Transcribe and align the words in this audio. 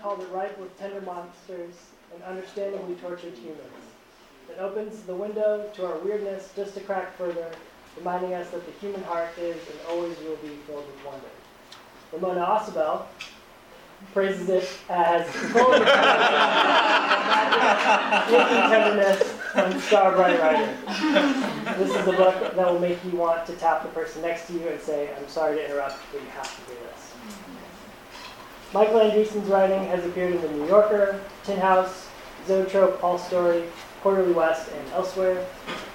Called 0.00 0.20
it 0.20 0.30
ripe 0.30 0.58
with 0.58 0.78
tender 0.78 1.02
monsters 1.02 1.74
and 2.14 2.22
understandably 2.22 2.94
tortured 2.94 3.34
humans. 3.34 3.60
It 4.48 4.58
opens 4.58 5.02
the 5.02 5.14
window 5.14 5.70
to 5.74 5.86
our 5.86 5.98
weirdness 5.98 6.52
just 6.56 6.76
a 6.78 6.80
crack 6.80 7.14
further, 7.18 7.50
reminding 7.98 8.32
us 8.32 8.48
that 8.50 8.64
the 8.64 8.72
human 8.80 9.02
heart 9.02 9.28
is 9.38 9.56
and 9.56 9.78
always 9.90 10.16
will 10.20 10.36
be 10.36 10.56
filled 10.66 10.86
with 10.86 11.04
wonder. 11.04 11.26
Ramona 12.12 12.40
Ausubel 12.40 13.02
praises 14.14 14.48
it 14.48 14.68
as 14.88 15.28
full 15.28 15.74
of 15.74 15.84
tenderness 18.70 19.38
and 19.54 19.80
star-bright 19.82 20.40
writing. 20.40 20.76
This 21.78 21.90
is 21.90 22.06
a 22.06 22.12
book 22.12 22.54
that 22.56 22.72
will 22.72 22.80
make 22.80 23.04
you 23.04 23.18
want 23.18 23.46
to 23.46 23.52
tap 23.56 23.82
the 23.82 23.88
person 23.90 24.22
next 24.22 24.46
to 24.46 24.54
you 24.54 24.66
and 24.68 24.80
say, 24.80 25.10
I'm 25.14 25.28
sorry 25.28 25.56
to 25.56 25.64
interrupt, 25.64 25.98
but 26.10 26.22
you 26.22 26.28
have 26.28 26.66
to 26.66 26.72
read 26.72 26.80
this. 26.90 27.03
Michael 28.74 28.98
Andreasen's 28.98 29.48
writing 29.48 29.84
has 29.84 30.04
appeared 30.04 30.34
in 30.34 30.40
The 30.42 30.48
New 30.48 30.66
Yorker, 30.66 31.20
Tin 31.44 31.60
House, 31.60 32.08
Zoetrope, 32.44 33.04
All 33.04 33.18
Story, 33.20 33.62
Quarterly 34.02 34.32
West, 34.32 34.68
and 34.72 34.92
elsewhere. 34.92 35.46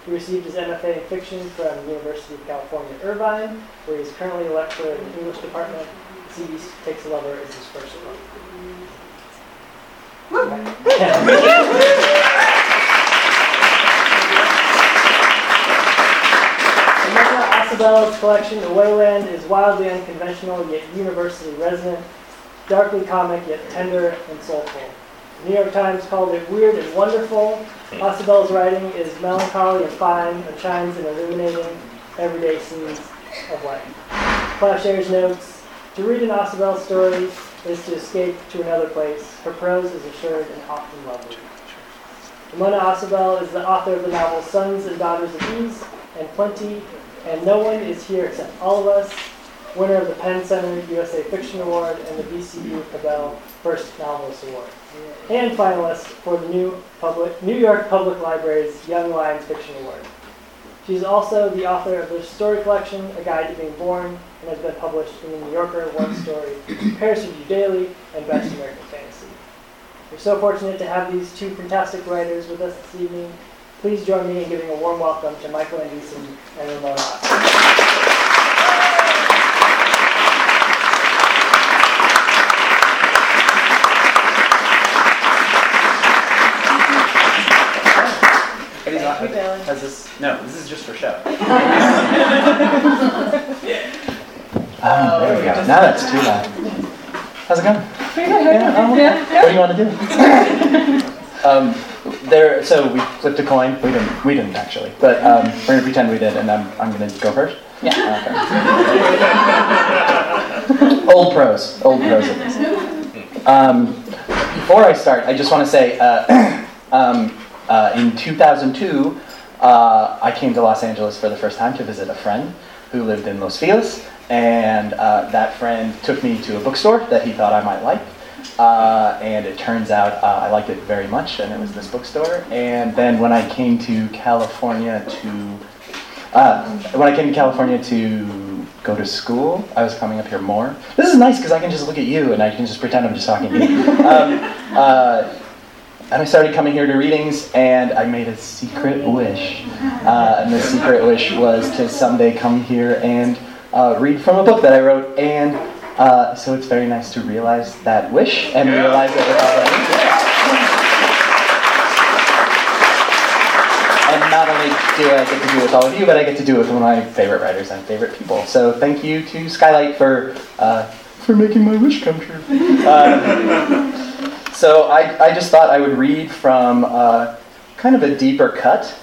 He 0.05 0.13
received 0.13 0.45
his 0.45 0.55
MFA 0.55 1.01
in 1.01 1.03
fiction 1.09 1.49
from 1.49 1.75
the 1.85 1.91
University 1.91 2.35
of 2.35 2.47
California, 2.47 2.95
Irvine, 3.03 3.61
where 3.85 3.97
he 3.97 4.03
is 4.03 4.13
currently 4.13 4.47
a 4.47 4.53
lecturer 4.53 4.95
in 4.95 5.11
the 5.11 5.19
English 5.19 5.39
department. 5.39 5.85
Sea 6.31 6.47
Takes 6.85 7.05
a 7.05 7.09
Lover 7.09 7.37
is 7.41 7.53
his 7.53 7.65
first 7.65 7.93
book. 8.01 8.15
Ausubel's 17.51 18.17
collection, 18.19 18.59
Awayland, 18.59 19.27
is 19.27 19.43
wildly 19.47 19.89
unconventional 19.89 20.65
yet 20.71 20.83
universally 20.95 21.53
resonant, 21.55 22.03
darkly 22.69 23.05
comic 23.05 23.45
yet 23.47 23.59
tender 23.71 24.15
and 24.29 24.41
soulful. 24.41 24.81
The 25.43 25.49
New 25.49 25.55
York 25.55 25.73
Times 25.73 26.05
called 26.05 26.33
it 26.35 26.49
weird 26.49 26.75
and 26.75 26.95
wonderful. 26.95 27.55
Hmm. 27.57 27.95
Ausubel's 27.97 28.51
writing 28.51 28.85
is 28.91 29.19
melancholy 29.21 29.83
and 29.83 29.93
fine 29.93 30.35
and 30.35 30.59
shines 30.59 30.95
in 30.97 31.05
illuminating 31.05 31.77
everyday 32.17 32.59
scenes 32.59 32.99
of 33.51 33.63
life. 33.65 33.83
Ploughshares 34.59 35.09
notes, 35.09 35.63
to 35.95 36.03
read 36.03 36.21
an 36.21 36.29
Ausubel 36.29 36.79
story 36.79 37.29
is 37.65 37.85
to 37.85 37.95
escape 37.95 38.35
to 38.51 38.61
another 38.61 38.87
place. 38.89 39.35
Her 39.39 39.51
prose 39.53 39.91
is 39.91 40.05
assured 40.05 40.47
and 40.49 40.61
often 40.69 41.05
lovely. 41.05 41.37
Ramona 42.53 42.79
Ausubel 42.79 43.41
is 43.41 43.49
the 43.51 43.67
author 43.67 43.95
of 43.95 44.03
the 44.03 44.09
novel 44.09 44.41
Sons 44.41 44.85
and 44.85 44.97
Daughters 44.97 45.33
of 45.35 45.41
Ease 45.53 45.83
and 46.17 46.27
Plenty, 46.29 46.81
and 47.25 47.45
No 47.45 47.59
One 47.59 47.81
Is 47.81 48.05
Here 48.07 48.25
Except 48.25 48.61
All 48.61 48.79
of 48.81 48.87
Us, 48.87 49.13
winner 49.75 49.95
of 49.95 50.07
the 50.07 50.15
PEN 50.15 50.43
Center 50.43 50.79
USA 50.91 51.23
Fiction 51.23 51.61
Award 51.61 51.97
and 51.99 52.19
the 52.19 52.23
VCU 52.23 52.89
Cabell 52.91 53.35
First 53.63 53.97
Novelist 53.99 54.43
Award, 54.45 54.69
and 55.29 55.57
finalist 55.57 56.03
for 56.03 56.37
the 56.37 56.47
New, 56.49 56.81
Public, 56.99 57.41
New 57.43 57.57
York 57.57 57.89
Public 57.89 58.19
Library's 58.21 58.87
Young 58.87 59.11
Lions 59.11 59.45
Fiction 59.45 59.75
Award. 59.81 60.01
She's 60.87 61.03
also 61.03 61.49
the 61.49 61.67
author 61.67 61.99
of 61.99 62.09
the 62.09 62.23
story 62.23 62.63
collection, 62.63 63.05
A 63.17 63.23
Guide 63.23 63.49
to 63.49 63.61
Being 63.61 63.75
Born, 63.75 64.17
and 64.41 64.49
has 64.49 64.57
been 64.59 64.73
published 64.75 65.13
in 65.23 65.31
the 65.31 65.37
New 65.37 65.51
Yorker, 65.51 65.87
One 65.89 66.15
Story, 66.15 66.55
Paris 66.97 67.25
Review 67.25 67.45
Daily, 67.45 67.89
and 68.15 68.25
Best 68.25 68.53
American 68.55 68.83
Fantasy. 68.85 69.27
We're 70.11 70.17
so 70.17 70.39
fortunate 70.39 70.79
to 70.79 70.87
have 70.87 71.13
these 71.13 71.31
two 71.37 71.53
fantastic 71.53 72.07
writers 72.07 72.47
with 72.47 72.61
us 72.61 72.75
this 72.75 73.01
evening. 73.01 73.31
Please 73.81 74.03
join 74.03 74.27
me 74.27 74.43
in 74.43 74.49
giving 74.49 74.69
a 74.71 74.75
warm 74.75 74.99
welcome 74.99 75.39
to 75.43 75.49
Michael 75.49 75.79
Andreasen 75.79 76.35
and 76.59 76.69
Ramona. 76.71 77.78
Has 89.57 89.81
this? 89.81 90.07
No, 90.19 90.41
this 90.43 90.55
is 90.55 90.69
just 90.69 90.85
for 90.85 90.93
show. 90.93 91.19
Oh, 94.81 95.19
there 95.19 95.35
we 95.37 95.43
go. 95.43 95.53
Now 95.67 95.81
that's 95.81 96.09
too 96.09 96.17
loud. 96.19 96.45
How's 97.47 97.59
it 97.59 97.63
going? 97.63 97.81
Yeah, 98.15 98.73
um, 98.77 98.91
What 98.91 99.47
do 99.47 99.53
you 99.53 99.59
want 99.59 99.75
to 99.75 99.83
do? 99.83 99.89
um, 101.47 101.75
there. 102.29 102.63
So 102.63 102.87
we 102.93 103.01
flipped 103.19 103.39
a 103.39 103.43
coin. 103.45 103.75
We 103.81 103.91
didn't. 103.91 104.23
We 104.23 104.35
didn't 104.35 104.55
actually. 104.55 104.93
But 105.01 105.21
um, 105.23 105.51
we're 105.67 105.67
gonna 105.67 105.81
pretend 105.81 106.09
we 106.09 106.17
did, 106.17 106.37
and 106.37 106.49
I'm, 106.49 106.65
I'm 106.79 106.93
gonna 106.93 107.09
go 107.19 107.33
first. 107.33 107.57
Yeah. 107.81 108.23
Okay. 110.69 111.05
old 111.13 111.33
pros. 111.33 111.81
Old 111.81 111.99
pros 112.01 112.25
at 112.27 112.37
this. 112.37 112.55
Um, 113.45 113.95
before 114.61 114.83
I 114.85 114.93
start, 114.93 115.25
I 115.25 115.33
just 115.35 115.51
want 115.51 115.65
to 115.65 115.69
say, 115.69 115.97
uh, 115.99 116.63
um, 116.95 117.31
uh, 117.67 117.91
in 117.95 118.15
2002, 118.15 119.19
uh, 119.61 120.19
I 120.21 120.31
came 120.31 120.53
to 120.53 120.61
Los 120.61 120.83
Angeles 120.83 121.19
for 121.19 121.29
the 121.29 121.37
first 121.37 121.57
time 121.57 121.77
to 121.77 121.83
visit 121.83 122.09
a 122.09 122.15
friend 122.15 122.53
who 122.91 123.03
lived 123.03 123.27
in 123.27 123.39
Los 123.39 123.57
Feliz, 123.57 124.05
and 124.29 124.93
uh, 124.93 125.29
that 125.31 125.55
friend 125.55 125.93
took 126.03 126.23
me 126.23 126.41
to 126.43 126.57
a 126.57 126.59
bookstore 126.59 126.99
that 127.09 127.25
he 127.25 127.33
thought 127.33 127.53
I 127.53 127.63
might 127.63 127.81
like. 127.81 128.01
Uh, 128.57 129.17
and 129.21 129.45
it 129.45 129.57
turns 129.57 129.89
out 129.89 130.21
uh, 130.23 130.41
I 130.43 130.49
liked 130.49 130.69
it 130.69 130.79
very 130.79 131.07
much, 131.07 131.39
and 131.39 131.53
it 131.53 131.59
was 131.59 131.73
this 131.73 131.87
bookstore. 131.87 132.45
And 132.51 132.95
then 132.95 133.19
when 133.19 133.31
I 133.31 133.47
came 133.49 133.77
to 133.79 134.07
California 134.09 135.05
to 135.07 135.59
uh, 136.33 136.69
when 136.91 137.11
I 137.11 137.15
came 137.15 137.27
to 137.27 137.33
California 137.33 137.81
to 137.85 138.65
go 138.83 138.95
to 138.95 139.05
school, 139.05 139.67
I 139.75 139.83
was 139.83 139.95
coming 139.95 140.19
up 140.19 140.27
here 140.27 140.39
more. 140.39 140.75
This 140.95 141.07
is 141.07 141.17
nice 141.17 141.37
because 141.37 141.51
I 141.51 141.59
can 141.59 141.71
just 141.71 141.87
look 141.87 141.97
at 141.97 142.05
you 142.05 142.33
and 142.33 142.41
I 142.43 142.55
can 142.55 142.65
just 142.65 142.79
pretend 142.79 143.07
I'm 143.07 143.15
just 143.15 143.25
talking 143.25 143.51
to 143.51 143.59
you. 143.59 143.79
Um, 144.09 144.39
uh, 144.77 145.38
and 146.11 146.23
I 146.23 146.25
started 146.25 146.55
coming 146.55 146.73
here 146.73 146.87
to 146.87 146.93
readings, 146.93 147.51
and 147.53 147.91
I 147.93 148.03
made 148.05 148.27
a 148.27 148.35
secret 148.35 149.07
wish. 149.07 149.63
Uh, 149.79 150.41
and 150.43 150.51
the 150.51 150.59
secret 150.59 151.03
wish 151.03 151.31
was 151.33 151.69
to 151.77 151.87
someday 151.87 152.35
come 152.35 152.63
here 152.63 152.99
and 153.03 153.37
uh, 153.73 153.95
read 153.99 154.19
from 154.19 154.37
a 154.37 154.43
book 154.43 154.63
that 154.63 154.73
I 154.73 154.79
wrote. 154.79 155.17
And 155.19 155.55
uh, 155.99 156.33
so 156.33 156.55
it's 156.55 156.65
very 156.65 156.87
nice 156.87 157.13
to 157.13 157.21
realize 157.21 157.79
that 157.81 158.11
wish 158.11 158.55
and 158.55 158.69
realize 158.69 159.11
it 159.11 159.17
without 159.17 159.67
any. 159.67 160.09
And 164.09 164.31
not 164.31 164.49
only 164.49 164.69
do 164.97 165.11
I 165.11 165.25
get 165.25 165.41
to 165.43 165.47
do 165.47 165.59
it 165.59 165.61
with 165.61 165.73
all 165.75 165.85
of 165.85 165.99
you, 165.99 166.07
but 166.07 166.17
I 166.17 166.23
get 166.23 166.37
to 166.37 166.45
do 166.45 166.55
it 166.55 166.57
with 166.57 166.69
one 166.69 166.77
of 166.77 166.81
my 166.81 167.05
favorite 167.05 167.43
writers 167.43 167.69
and 167.69 167.85
favorite 167.85 168.17
people. 168.17 168.43
So 168.45 168.73
thank 168.73 169.03
you 169.03 169.23
to 169.27 169.47
Skylight 169.47 169.95
for 169.95 170.35
uh, 170.57 170.89
for 170.89 171.35
making 171.35 171.63
my 171.63 171.77
wish 171.77 172.03
come 172.03 172.19
true. 172.19 172.41
So 174.59 174.89
I, 174.89 175.27
I 175.27 175.33
just 175.33 175.51
thought 175.51 175.69
I 175.69 175.79
would 175.79 175.97
read 175.97 176.29
from 176.29 176.83
uh, 176.83 177.37
kind 177.77 177.95
of 177.95 178.03
a 178.03 178.13
deeper 178.13 178.49
cut. 178.49 178.93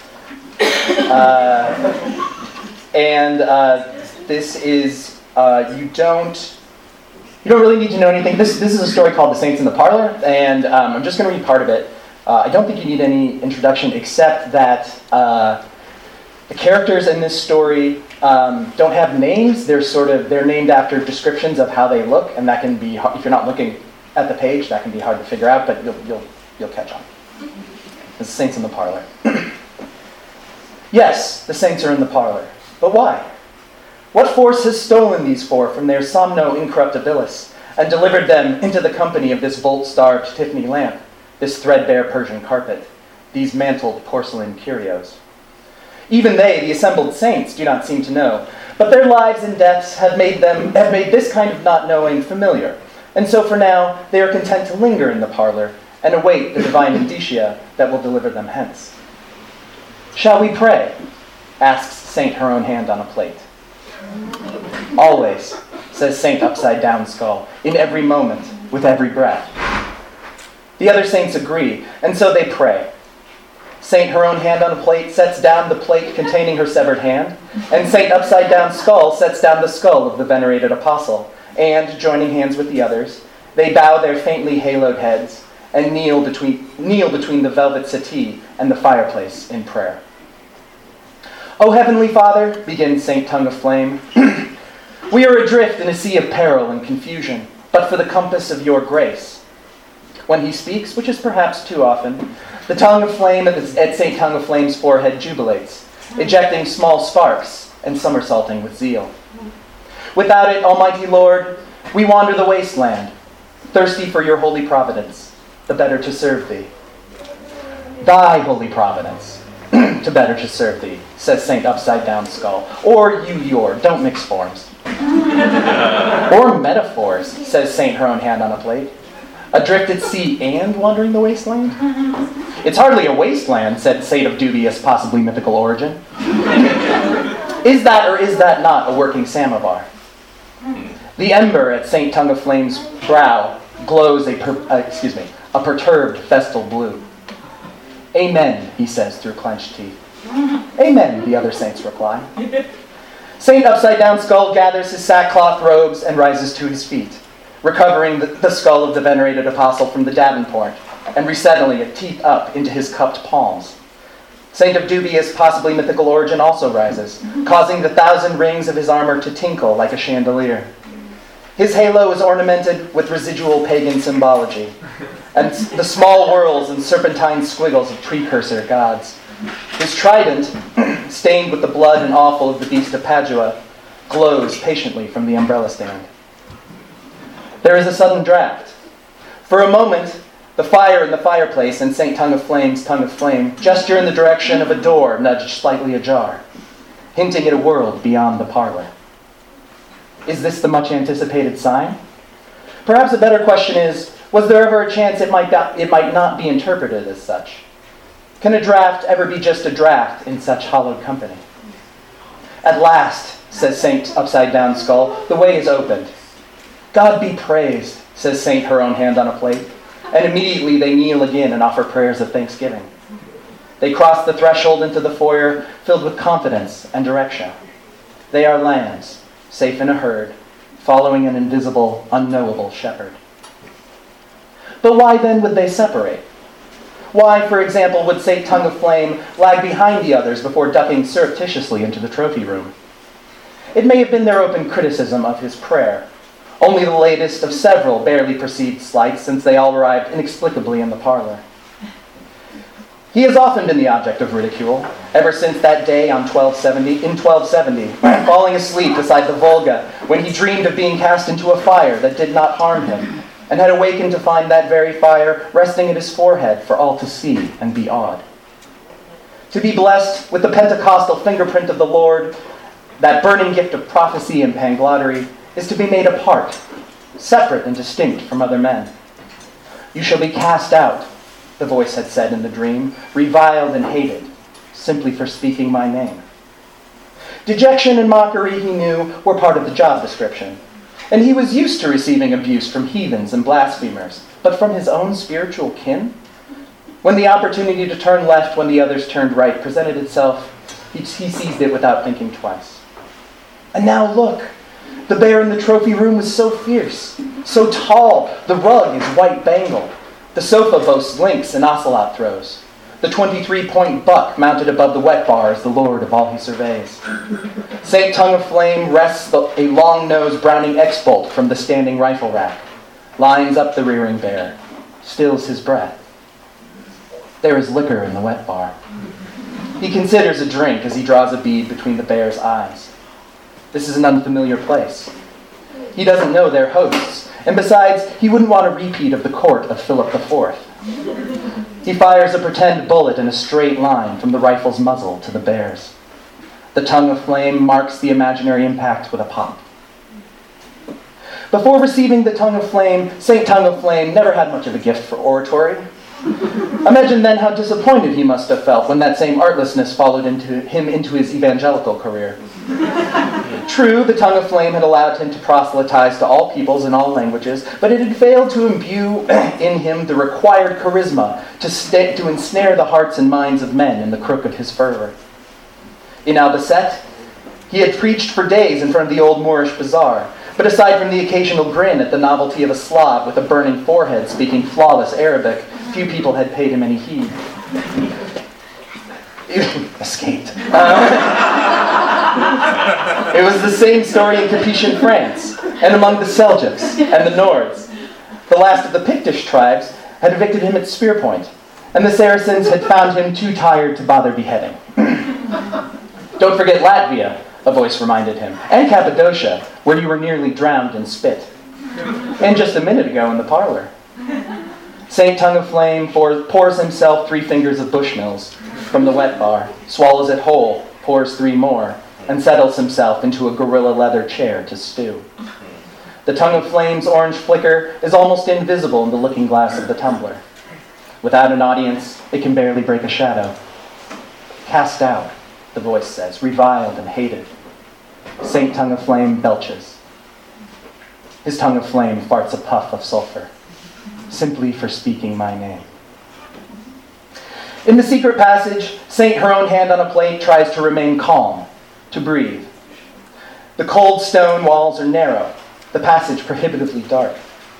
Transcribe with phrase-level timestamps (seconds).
[0.60, 2.28] Uh,
[2.94, 3.90] and uh,
[4.26, 6.58] this is, uh, you don't,
[7.42, 8.36] you don't really need to know anything.
[8.36, 11.16] This, this is a story called The Saints in the Parlor, and um, I'm just
[11.16, 11.88] going to read part of it.
[12.26, 15.66] Uh, I don't think you need any introduction except that uh,
[16.48, 19.66] the characters in this story um, don't have names.
[19.66, 22.98] They're sort of, they're named after descriptions of how they look, and that can be,
[22.98, 23.80] if you're not looking
[24.16, 24.68] at the page.
[24.68, 26.22] That can be hard to figure out, but you'll, you'll,
[26.58, 27.02] you'll catch on.
[28.18, 29.04] The saints in the parlor.
[30.90, 32.48] yes, the saints are in the parlor.
[32.80, 33.30] But why?
[34.12, 38.90] What force has stolen these four from their somno incorruptibilis and delivered them into the
[38.90, 41.00] company of this bolt-starved Tiffany lamp,
[41.38, 42.88] this threadbare Persian carpet,
[43.34, 45.18] these mantled porcelain curios?
[46.08, 48.46] Even they, the assembled saints, do not seem to know.
[48.78, 52.22] But their lives and deaths have made them have made this kind of not knowing
[52.22, 52.80] familiar.
[53.16, 55.74] And so for now, they are content to linger in the parlor
[56.04, 58.94] and await the divine indicia that will deliver them hence.
[60.14, 60.94] Shall we pray?
[61.60, 63.36] asks Saint her own hand on a plate.
[64.98, 65.54] Always,
[65.92, 69.50] says Saint Upside Down Skull, in every moment, with every breath.
[70.78, 72.92] The other saints agree, and so they pray.
[73.80, 77.36] Saint her own hand on a plate sets down the plate containing her severed hand,
[77.72, 82.30] and Saint Upside Down Skull sets down the skull of the venerated apostle, and, joining
[82.30, 83.24] hands with the others,
[83.54, 88.70] they bow their faintly haloed heads and kneel between, kneel between the velvet settee and
[88.70, 90.00] the fireplace in prayer.
[91.58, 94.00] O Heavenly Father, begins Saint Tongue of Flame,
[95.12, 98.64] we are adrift in a sea of peril and confusion, but for the compass of
[98.64, 99.42] your grace.
[100.26, 102.34] When he speaks, which is perhaps too often,
[102.68, 104.18] the tongue of flame at St.
[104.18, 105.88] Tongue of Flame's forehead jubilates,
[106.18, 109.10] ejecting small sparks and somersaulting with zeal.
[110.16, 111.58] Without it, Almighty Lord,
[111.94, 113.12] we wander the wasteland,
[113.72, 115.36] thirsty for your holy providence,
[115.66, 116.64] the better to serve thee.
[118.04, 122.66] Thy holy providence, to better to serve thee, says Saint Upside Down Skull.
[122.82, 124.70] Or you, your, don't mix forms.
[124.86, 128.88] or metaphors, says Saint Her Own Hand on a Plate.
[129.52, 131.72] Adrift at sea and wandering the wasteland?
[132.64, 135.92] It's hardly a wasteland, said Saint of dubious, possibly mythical origin.
[137.66, 139.84] is that or is that not a working samovar?
[141.16, 145.62] The ember at Saint Tongue of Flame's brow glows a, per, uh, excuse me, a
[145.62, 147.02] perturbed festal blue.
[148.14, 149.98] Amen, he says through clenched teeth.
[150.78, 152.22] Amen, the other saints reply.
[153.38, 157.18] Saint Upside Down Skull gathers his sackcloth robes and rises to his feet,
[157.62, 160.74] recovering the, the skull of the venerated apostle from the Davenport
[161.14, 163.78] and resettling it teeth up into his cupped palms.
[164.52, 169.20] Saint of dubious, possibly mythical origin also rises, causing the thousand rings of his armor
[169.20, 170.66] to tinkle like a chandelier.
[171.56, 174.72] His halo is ornamented with residual pagan symbology,
[175.34, 179.18] and the small whorls and serpentine squiggles of precursor gods.
[179.78, 180.54] His trident,
[181.10, 183.62] stained with the blood and offal of the beast of Padua,
[184.10, 186.06] glows patiently from the umbrella stand.
[187.62, 188.74] There is a sudden draft.
[189.44, 190.20] For a moment,
[190.56, 192.16] the fire in the fireplace and St.
[192.16, 195.94] Tongue of Flame's tongue of flame gesture in the direction of a door nudged slightly
[195.94, 196.42] ajar,
[197.14, 198.90] hinting at a world beyond the parlor.
[200.26, 201.98] Is this the much anticipated sign?
[202.84, 206.12] Perhaps a better question is was there ever a chance it might, not, it might
[206.12, 207.58] not be interpreted as such?
[208.40, 211.36] Can a draft ever be just a draft in such hallowed company?
[212.64, 216.08] At last, says Saint Upside Down Skull, the way is opened.
[216.92, 219.66] God be praised, says Saint Her Own Hand on a Plate
[220.12, 222.82] and immediately they kneel again and offer prayers of thanksgiving.
[223.80, 227.52] They cross the threshold into the foyer filled with confidence and direction.
[228.30, 229.22] They are lambs,
[229.56, 230.34] safe in a herd,
[230.80, 233.14] following an invisible, unknowable shepherd.
[234.82, 236.20] But why then would they separate?
[237.12, 238.46] Why, for example, would St.
[238.46, 242.74] Tongue of Flame lag behind the others before ducking surreptitiously into the trophy room?
[243.74, 246.06] It may have been their open criticism of his prayer,
[246.60, 250.96] only the latest of several barely perceived slights since they all arrived inexplicably in the
[250.96, 251.42] parlor.
[253.16, 257.16] He has often been the object of ridicule, ever since that day on 1270, in
[257.16, 261.98] 1270, falling asleep beside the Volga when he dreamed of being cast into a fire
[262.00, 265.96] that did not harm him, and had awakened to find that very fire resting at
[265.96, 268.22] his forehead for all to see and be awed.
[269.52, 272.36] To be blessed with the Pentecostal fingerprint of the Lord,
[273.00, 276.60] that burning gift of prophecy and panglottery, is to be made apart,
[277.16, 278.92] separate and distinct from other men.
[279.94, 281.08] You shall be cast out,
[281.58, 284.24] the voice had said in the dream, reviled and hated,
[284.72, 286.22] simply for speaking my name.
[287.46, 290.58] Dejection and mockery, he knew, were part of the job description.
[291.10, 295.14] And he was used to receiving abuse from heathens and blasphemers, but from his own
[295.14, 296.12] spiritual kin?
[297.02, 300.52] When the opportunity to turn left when the others turned right presented itself,
[300.92, 302.80] he, he seized it without thinking twice.
[303.74, 304.42] And now look,
[305.06, 309.44] the bear in the trophy room was so fierce, so tall, the rug is white
[309.44, 309.88] Bengal.
[310.36, 312.62] The sofa boasts lynx and ocelot throws.
[313.00, 316.36] The 23 point buck mounted above the wet bar is the lord of all he
[316.38, 317.00] surveys.
[317.82, 318.14] St.
[318.14, 322.60] Tongue of Flame rests a long nosed Browning X bolt from the standing rifle rack,
[323.18, 324.58] lines up the rearing bear,
[325.02, 326.02] stills his breath.
[327.40, 328.74] There is liquor in the wet bar.
[329.80, 332.92] He considers a drink as he draws a bead between the bear's eyes.
[333.72, 335.08] This is an unfamiliar place.
[335.94, 339.66] He doesn't know their hosts, and besides, he wouldn't want a repeat of the court
[339.66, 340.56] of Philip IV.
[341.84, 345.38] He fires a pretend bullet in a straight line from the rifle's muzzle to the
[345.38, 345.94] bear's.
[346.74, 349.58] The tongue of flame marks the imaginary impact with a pop.
[351.50, 353.46] Before receiving the tongue of flame, St.
[353.46, 355.76] Tongue of Flame never had much of a gift for oratory.
[356.24, 360.88] Imagine then how disappointed he must have felt when that same artlessness followed into him
[360.88, 362.38] into his evangelical career.
[363.68, 367.10] True, the tongue of flame had allowed him to proselytize to all peoples in all
[367.10, 369.20] languages, but it had failed to imbue
[369.60, 374.10] in him the required charisma to, to ensnare the hearts and minds of men in
[374.10, 375.14] the crook of his fervor.
[376.24, 377.02] In Albacete,
[377.70, 381.10] he had preached for days in front of the old Moorish bazaar, but aside from
[381.10, 385.12] the occasional grin at the novelty of a Slav with a burning forehead speaking flawless
[385.12, 385.64] Arabic,
[385.96, 387.24] few people had paid him any heed.
[389.98, 390.52] Escaped.
[390.70, 391.22] Uh,
[393.34, 397.90] it was the same story in Capetian France, and among the Seljuks and the Nords.
[398.50, 401.48] The last of the Pictish tribes had evicted him at spear point,
[401.94, 404.76] and the Saracens had found him too tired to bother beheading.
[406.38, 411.06] Don't forget Latvia, a voice reminded him, and Cappadocia, where you were nearly drowned in
[411.06, 411.48] spit.
[412.42, 413.88] And just a minute ago in the parlor.
[415.16, 418.52] Saint Tongue of Flame pours himself three fingers of Bushmills
[418.90, 421.96] from the wet bar, swallows it whole, pours three more,
[422.28, 425.24] and settles himself into a gorilla leather chair to stew.
[426.26, 429.94] The tongue of flame's orange flicker is almost invisible in the looking glass of the
[429.94, 430.42] tumbler.
[431.22, 433.56] Without an audience, it can barely break a shadow.
[434.66, 435.30] Cast out,
[435.72, 437.46] the voice says, reviled and hated.
[438.42, 439.98] Saint Tongue of Flame belches.
[441.42, 443.48] His tongue of flame farts a puff of sulfur,
[444.30, 445.82] simply for speaking my name.
[447.86, 451.66] In the secret passage, Saint, her own hand on a plate, tries to remain calm,
[452.10, 452.66] to breathe.
[453.76, 455.54] The cold stone walls are narrow,
[455.92, 457.36] the passage prohibitively dark.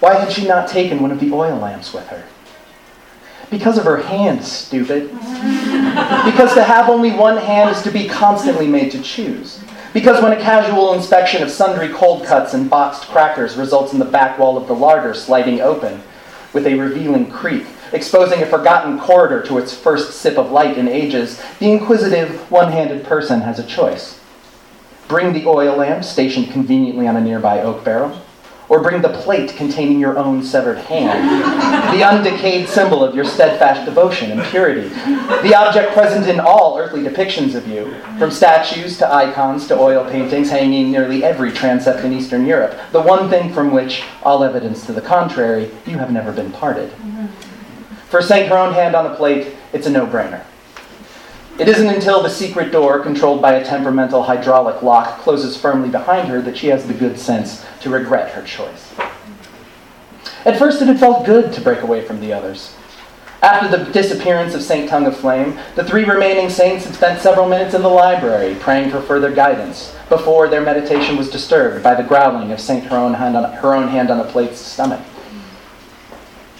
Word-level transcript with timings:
Why 0.00 0.14
had 0.14 0.30
she 0.30 0.46
not 0.46 0.68
taken 0.68 1.00
one 1.00 1.10
of 1.10 1.20
the 1.20 1.32
oil 1.32 1.56
lamps 1.56 1.94
with 1.94 2.06
her? 2.08 2.24
Because 3.50 3.78
of 3.78 3.84
her 3.84 3.98
hand, 3.98 4.44
stupid. 4.44 5.10
because 5.12 6.52
to 6.54 6.62
have 6.62 6.90
only 6.90 7.12
one 7.12 7.36
hand 7.36 7.74
is 7.74 7.82
to 7.82 7.90
be 7.90 8.08
constantly 8.08 8.66
made 8.66 8.90
to 8.92 9.00
choose. 9.00 9.60
Because 9.96 10.22
when 10.22 10.34
a 10.34 10.42
casual 10.42 10.92
inspection 10.92 11.42
of 11.42 11.50
sundry 11.50 11.88
cold 11.88 12.26
cuts 12.26 12.52
and 12.52 12.68
boxed 12.68 13.04
crackers 13.08 13.56
results 13.56 13.94
in 13.94 13.98
the 13.98 14.04
back 14.04 14.38
wall 14.38 14.58
of 14.58 14.68
the 14.68 14.74
larder 14.74 15.14
sliding 15.14 15.62
open 15.62 16.02
with 16.52 16.66
a 16.66 16.74
revealing 16.74 17.30
creak, 17.30 17.64
exposing 17.94 18.42
a 18.42 18.46
forgotten 18.46 18.98
corridor 18.98 19.42
to 19.46 19.56
its 19.56 19.74
first 19.74 20.20
sip 20.20 20.36
of 20.36 20.52
light 20.52 20.76
in 20.76 20.86
ages, 20.86 21.42
the 21.60 21.72
inquisitive, 21.72 22.50
one 22.50 22.72
handed 22.72 23.06
person 23.06 23.40
has 23.40 23.58
a 23.58 23.66
choice. 23.66 24.20
Bring 25.08 25.32
the 25.32 25.46
oil 25.46 25.78
lamp 25.78 26.04
stationed 26.04 26.50
conveniently 26.50 27.08
on 27.08 27.16
a 27.16 27.20
nearby 27.22 27.62
oak 27.62 27.82
barrel, 27.82 28.20
or 28.68 28.80
bring 28.80 29.00
the 29.00 29.08
plate 29.08 29.50
containing 29.50 30.00
your 30.00 30.18
own 30.18 30.42
severed 30.42 30.78
hand, 30.78 31.28
the 31.96 32.04
undecayed 32.04 32.66
symbol 32.66 33.04
of 33.04 33.14
your 33.14 33.24
steadfast 33.24 33.84
devotion 33.84 34.30
and 34.32 34.42
purity, 34.44 34.88
the 35.42 35.54
object 35.54 35.92
present 35.92 36.26
in 36.26 36.40
all 36.40 36.76
earthly 36.78 37.02
depictions 37.02 37.54
of 37.54 37.66
you, 37.68 37.94
from 38.18 38.30
statues 38.30 38.98
to 38.98 39.12
icons 39.12 39.66
to 39.68 39.78
oil 39.78 40.04
paintings 40.10 40.50
hanging 40.50 40.90
nearly 40.90 41.22
every 41.22 41.52
transept 41.52 42.04
in 42.04 42.12
Eastern 42.12 42.46
Europe, 42.46 42.76
the 42.92 43.00
one 43.00 43.30
thing 43.30 43.52
from 43.52 43.72
which, 43.72 44.02
all 44.22 44.42
evidence 44.42 44.84
to 44.86 44.92
the 44.92 45.00
contrary, 45.00 45.70
you 45.86 45.98
have 45.98 46.10
never 46.10 46.32
been 46.32 46.50
parted. 46.50 46.90
For 48.08 48.22
St. 48.22 48.48
Her 48.48 48.56
own 48.56 48.72
hand 48.72 48.94
on 48.94 49.06
a 49.06 49.14
plate, 49.14 49.56
it's 49.72 49.86
a 49.86 49.90
no 49.90 50.06
brainer. 50.06 50.44
It 51.58 51.68
isn't 51.68 51.88
until 51.88 52.22
the 52.22 52.28
secret 52.28 52.70
door, 52.70 53.00
controlled 53.00 53.40
by 53.40 53.54
a 53.54 53.64
temperamental 53.64 54.24
hydraulic 54.24 54.82
lock, 54.82 55.20
closes 55.20 55.56
firmly 55.56 55.88
behind 55.88 56.28
her 56.28 56.42
that 56.42 56.58
she 56.58 56.66
has 56.66 56.86
the 56.86 56.92
good 56.92 57.18
sense 57.18 57.64
to 57.80 57.88
regret 57.88 58.32
her 58.32 58.42
choice. 58.42 58.92
At 60.44 60.58
first, 60.58 60.82
it 60.82 60.88
had 60.88 61.00
felt 61.00 61.24
good 61.24 61.52
to 61.54 61.60
break 61.62 61.80
away 61.80 62.04
from 62.04 62.20
the 62.20 62.32
others. 62.32 62.74
After 63.42 63.68
the 63.68 63.90
disappearance 63.90 64.54
of 64.54 64.62
St. 64.62 64.88
Tongue 64.88 65.06
of 65.06 65.16
Flame, 65.16 65.58
the 65.76 65.84
three 65.84 66.04
remaining 66.04 66.50
saints 66.50 66.84
had 66.84 66.94
spent 66.94 67.20
several 67.20 67.48
minutes 67.48 67.74
in 67.74 67.82
the 67.82 67.88
library 67.88 68.54
praying 68.56 68.90
for 68.90 69.00
further 69.00 69.34
guidance 69.34 69.94
before 70.08 70.48
their 70.48 70.62
meditation 70.62 71.16
was 71.16 71.30
disturbed 71.30 71.82
by 71.82 71.94
the 71.94 72.02
growling 72.02 72.52
of 72.52 72.60
St. 72.60 72.84
Her 72.84 72.96
own 72.96 73.14
hand 73.14 73.36
on, 73.36 73.50
her 73.52 73.74
own 73.74 73.88
hand 73.88 74.10
on 74.10 74.20
a 74.20 74.24
plate's 74.24 74.58
stomach. 74.58 75.00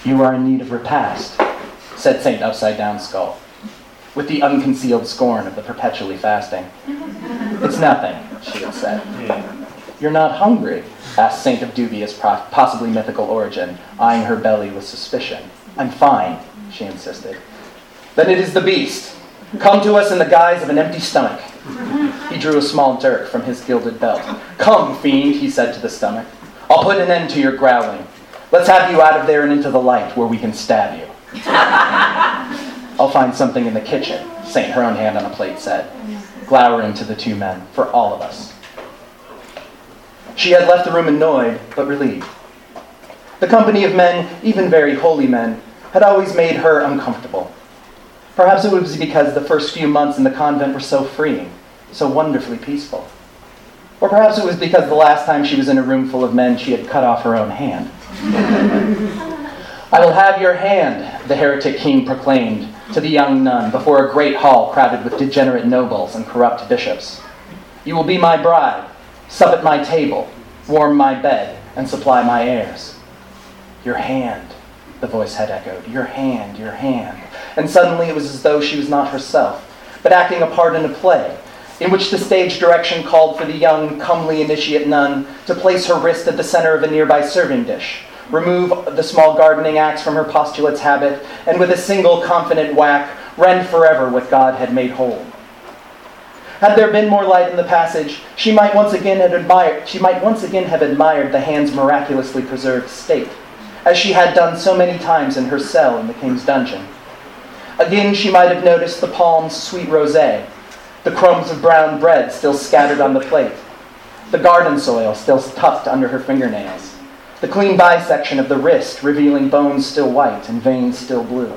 You 0.04 0.22
are 0.22 0.34
in 0.34 0.50
need 0.50 0.60
of 0.60 0.70
repast, 0.70 1.40
said 1.96 2.22
Saint 2.22 2.42
Upside 2.42 2.76
Down 2.76 2.98
Skull, 3.00 3.38
with 4.16 4.26
the 4.26 4.42
unconcealed 4.42 5.06
scorn 5.06 5.46
of 5.46 5.54
the 5.54 5.62
perpetually 5.62 6.16
fasting. 6.16 6.64
It's 7.62 7.78
nothing, 7.78 8.16
she 8.42 8.64
had 8.64 8.74
said. 8.74 9.66
You're 10.00 10.10
not 10.10 10.32
hungry, 10.32 10.82
asked 11.16 11.44
Saint 11.44 11.62
of 11.62 11.74
dubious, 11.74 12.18
possibly 12.18 12.90
mythical 12.90 13.26
origin, 13.26 13.78
eyeing 14.00 14.24
her 14.24 14.36
belly 14.36 14.70
with 14.70 14.84
suspicion. 14.84 15.44
I'm 15.76 15.90
fine, 15.90 16.38
she 16.72 16.84
insisted. 16.84 17.36
Then 18.14 18.30
it 18.30 18.38
is 18.38 18.54
the 18.54 18.62
beast. 18.62 19.14
Come 19.58 19.82
to 19.82 19.94
us 19.94 20.10
in 20.10 20.18
the 20.18 20.24
guise 20.24 20.62
of 20.62 20.70
an 20.70 20.78
empty 20.78 20.98
stomach. 20.98 21.40
He 22.30 22.38
drew 22.38 22.56
a 22.56 22.62
small 22.62 22.98
dirk 22.98 23.28
from 23.28 23.42
his 23.42 23.60
gilded 23.60 24.00
belt. 24.00 24.22
Come, 24.58 24.98
fiend, 24.98 25.36
he 25.36 25.50
said 25.50 25.72
to 25.74 25.80
the 25.80 25.90
stomach. 25.90 26.26
I'll 26.68 26.82
put 26.82 26.98
an 26.98 27.10
end 27.10 27.30
to 27.30 27.40
your 27.40 27.56
growling. 27.56 28.06
Let's 28.50 28.68
have 28.68 28.90
you 28.90 29.02
out 29.02 29.20
of 29.20 29.26
there 29.26 29.42
and 29.44 29.52
into 29.52 29.70
the 29.70 29.80
light 29.80 30.16
where 30.16 30.26
we 30.26 30.38
can 30.38 30.52
stab 30.52 30.98
you. 30.98 31.06
I'll 32.98 33.10
find 33.10 33.34
something 33.34 33.66
in 33.66 33.74
the 33.74 33.80
kitchen, 33.80 34.26
Saint 34.44 34.72
her 34.72 34.82
own 34.82 34.96
hand 34.96 35.18
on 35.18 35.30
a 35.30 35.34
plate 35.34 35.58
said, 35.58 35.90
glowering 36.46 36.94
to 36.94 37.04
the 37.04 37.16
two 37.16 37.34
men, 37.34 37.66
for 37.72 37.90
all 37.90 38.14
of 38.14 38.22
us. 38.22 38.54
She 40.34 40.50
had 40.50 40.68
left 40.68 40.86
the 40.86 40.92
room 40.92 41.08
annoyed, 41.08 41.60
but 41.74 41.86
relieved. 41.86 42.28
The 43.40 43.46
company 43.46 43.84
of 43.84 43.94
men, 43.94 44.34
even 44.42 44.70
very 44.70 44.94
holy 44.94 45.26
men, 45.26 45.60
had 45.92 46.02
always 46.02 46.34
made 46.34 46.56
her 46.56 46.80
uncomfortable. 46.80 47.52
Perhaps 48.34 48.64
it 48.64 48.72
was 48.72 48.96
because 48.96 49.34
the 49.34 49.40
first 49.40 49.74
few 49.74 49.88
months 49.88 50.16
in 50.18 50.24
the 50.24 50.30
convent 50.30 50.72
were 50.72 50.80
so 50.80 51.04
freeing, 51.04 51.50
so 51.92 52.08
wonderfully 52.08 52.58
peaceful. 52.58 53.08
Or 54.00 54.08
perhaps 54.08 54.38
it 54.38 54.44
was 54.44 54.56
because 54.56 54.88
the 54.88 54.94
last 54.94 55.26
time 55.26 55.44
she 55.44 55.56
was 55.56 55.68
in 55.68 55.78
a 55.78 55.82
room 55.82 56.08
full 56.08 56.24
of 56.24 56.34
men, 56.34 56.58
she 56.58 56.72
had 56.72 56.88
cut 56.88 57.04
off 57.04 57.22
her 57.22 57.34
own 57.34 57.50
hand. 57.50 57.90
I 59.92 60.00
will 60.00 60.12
have 60.12 60.40
your 60.40 60.54
hand, 60.54 61.28
the 61.28 61.36
heretic 61.36 61.78
king 61.78 62.04
proclaimed 62.04 62.74
to 62.92 63.00
the 63.00 63.08
young 63.08 63.44
nun 63.44 63.70
before 63.70 64.06
a 64.06 64.12
great 64.12 64.36
hall 64.36 64.72
crowded 64.72 65.04
with 65.04 65.18
degenerate 65.18 65.66
nobles 65.66 66.14
and 66.14 66.26
corrupt 66.26 66.68
bishops. 66.68 67.20
You 67.84 67.94
will 67.94 68.04
be 68.04 68.18
my 68.18 68.36
bride, 68.36 68.88
sup 69.28 69.56
at 69.56 69.64
my 69.64 69.82
table, 69.82 70.28
warm 70.68 70.96
my 70.96 71.14
bed, 71.14 71.60
and 71.76 71.88
supply 71.88 72.22
my 72.22 72.48
heirs. 72.48 72.98
Your 73.84 73.96
hand, 73.96 74.54
the 75.00 75.06
voice 75.06 75.34
had 75.34 75.50
echoed. 75.50 75.86
Your 75.88 76.04
hand, 76.04 76.58
your 76.58 76.72
hand. 76.72 77.22
And 77.56 77.68
suddenly 77.68 78.06
it 78.06 78.14
was 78.14 78.26
as 78.26 78.42
though 78.42 78.60
she 78.60 78.76
was 78.78 78.88
not 78.88 79.10
herself, 79.10 79.62
but 80.02 80.12
acting 80.12 80.42
a 80.42 80.46
part 80.48 80.74
in 80.74 80.84
a 80.84 80.94
play, 80.94 81.38
in 81.80 81.90
which 81.90 82.10
the 82.10 82.18
stage 82.18 82.58
direction 82.58 83.04
called 83.04 83.38
for 83.38 83.44
the 83.44 83.56
young, 83.56 83.98
comely 84.00 84.40
initiate 84.40 84.88
nun 84.88 85.26
to 85.46 85.54
place 85.54 85.86
her 85.86 85.98
wrist 85.98 86.26
at 86.26 86.36
the 86.36 86.44
center 86.44 86.74
of 86.74 86.82
a 86.82 86.90
nearby 86.90 87.24
serving 87.24 87.64
dish, 87.64 88.04
remove 88.30 88.96
the 88.96 89.02
small 89.02 89.36
gardening 89.36 89.78
axe 89.78 90.02
from 90.02 90.14
her 90.14 90.24
postulate's 90.24 90.80
habit, 90.80 91.24
and 91.46 91.60
with 91.60 91.70
a 91.70 91.76
single 91.76 92.22
confident 92.22 92.74
whack, 92.74 93.10
rend 93.36 93.68
forever 93.68 94.08
what 94.08 94.30
God 94.30 94.54
had 94.54 94.74
made 94.74 94.90
whole. 94.90 95.24
Had 96.60 96.76
there 96.76 96.90
been 96.90 97.10
more 97.10 97.24
light 97.24 97.50
in 97.50 97.56
the 97.56 97.64
passage, 97.64 98.20
she 98.34 98.50
might 98.50 98.74
once 98.74 98.94
again 98.94 99.18
have 99.18 99.34
admired, 99.34 99.86
she 99.86 99.98
might 99.98 100.22
once 100.22 100.42
again 100.42 100.64
have 100.64 100.80
admired 100.80 101.30
the 101.30 101.40
hand's 101.40 101.74
miraculously 101.74 102.42
preserved 102.42 102.88
state, 102.88 103.28
as 103.84 103.98
she 103.98 104.12
had 104.12 104.34
done 104.34 104.56
so 104.56 104.76
many 104.76 104.98
times 104.98 105.36
in 105.36 105.44
her 105.44 105.58
cell 105.58 105.98
in 105.98 106.06
the 106.06 106.14
king's 106.14 106.46
dungeon. 106.46 106.86
Again, 107.78 108.14
she 108.14 108.30
might 108.30 108.50
have 108.50 108.64
noticed 108.64 109.02
the 109.02 109.08
palm's 109.08 109.54
sweet 109.54 109.88
rosé, 109.88 110.48
the 111.04 111.12
crumbs 111.12 111.50
of 111.50 111.60
brown 111.60 112.00
bread 112.00 112.32
still 112.32 112.54
scattered 112.54 113.00
on 113.00 113.12
the 113.12 113.20
plate, 113.20 113.52
the 114.30 114.38
garden 114.38 114.80
soil 114.80 115.14
still 115.14 115.40
tucked 115.40 115.86
under 115.86 116.08
her 116.08 116.18
fingernails, 116.18 116.95
the 117.40 117.48
clean 117.48 117.76
bisection 117.76 118.38
of 118.38 118.48
the 118.48 118.56
wrist 118.56 119.02
revealing 119.02 119.48
bones 119.48 119.86
still 119.86 120.10
white 120.10 120.48
and 120.48 120.62
veins 120.62 120.98
still 120.98 121.22
blue, 121.22 121.52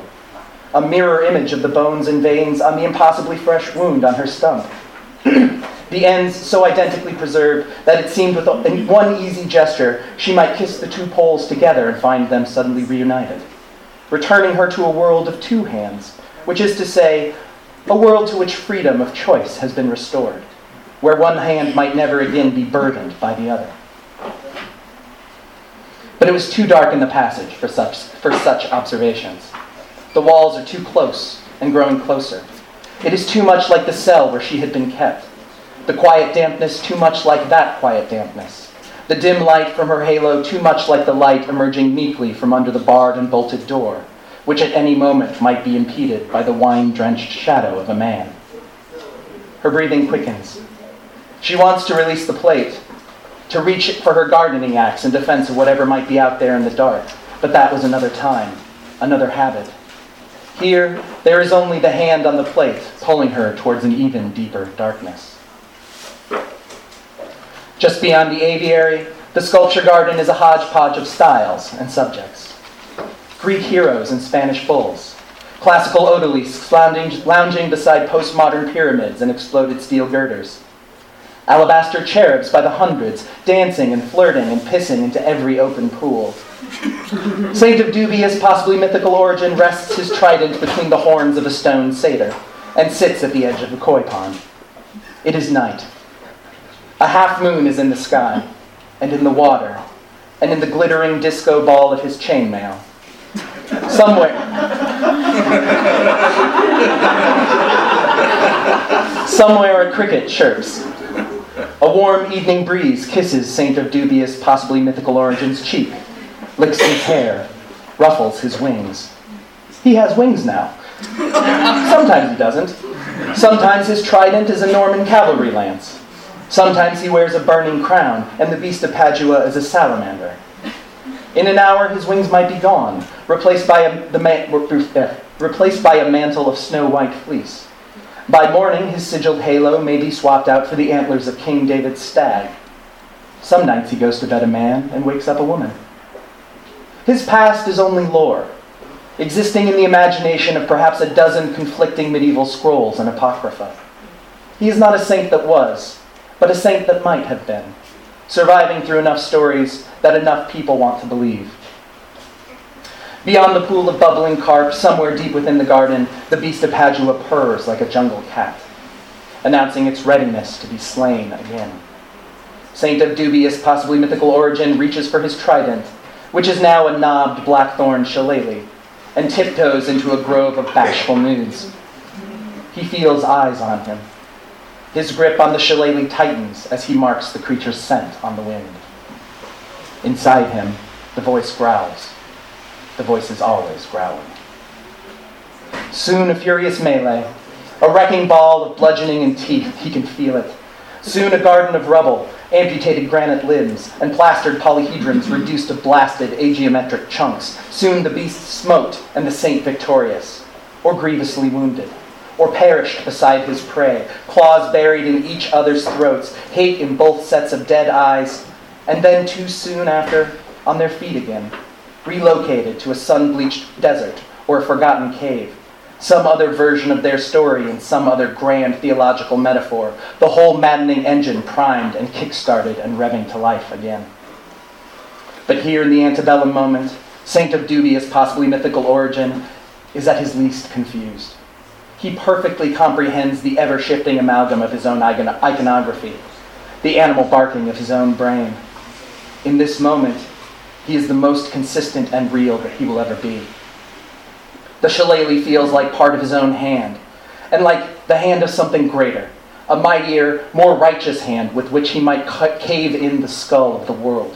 a 0.74 0.82
mirror 0.82 1.24
image 1.24 1.54
of 1.54 1.62
the 1.62 1.70
bones 1.70 2.08
and 2.08 2.22
veins 2.22 2.60
on 2.60 2.76
the 2.76 2.84
impossibly 2.84 3.38
fresh 3.38 3.74
wound 3.76 4.04
on 4.04 4.16
her 4.16 4.28
stump. 4.28 4.70
the 5.24 6.06
ends 6.06 6.36
so 6.36 6.66
identically 6.66 7.14
preserved 7.14 7.74
that 7.86 8.04
it 8.04 8.10
seemed 8.10 8.36
with 8.36 8.48
one 8.88 9.16
easy 9.16 9.48
gesture 9.48 10.04
she 10.18 10.34
might 10.34 10.58
kiss 10.58 10.80
the 10.80 10.88
two 10.88 11.08
poles 11.08 11.48
together 11.48 11.90
and 11.90 12.02
find 12.02 12.30
them 12.30 12.46
suddenly 12.46 12.84
reunited, 12.84 13.42
returning 14.10 14.56
her 14.56 14.70
to 14.70 14.84
a 14.84 14.92
world 14.92 15.28
of 15.28 15.40
two 15.40 15.64
hands, 15.64 16.18
which 16.46 16.60
is 16.60 16.76
to 16.76 16.86
say, 16.86 17.34
a 17.88 17.96
world 17.96 18.28
to 18.28 18.38
which 18.38 18.56
freedom 18.56 19.00
of 19.00 19.14
choice 19.14 19.58
has 19.58 19.74
been 19.74 19.90
restored, 19.90 20.42
where 21.00 21.16
one 21.16 21.38
hand 21.38 21.74
might 21.74 21.96
never 21.96 22.20
again 22.20 22.54
be 22.54 22.66
burdened 22.66 23.18
by 23.20 23.34
the 23.34 23.50
other. 23.50 23.72
But 26.20 26.28
it 26.28 26.34
was 26.34 26.52
too 26.52 26.68
dark 26.68 26.94
in 26.94 27.00
the 27.00 27.08
passage 27.08 27.54
for 27.54 27.70
such, 27.70 27.98
for 27.98 28.34
such 28.34 28.70
observations. 28.72 29.52
The 30.14 30.22
walls 30.22 30.58
are 30.58 30.66
too 30.66 30.84
close 30.84 31.42
and 31.62 31.72
growing 31.72 32.02
closer. 32.02 32.44
It 33.06 33.14
is 33.14 33.26
too 33.26 33.42
much 33.42 33.70
like 33.70 33.86
the 33.86 33.94
cell 33.94 34.30
where 34.30 34.42
she 34.42 34.58
had 34.58 34.74
been 34.74 34.92
kept. 34.92 35.26
The 35.88 35.94
quiet 35.94 36.36
dampness 36.36 36.82
too 36.82 36.98
much 36.98 37.26
like 37.26 37.48
that 37.50 37.80
quiet 37.80 38.10
dampness. 38.10 38.74
The 39.08 39.16
dim 39.16 39.44
light 39.44 39.70
from 39.70 39.88
her 39.88 40.04
halo 40.04 40.44
too 40.44 40.62
much 40.62 40.90
like 40.90 41.06
the 41.06 41.14
light 41.14 41.48
emerging 41.48 41.96
meekly 41.96 42.34
from 42.34 42.54
under 42.54 42.70
the 42.70 42.80
barred 42.80 43.18
and 43.18 43.32
bolted 43.32 43.66
door, 43.66 44.04
which 44.46 44.62
at 44.62 44.74
any 44.74 44.96
moment 44.96 45.42
might 45.42 45.64
be 45.64 45.78
impeded 45.78 46.32
by 46.32 46.44
the 46.44 46.54
wine 46.54 46.92
drenched 46.92 47.32
shadow 47.32 47.80
of 47.80 47.90
a 47.90 47.96
man. 47.96 48.32
Her 49.62 49.72
breathing 49.72 50.08
quickens. 50.08 50.62
She 51.42 51.56
wants 51.56 51.86
to 51.86 51.96
release 51.96 52.28
the 52.28 52.34
plate, 52.34 52.80
to 53.50 53.62
reach 53.62 54.00
for 54.02 54.14
her 54.14 54.28
gardening 54.28 54.78
axe 54.78 55.06
in 55.06 55.12
defense 55.12 55.50
of 55.50 55.58
whatever 55.58 55.86
might 55.86 56.08
be 56.08 56.20
out 56.20 56.40
there 56.40 56.56
in 56.56 56.64
the 56.64 56.70
dark. 56.70 57.04
But 57.42 57.54
that 57.54 57.74
was 57.74 57.84
another 57.84 58.10
time, 58.10 58.56
another 59.02 59.30
habit. 59.30 59.72
Here, 60.60 61.02
there 61.24 61.42
is 61.42 61.52
only 61.52 61.80
the 61.80 61.92
hand 61.92 62.26
on 62.26 62.36
the 62.36 62.44
plate 62.44 62.82
pulling 63.02 63.30
her 63.30 63.56
towards 63.56 63.84
an 63.84 63.94
even 63.94 64.32
deeper 64.34 64.66
darkness. 64.78 65.40
Just 67.78 68.02
beyond 68.02 68.36
the 68.36 68.42
aviary, 68.42 69.08
the 69.34 69.42
sculpture 69.42 69.82
garden 69.82 70.20
is 70.20 70.28
a 70.28 70.34
hodgepodge 70.34 70.98
of 70.98 71.08
styles 71.08 71.74
and 71.74 71.90
subjects. 71.90 72.60
Greek 73.40 73.62
heroes 73.62 74.12
and 74.12 74.22
Spanish 74.22 74.68
bulls, 74.68 75.16
classical 75.62 76.08
odalisques 76.08 76.72
lounging, 76.72 77.24
lounging 77.24 77.70
beside 77.70 78.10
postmodern 78.10 78.74
pyramids 78.74 79.22
and 79.22 79.32
exploded 79.32 79.82
steel 79.82 80.10
girders, 80.10 80.62
alabaster 81.50 82.06
cherubs 82.06 82.50
by 82.50 82.62
the 82.62 82.70
hundreds, 82.70 83.28
dancing 83.44 83.92
and 83.92 84.04
flirting 84.04 84.48
and 84.50 84.62
pissing 84.62 85.04
into 85.04 85.22
every 85.28 85.60
open 85.60 85.90
pool. 85.90 86.32
Saint 87.54 87.82
of 87.82 87.92
dubious, 87.92 88.40
possibly 88.40 88.78
mythical 88.78 89.16
origin, 89.16 89.58
rests 89.58 89.96
his 89.96 90.16
trident 90.16 90.62
between 90.62 90.90
the 90.90 90.98
horns 90.98 91.36
of 91.36 91.46
a 91.46 91.50
stone 91.50 91.92
satyr 91.92 92.34
and 92.78 92.92
sits 92.92 93.24
at 93.24 93.34
the 93.34 93.46
edge 93.46 93.62
of 93.64 93.72
the 93.72 93.78
koi 93.78 94.04
pond. 94.04 94.40
It 95.26 95.36
is 95.36 95.52
night. 95.52 95.86
A 97.02 97.08
half 97.08 97.42
moon 97.42 97.66
is 97.66 97.80
in 97.80 97.90
the 97.90 97.96
sky, 97.96 98.48
and 99.02 99.12
in 99.12 99.24
the 99.24 99.32
water, 99.32 99.82
and 100.42 100.52
in 100.52 100.60
the 100.60 100.68
glittering 100.68 101.20
disco 101.20 101.66
ball 101.66 101.92
of 101.92 102.04
his 102.04 102.18
chainmail. 102.18 102.80
Somewhere. 103.90 104.38
Somewhere 109.28 109.90
a 109.90 109.92
cricket 109.92 110.30
chirps, 110.30 110.86
a 111.82 111.90
warm 111.90 112.32
evening 112.32 112.66
breeze 112.66 113.08
kisses 113.08 113.50
Saint 113.54 113.78
of 113.78 113.92
dubious, 113.92 114.42
possibly 114.42 114.82
mythical 114.82 115.18
origin's 115.18 115.66
cheek, 115.66 115.94
licks 116.58 116.80
his 116.80 117.04
hair, 117.04 117.48
ruffles 117.98 118.42
his 118.42 118.60
wings. 118.60 119.14
He 119.84 119.96
has 119.96 120.18
wings 120.18 120.46
now. 120.46 120.76
Sometimes 121.02 122.32
he 122.32 122.38
doesn't. 122.38 122.70
Sometimes 123.36 123.88
his 123.88 124.04
trident 124.04 124.50
is 124.50 124.62
a 124.62 124.72
Norman 124.72 125.06
cavalry 125.06 125.52
lance. 125.52 126.04
Sometimes 126.50 127.02
he 127.02 127.10
wears 127.10 127.34
a 127.34 127.40
burning 127.40 127.84
crown, 127.84 128.30
and 128.40 128.52
the 128.52 128.58
beast 128.58 128.84
of 128.84 128.92
Padua 128.92 129.46
is 129.46 129.56
a 129.56 129.62
salamander. 129.62 130.36
In 131.36 131.48
an 131.48 131.60
hour, 131.60 131.88
his 131.88 132.06
wings 132.06 132.30
might 132.30 132.50
be 132.50 132.60
gone, 132.60 133.06
replaced 133.28 133.68
by 133.68 133.82
a, 133.82 134.10
the 134.10 134.20
man, 134.20 134.54
uh, 134.54 135.16
replaced 135.38 135.84
by 135.84 135.98
a 135.98 136.12
mantle 136.12 136.50
of 136.50 136.58
snow 136.58 136.90
white 136.90 137.14
fleece. 137.14 137.69
By 138.30 138.52
morning, 138.52 138.90
his 138.90 139.08
sigiled 139.08 139.42
halo 139.42 139.82
may 139.82 139.98
be 139.98 140.12
swapped 140.12 140.48
out 140.48 140.68
for 140.68 140.76
the 140.76 140.92
antlers 140.92 141.28
of 141.28 141.40
King 141.40 141.66
David's 141.66 142.00
stag. 142.00 142.56
Some 143.42 143.66
nights 143.66 143.90
he 143.90 143.98
goes 143.98 144.20
to 144.20 144.28
bed 144.28 144.44
a 144.44 144.48
man 144.48 144.92
and 144.92 145.04
wakes 145.04 145.28
up 145.28 145.40
a 145.40 145.44
woman. 145.44 145.72
His 147.08 147.26
past 147.26 147.68
is 147.68 147.80
only 147.80 148.06
lore, 148.06 148.48
existing 149.18 149.68
in 149.68 149.76
the 149.76 149.84
imagination 149.84 150.58
of 150.58 150.68
perhaps 150.68 151.02
a 151.02 151.12
dozen 151.12 151.56
conflicting 151.56 152.12
medieval 152.12 152.46
scrolls 152.46 153.00
and 153.00 153.10
apocrypha. 153.10 153.76
He 154.60 154.70
is 154.70 154.78
not 154.78 154.94
a 154.94 155.04
saint 155.04 155.32
that 155.32 155.48
was, 155.48 156.00
but 156.40 156.52
a 156.52 156.56
saint 156.56 156.86
that 156.86 157.04
might 157.04 157.26
have 157.26 157.48
been, 157.48 157.74
surviving 158.28 158.86
through 158.86 159.00
enough 159.00 159.20
stories 159.20 159.88
that 160.04 160.16
enough 160.16 160.52
people 160.52 160.78
want 160.78 161.02
to 161.02 161.08
believe. 161.08 161.52
Beyond 163.26 163.56
the 163.56 163.68
pool 163.68 163.90
of 163.90 164.00
bubbling 164.00 164.38
carp, 164.38 164.74
somewhere 164.74 165.16
deep 165.16 165.34
within 165.34 165.58
the 165.58 165.66
garden, 165.66 166.08
the 166.30 166.38
beast 166.38 166.64
of 166.64 166.72
Padua 166.72 167.22
purrs 167.26 167.68
like 167.68 167.82
a 167.82 167.90
jungle 167.90 168.24
cat, 168.30 168.60
announcing 169.44 169.88
its 169.88 170.06
readiness 170.06 170.60
to 170.62 170.68
be 170.68 170.78
slain 170.78 171.34
again. 171.34 171.80
Saint 172.74 173.02
of 173.02 173.18
dubious, 173.18 173.62
possibly 173.62 174.00
mythical 174.00 174.30
origin, 174.30 174.78
reaches 174.78 175.10
for 175.10 175.22
his 175.22 175.38
trident, 175.38 175.86
which 176.32 176.48
is 176.48 176.62
now 176.62 176.88
a 176.88 176.98
knobbed 176.98 177.44
blackthorn 177.44 178.06
shillelagh, 178.06 178.66
and 179.18 179.30
tiptoes 179.30 179.90
into 179.90 180.14
a 180.14 180.24
grove 180.24 180.58
of 180.58 180.74
bashful 180.74 181.18
nudes. 181.18 181.74
He 182.74 182.86
feels 182.86 183.26
eyes 183.26 183.60
on 183.60 183.84
him. 183.84 184.00
His 184.94 185.12
grip 185.12 185.42
on 185.42 185.52
the 185.52 185.60
shillelagh 185.60 186.08
tightens 186.08 186.68
as 186.68 186.86
he 186.86 186.94
marks 186.94 187.34
the 187.34 187.40
creature's 187.40 187.80
scent 187.80 188.24
on 188.24 188.38
the 188.38 188.42
wind. 188.44 188.74
Inside 190.06 190.52
him, 190.52 190.74
the 191.16 191.22
voice 191.22 191.54
growls. 191.56 192.14
The 193.00 193.06
voice 193.06 193.32
is 193.32 193.42
always 193.42 193.86
growling. 193.86 194.26
Soon 195.94 196.32
a 196.32 196.36
furious 196.36 196.82
melee, 196.82 197.34
a 197.82 197.90
wrecking 197.90 198.28
ball 198.28 198.66
of 198.66 198.78
bludgeoning 198.78 199.24
and 199.24 199.38
teeth, 199.38 199.74
he 199.80 199.90
can 199.90 200.04
feel 200.04 200.36
it. 200.36 200.54
Soon 201.02 201.32
a 201.32 201.40
garden 201.40 201.78
of 201.78 201.88
rubble, 201.88 202.30
amputated 202.52 203.10
granite 203.10 203.46
limbs, 203.46 203.90
and 204.02 204.12
plastered 204.12 204.60
polyhedrons 204.60 205.32
reduced 205.32 205.70
to 205.70 205.76
blasted 205.76 206.32
ageometric 206.32 207.08
chunks. 207.08 207.58
Soon 207.74 208.04
the 208.04 208.10
beast 208.10 208.42
smote 208.42 209.02
and 209.16 209.26
the 209.26 209.32
saint 209.32 209.64
victorious, 209.64 210.46
or 210.84 210.94
grievously 210.94 211.48
wounded, 211.48 211.90
or 212.38 212.52
perished 212.52 213.06
beside 213.06 213.48
his 213.48 213.62
prey, 213.62 214.10
claws 214.28 214.74
buried 214.74 215.06
in 215.06 215.24
each 215.24 215.54
other's 215.54 215.88
throats, 215.88 216.36
hate 216.48 216.82
in 216.82 216.98
both 216.98 217.24
sets 217.24 217.54
of 217.54 217.66
dead 217.66 217.88
eyes, 217.88 218.46
and 218.88 219.02
then 219.02 219.26
too 219.26 219.48
soon 219.48 219.88
after, 219.88 220.38
on 220.68 220.78
their 220.78 220.90
feet 220.90 221.16
again, 221.16 221.50
relocated 222.10 222.80
to 222.80 222.92
a 222.92 222.96
sun 222.96 223.34
bleached 223.34 223.80
desert 223.80 224.22
or 224.48 224.60
a 224.60 224.66
forgotten 224.66 225.14
cave. 225.14 225.56
Some 226.00 226.26
other 226.26 226.52
version 226.52 226.92
of 226.92 227.04
their 227.04 227.18
story 227.18 227.70
in 227.70 227.80
some 227.80 228.08
other 228.08 228.34
grand 228.34 228.76
theological 228.78 229.38
metaphor, 229.38 229.94
the 230.20 230.30
whole 230.30 230.58
maddening 230.58 231.06
engine 231.06 231.44
primed 231.44 231.96
and 231.96 232.12
kick 232.14 232.34
started 232.34 232.80
and 232.80 232.98
revving 232.98 233.30
to 233.32 233.38
life 233.38 233.72
again. 233.72 234.10
But 235.46 235.64
here 235.64 235.84
in 235.84 235.90
the 235.90 236.04
antebellum 236.04 236.54
moment, 236.54 236.98
Saint 237.26 237.54
of 237.54 237.68
dubious, 237.68 238.10
possibly 238.10 238.48
mythical 238.48 238.86
origin, 238.86 239.44
is 239.94 240.08
at 240.08 240.20
his 240.20 240.36
least 240.36 240.72
confused. 240.72 241.36
He 242.00 242.16
perfectly 242.16 242.74
comprehends 242.74 243.42
the 243.42 243.60
ever 243.60 243.78
shifting 243.78 244.18
amalgam 244.18 244.62
of 244.62 244.72
his 244.72 244.86
own 244.86 245.04
iconography, 245.04 246.16
the 246.82 247.00
animal 247.00 247.26
barking 247.26 247.68
of 247.68 247.78
his 247.78 247.92
own 247.92 248.14
brain. 248.14 248.56
In 249.44 249.58
this 249.58 249.80
moment, 249.80 250.18
he 250.90 250.96
is 250.96 251.08
the 251.08 251.14
most 251.14 251.52
consistent 251.52 252.12
and 252.12 252.32
real 252.32 252.58
that 252.58 252.72
he 252.72 252.86
will 252.86 253.00
ever 253.00 253.14
be. 253.22 253.46
The 254.82 254.90
shillelagh 254.90 255.44
feels 255.44 255.72
like 255.72 255.94
part 255.94 256.16
of 256.16 256.22
his 256.22 256.34
own 256.34 256.54
hand, 256.54 256.98
and 257.52 257.64
like 257.64 258.08
the 258.08 258.18
hand 258.18 258.42
of 258.42 258.50
something 258.50 258.88
greater, 258.88 259.30
a 259.70 259.76
mightier, 259.76 260.48
more 260.52 260.76
righteous 260.76 261.22
hand 261.22 261.54
with 261.54 261.72
which 261.72 261.92
he 261.92 262.00
might 262.00 262.26
cave 262.60 262.96
in 262.96 263.22
the 263.22 263.28
skull 263.28 263.80
of 263.80 263.86
the 263.86 263.94
world. 263.94 264.36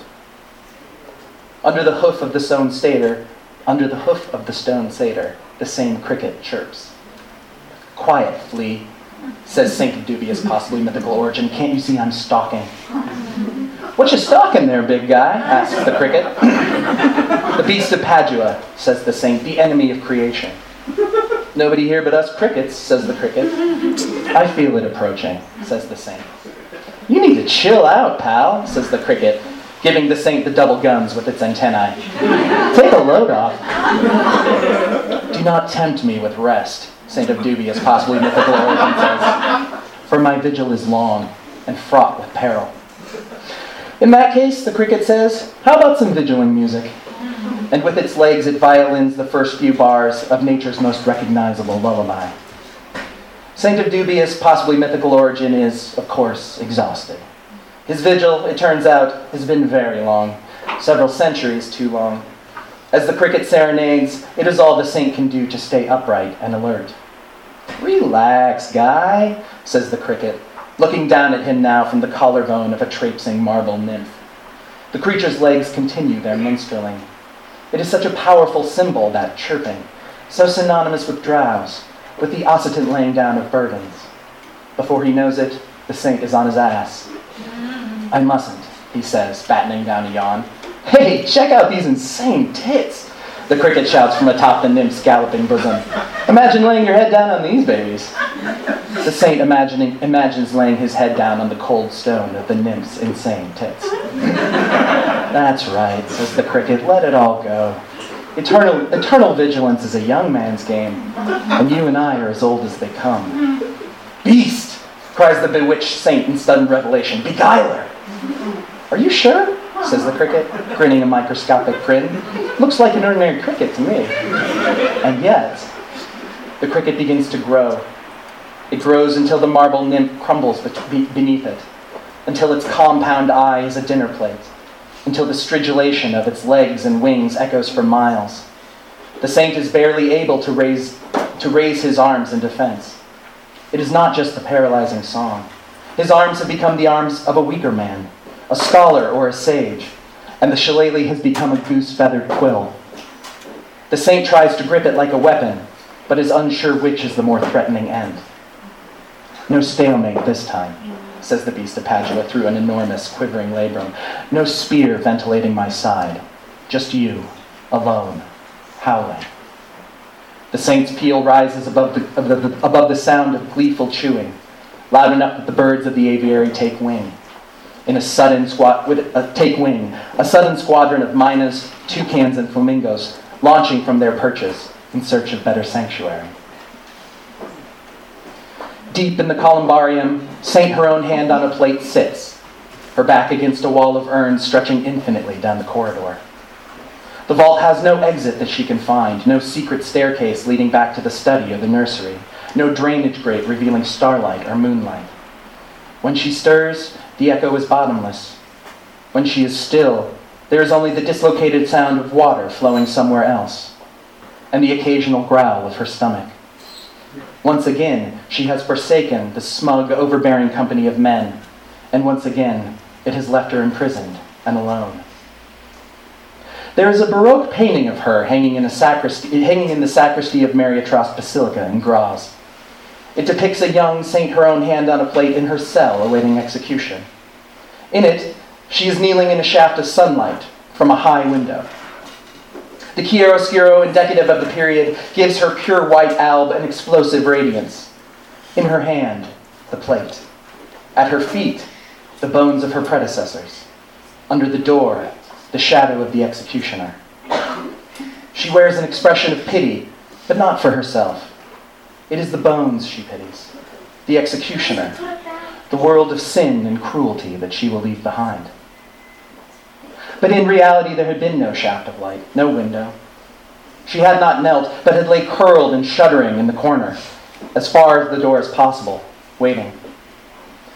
Under 1.63 1.83
the 1.83 2.01
hoof 2.01 2.21
of 2.21 2.33
the 2.33 2.39
stone 2.39 2.71
satyr, 2.71 3.25
under 3.65 3.87
the 3.87 4.01
hoof 4.01 4.31
of 4.31 4.45
the 4.45 4.53
stone 4.53 4.91
satyr, 4.91 5.35
the 5.57 5.65
same 5.65 6.01
cricket 6.01 6.43
chirps. 6.43 6.93
Quiet, 7.95 8.39
flea, 8.43 8.85
says 9.45 9.75
Saint 9.75 9.97
of 9.97 10.05
dubious, 10.05 10.45
possibly 10.45 10.83
mythical 10.83 11.13
origin. 11.13 11.49
Can't 11.49 11.73
you 11.73 11.79
see 11.79 11.97
I'm 11.97 12.11
stalking? 12.11 12.67
What 13.95 14.11
you 14.11 14.17
stalking 14.17 14.65
there, 14.65 14.81
big 14.81 15.07
guy? 15.07 15.33
asks 15.33 15.83
the 15.85 15.95
cricket. 15.95 16.23
the 17.57 17.63
beast 17.65 17.91
of 17.91 18.01
Padua, 18.01 18.61
says 18.75 19.03
the 19.03 19.13
saint, 19.13 19.43
the 19.43 19.59
enemy 19.59 19.91
of 19.91 20.01
creation. 20.01 20.51
Nobody 21.55 21.87
here 21.87 22.01
but 22.01 22.13
us 22.13 22.35
crickets, 22.35 22.75
says 22.75 23.05
the 23.05 23.13
cricket. 23.13 23.53
I 24.35 24.51
feel 24.55 24.77
it 24.77 24.85
approaching, 24.85 25.39
says 25.63 25.87
the 25.87 25.95
saint. 25.95 26.23
You 27.07 27.21
need 27.21 27.35
to 27.35 27.45
chill 27.45 27.85
out, 27.85 28.17
pal, 28.17 28.65
says 28.65 28.89
the 28.89 28.97
cricket, 28.97 29.41
giving 29.83 30.09
the 30.09 30.15
saint 30.15 30.45
the 30.45 30.51
double 30.51 30.81
guns 30.81 31.13
with 31.13 31.27
its 31.27 31.41
antennae. 31.43 31.95
Take 32.75 32.93
a 32.93 32.97
load 32.97 33.29
off. 33.29 33.59
Do 35.33 35.43
not 35.43 35.69
tempt 35.69 36.03
me 36.03 36.17
with 36.19 36.35
rest, 36.37 36.89
Saint 37.07 37.29
of 37.29 37.43
dubious, 37.43 37.79
possibly 37.83 38.19
mythical 38.19 38.55
origin 38.55 38.93
says, 38.97 39.83
for 40.07 40.19
my 40.19 40.39
vigil 40.39 40.73
is 40.73 40.87
long 40.87 41.31
and 41.67 41.77
fraught 41.77 42.19
with 42.19 42.33
peril. 42.33 42.73
In 44.03 44.11
that 44.11 44.33
case, 44.33 44.65
the 44.65 44.73
cricket 44.73 45.05
says, 45.05 45.53
how 45.63 45.75
about 45.75 45.97
some 45.97 46.13
vigiling 46.13 46.53
music? 46.53 46.91
And 47.71 47.81
with 47.85 47.97
its 47.97 48.17
legs, 48.17 48.47
it 48.47 48.59
violins 48.59 49.15
the 49.15 49.25
first 49.25 49.57
few 49.57 49.73
bars 49.73 50.25
of 50.29 50.43
nature's 50.43 50.81
most 50.81 51.07
recognizable 51.07 51.79
lullaby. 51.79 52.29
Saint 53.55 53.79
of 53.79 53.89
dubious, 53.89 54.37
possibly 54.37 54.75
mythical 54.75 55.13
origin 55.13 55.53
is, 55.53 55.97
of 55.97 56.09
course, 56.09 56.59
exhausted. 56.59 57.17
His 57.87 58.01
vigil, 58.01 58.45
it 58.45 58.57
turns 58.57 58.85
out, 58.85 59.29
has 59.29 59.47
been 59.47 59.69
very 59.69 60.01
long, 60.01 60.37
several 60.81 61.07
centuries 61.07 61.71
too 61.71 61.89
long. 61.89 62.25
As 62.91 63.07
the 63.07 63.15
cricket 63.15 63.47
serenades, 63.47 64.25
it 64.35 64.47
is 64.47 64.59
all 64.59 64.75
the 64.75 64.83
saint 64.83 65.15
can 65.15 65.29
do 65.29 65.47
to 65.47 65.57
stay 65.57 65.87
upright 65.87 66.37
and 66.41 66.53
alert. 66.53 66.93
Relax, 67.81 68.69
guy, 68.73 69.41
says 69.63 69.91
the 69.91 69.97
cricket, 69.97 70.41
looking 70.83 71.07
down 71.07 71.33
at 71.33 71.45
him 71.45 71.61
now 71.61 71.85
from 71.85 72.01
the 72.01 72.09
collarbone 72.09 72.73
of 72.73 72.81
a 72.81 72.89
traipsing 72.89 73.41
marble 73.41 73.77
nymph. 73.77 74.13
The 74.91 74.99
creature's 74.99 75.39
legs 75.39 75.71
continue 75.71 76.19
their 76.19 76.35
minstrelling. 76.35 77.01
It 77.71 77.79
is 77.79 77.87
such 77.87 78.05
a 78.05 78.09
powerful 78.09 78.65
symbol, 78.65 79.09
that 79.11 79.37
chirping, 79.37 79.81
so 80.29 80.45
synonymous 80.45 81.07
with 81.07 81.23
drowse, 81.23 81.85
with 82.19 82.31
the 82.31 82.43
occitan 82.43 82.91
laying 82.91 83.13
down 83.13 83.37
of 83.37 83.49
burdens. 83.49 83.95
Before 84.75 85.05
he 85.05 85.13
knows 85.13 85.39
it, 85.39 85.61
the 85.87 85.93
saint 85.93 86.21
is 86.21 86.33
on 86.33 86.47
his 86.47 86.57
ass. 86.57 87.09
Mm. 87.37 88.09
I 88.11 88.21
mustn't, 88.21 88.65
he 88.93 89.01
says, 89.01 89.47
battening 89.47 89.85
down 89.85 90.05
a 90.05 90.13
yawn. 90.13 90.43
Hey, 90.83 91.25
check 91.25 91.51
out 91.51 91.71
these 91.71 91.85
insane 91.85 92.51
tits! 92.51 93.09
The 93.49 93.57
cricket 93.59 93.87
shouts 93.87 94.17
from 94.17 94.29
atop 94.29 94.63
the 94.63 94.69
nymph's 94.69 95.01
galloping 95.03 95.45
bosom. 95.47 95.81
Imagine 96.29 96.63
laying 96.63 96.85
your 96.85 96.95
head 96.95 97.11
down 97.11 97.29
on 97.29 97.43
these 97.43 97.65
babies. 97.65 98.11
The 98.93 99.11
saint 99.11 99.41
imagining, 99.41 100.01
imagines 100.01 100.53
laying 100.53 100.77
his 100.77 100.93
head 100.93 101.17
down 101.17 101.41
on 101.41 101.49
the 101.49 101.55
cold 101.55 101.91
stone 101.91 102.35
of 102.35 102.47
the 102.47 102.55
nymph's 102.55 102.99
insane 102.99 103.51
tits. 103.55 103.89
That's 105.33 105.67
right, 105.67 106.07
says 106.09 106.35
the 106.35 106.43
cricket. 106.43 106.85
Let 106.85 107.03
it 107.03 107.13
all 107.13 107.43
go. 107.43 107.79
Eternal, 108.37 108.91
eternal 108.93 109.35
vigilance 109.35 109.83
is 109.83 109.95
a 109.95 110.01
young 110.01 110.31
man's 110.31 110.63
game, 110.63 110.93
and 111.15 111.69
you 111.69 111.87
and 111.87 111.97
I 111.97 112.19
are 112.19 112.29
as 112.29 112.41
old 112.41 112.61
as 112.61 112.77
they 112.77 112.89
come. 112.89 113.61
Beast! 114.23 114.79
cries 115.13 115.39
the 115.41 115.47
bewitched 115.47 115.99
saint 115.99 116.27
in 116.27 116.37
sudden 116.37 116.67
revelation. 116.67 117.21
Beguiler! 117.21 117.87
Are 118.89 118.97
you 118.97 119.09
sure? 119.09 119.57
Says 119.85 120.05
the 120.05 120.11
cricket, 120.11 120.49
grinning 120.75 121.03
a 121.03 121.05
microscopic 121.05 121.81
grin. 121.85 122.07
Looks 122.59 122.79
like 122.79 122.95
an 122.95 123.03
ordinary 123.03 123.41
cricket 123.41 123.75
to 123.75 123.81
me. 123.81 124.05
And 125.03 125.23
yet, 125.23 125.59
the 126.61 126.67
cricket 126.67 126.97
begins 126.97 127.29
to 127.29 127.37
grow. 127.37 127.83
It 128.71 128.79
grows 128.79 129.17
until 129.17 129.39
the 129.39 129.47
marble 129.47 129.85
nymph 129.85 130.19
crumbles 130.21 130.61
beneath 130.61 131.45
it, 131.45 131.59
until 132.25 132.53
its 132.53 132.67
compound 132.67 133.31
eye 133.31 133.65
is 133.65 133.77
a 133.77 133.85
dinner 133.85 134.11
plate, 134.17 134.39
until 135.05 135.25
the 135.25 135.33
stridulation 135.33 136.15
of 136.19 136.27
its 136.27 136.45
legs 136.45 136.85
and 136.85 137.01
wings 137.01 137.35
echoes 137.35 137.69
for 137.69 137.83
miles. 137.83 138.47
The 139.21 139.27
saint 139.27 139.57
is 139.57 139.71
barely 139.71 140.13
able 140.13 140.41
to 140.43 140.51
raise, 140.51 140.99
to 141.39 141.49
raise 141.49 141.83
his 141.83 141.99
arms 141.99 142.33
in 142.33 142.39
defense. 142.39 142.99
It 143.71 143.79
is 143.79 143.91
not 143.91 144.15
just 144.15 144.35
the 144.35 144.41
paralyzing 144.41 145.03
song. 145.03 145.49
His 145.97 146.09
arms 146.09 146.39
have 146.39 146.47
become 146.47 146.77
the 146.77 146.87
arms 146.87 147.25
of 147.25 147.37
a 147.37 147.41
weaker 147.41 147.71
man, 147.71 148.09
a 148.53 148.55
scholar 148.55 149.09
or 149.09 149.27
a 149.27 149.33
sage, 149.33 149.87
and 150.39 150.51
the 150.51 150.55
shillelagh 150.55 151.07
has 151.07 151.19
become 151.19 151.51
a 151.51 151.61
goose 151.67 151.91
feathered 151.97 152.29
quill. 152.29 152.71
The 153.89 153.97
saint 153.97 154.27
tries 154.27 154.55
to 154.57 154.63
grip 154.63 154.85
it 154.85 154.93
like 154.93 155.11
a 155.11 155.17
weapon, 155.17 155.65
but 156.07 156.19
is 156.19 156.29
unsure 156.29 156.77
which 156.77 157.03
is 157.03 157.15
the 157.15 157.23
more 157.23 157.41
threatening 157.49 157.89
end. 157.89 158.15
No 159.49 159.59
stalemate 159.59 160.23
this 160.25 160.45
time, 160.45 160.75
says 161.19 161.45
the 161.45 161.51
beast 161.51 161.79
of 161.79 161.85
Padua 161.85 162.25
through 162.25 162.45
an 162.45 162.55
enormous 162.55 163.11
quivering 163.11 163.49
labrum. 163.49 163.91
No 164.31 164.45
spear 164.45 164.99
ventilating 164.99 165.55
my 165.55 165.69
side. 165.69 166.21
Just 166.69 166.93
you, 166.93 167.23
alone, 167.71 168.21
howling. 168.81 169.25
The 170.51 170.59
saint's 170.59 170.95
peal 170.95 171.23
rises 171.23 171.65
above 171.65 171.95
the, 171.95 172.57
above 172.63 172.87
the 172.87 172.95
sound 172.95 173.35
of 173.35 173.51
gleeful 173.51 173.89
chewing, 173.89 174.31
loud 174.91 175.11
enough 175.11 175.37
that 175.37 175.47
the 175.47 175.51
birds 175.51 175.87
of 175.87 175.95
the 175.95 176.07
aviary 176.07 176.49
take 176.49 176.79
wing 176.79 177.13
in 177.87 177.97
a 177.97 178.01
sudden 178.01 178.47
squad 178.47 178.87
with 178.87 179.13
a 179.15 179.31
take 179.33 179.57
wing, 179.57 179.93
a 180.17 180.25
sudden 180.25 180.57
squadron 180.57 181.01
of 181.01 181.09
mynas, 181.09 181.71
toucans, 181.87 182.37
and 182.37 182.49
flamingos 182.49 183.19
launching 183.41 183.83
from 183.83 183.99
their 183.99 184.17
perches 184.17 184.71
in 184.93 185.01
search 185.01 185.33
of 185.33 185.43
better 185.43 185.63
sanctuary. 185.63 186.27
Deep 188.93 189.19
in 189.19 189.27
the 189.27 189.35
columbarium, 189.35 190.27
Saint 190.41 190.73
her 190.73 190.87
own 190.87 191.03
hand 191.03 191.31
on 191.31 191.51
a 191.51 191.55
plate 191.55 191.81
sits, 191.81 192.39
her 192.95 193.03
back 193.03 193.31
against 193.31 193.63
a 193.63 193.69
wall 193.69 193.97
of 193.97 194.07
urns 194.07 194.45
stretching 194.45 194.85
infinitely 194.85 195.35
down 195.37 195.57
the 195.57 195.63
corridor. 195.63 196.19
The 197.27 197.33
vault 197.33 197.61
has 197.61 197.83
no 197.83 198.01
exit 198.01 198.37
that 198.39 198.49
she 198.49 198.65
can 198.65 198.77
find, 198.77 199.25
no 199.25 199.39
secret 199.39 199.83
staircase 199.83 200.45
leading 200.45 200.69
back 200.69 200.93
to 200.95 201.01
the 201.01 201.09
study 201.09 201.53
or 201.53 201.57
the 201.57 201.67
nursery, 201.67 202.19
no 202.55 202.73
drainage 202.73 203.23
grate 203.23 203.47
revealing 203.47 203.83
starlight 203.83 204.47
or 204.47 204.55
moonlight. 204.55 205.05
When 206.01 206.15
she 206.15 206.31
stirs, 206.31 206.97
the 207.17 207.31
echo 207.31 207.55
is 207.55 207.65
bottomless. 207.65 208.35
When 209.11 209.25
she 209.25 209.43
is 209.43 209.59
still, 209.59 210.13
there 210.49 210.61
is 210.61 210.71
only 210.71 210.91
the 210.91 211.01
dislocated 211.01 211.67
sound 211.67 211.99
of 211.99 212.13
water 212.13 212.49
flowing 212.49 212.85
somewhere 212.85 213.23
else, 213.23 213.75
and 214.51 214.63
the 214.63 214.71
occasional 214.71 215.23
growl 215.23 215.65
of 215.67 215.77
her 215.77 215.85
stomach. 215.85 216.29
Once 217.43 217.67
again, 217.67 218.19
she 218.29 218.43
has 218.43 218.65
forsaken 218.65 219.33
the 219.33 219.41
smug, 219.41 219.91
overbearing 219.91 220.49
company 220.49 220.87
of 220.87 220.97
men, 220.97 221.41
and 221.91 222.05
once 222.05 222.25
again, 222.25 222.77
it 223.05 223.13
has 223.13 223.29
left 223.29 223.51
her 223.51 223.61
imprisoned 223.61 224.17
and 224.45 224.57
alone. 224.57 225.03
There 226.75 226.89
is 226.89 227.01
a 227.01 227.05
Baroque 227.05 227.51
painting 227.51 227.87
of 227.87 227.99
her 227.99 228.25
hanging 228.25 228.55
in, 228.55 228.67
sacristy, 228.69 229.43
hanging 229.43 229.69
in 229.69 229.79
the 229.79 229.87
sacristy 229.87 230.43
of 230.43 230.51
Mariatrost 230.51 231.15
Basilica 231.15 231.67
in 231.67 231.79
Graz. 231.79 232.32
It 233.15 233.25
depicts 233.25 233.61
a 233.61 233.71
young 233.71 234.03
Saint 234.03 234.31
her 234.31 234.45
own 234.45 234.63
hand 234.63 234.89
on 234.89 234.99
a 234.99 235.05
plate 235.05 235.35
in 235.35 235.45
her 235.45 235.59
cell 235.59 236.01
awaiting 236.03 236.37
execution. 236.37 237.03
In 237.91 238.05
it, 238.05 238.35
she 238.69 238.87
is 238.87 238.99
kneeling 238.99 239.29
in 239.29 239.39
a 239.39 239.43
shaft 239.43 239.77
of 239.77 239.85
sunlight 239.85 240.43
from 240.73 240.89
a 240.89 240.95
high 240.95 241.29
window. 241.29 241.67
The 242.95 243.03
chiaroscuro 243.03 243.85
indicative 243.85 244.29
of 244.29 244.43
the 244.43 244.51
period 244.51 244.97
gives 245.13 245.39
her 245.39 245.55
pure 245.55 245.87
white 245.87 246.11
alb 246.13 246.51
an 246.51 246.63
explosive 246.63 247.25
radiance. 247.25 247.91
In 248.55 248.65
her 248.65 248.81
hand, 248.81 249.27
the 249.71 249.77
plate. 249.77 250.21
At 250.95 251.11
her 251.11 251.19
feet, 251.19 251.65
the 252.19 252.27
bones 252.27 252.63
of 252.63 252.73
her 252.73 252.83
predecessors. 252.83 253.65
Under 254.29 254.47
the 254.47 254.59
door, 254.59 255.11
the 255.51 255.59
shadow 255.59 256.01
of 256.01 256.13
the 256.13 256.23
executioner. 256.23 256.95
She 258.33 258.49
wears 258.49 258.77
an 258.77 258.83
expression 258.83 259.33
of 259.33 259.45
pity, 259.45 259.89
but 260.27 260.37
not 260.37 260.61
for 260.61 260.71
herself. 260.71 261.32
It 262.09 262.19
is 262.19 262.31
the 262.31 262.37
bones 262.37 262.85
she 262.85 263.03
pities, 263.03 263.51
the 264.05 264.17
executioner, 264.17 264.93
the 265.69 265.77
world 265.77 266.11
of 266.11 266.21
sin 266.21 266.65
and 266.65 266.81
cruelty 266.81 267.35
that 267.37 267.53
she 267.53 267.69
will 267.69 267.81
leave 267.81 268.03
behind. 268.03 268.49
But 270.19 270.31
in 270.31 270.47
reality, 270.47 270.95
there 270.95 271.05
had 271.05 271.19
been 271.19 271.39
no 271.39 271.53
shaft 271.53 271.87
of 271.87 271.99
light, 271.99 272.23
no 272.35 272.49
window. 272.49 272.93
She 273.85 273.99
had 273.99 274.19
not 274.19 274.43
knelt, 274.43 274.71
but 274.83 274.93
had 274.93 275.07
lay 275.07 275.25
curled 275.25 275.73
and 275.73 275.85
shuddering 275.85 276.39
in 276.39 276.47
the 276.47 276.53
corner, 276.53 276.97
as 277.55 277.71
far 277.71 278.01
as 278.01 278.09
the 278.09 278.21
door 278.21 278.39
as 278.39 278.51
possible, 278.51 279.03
waiting. 279.39 279.71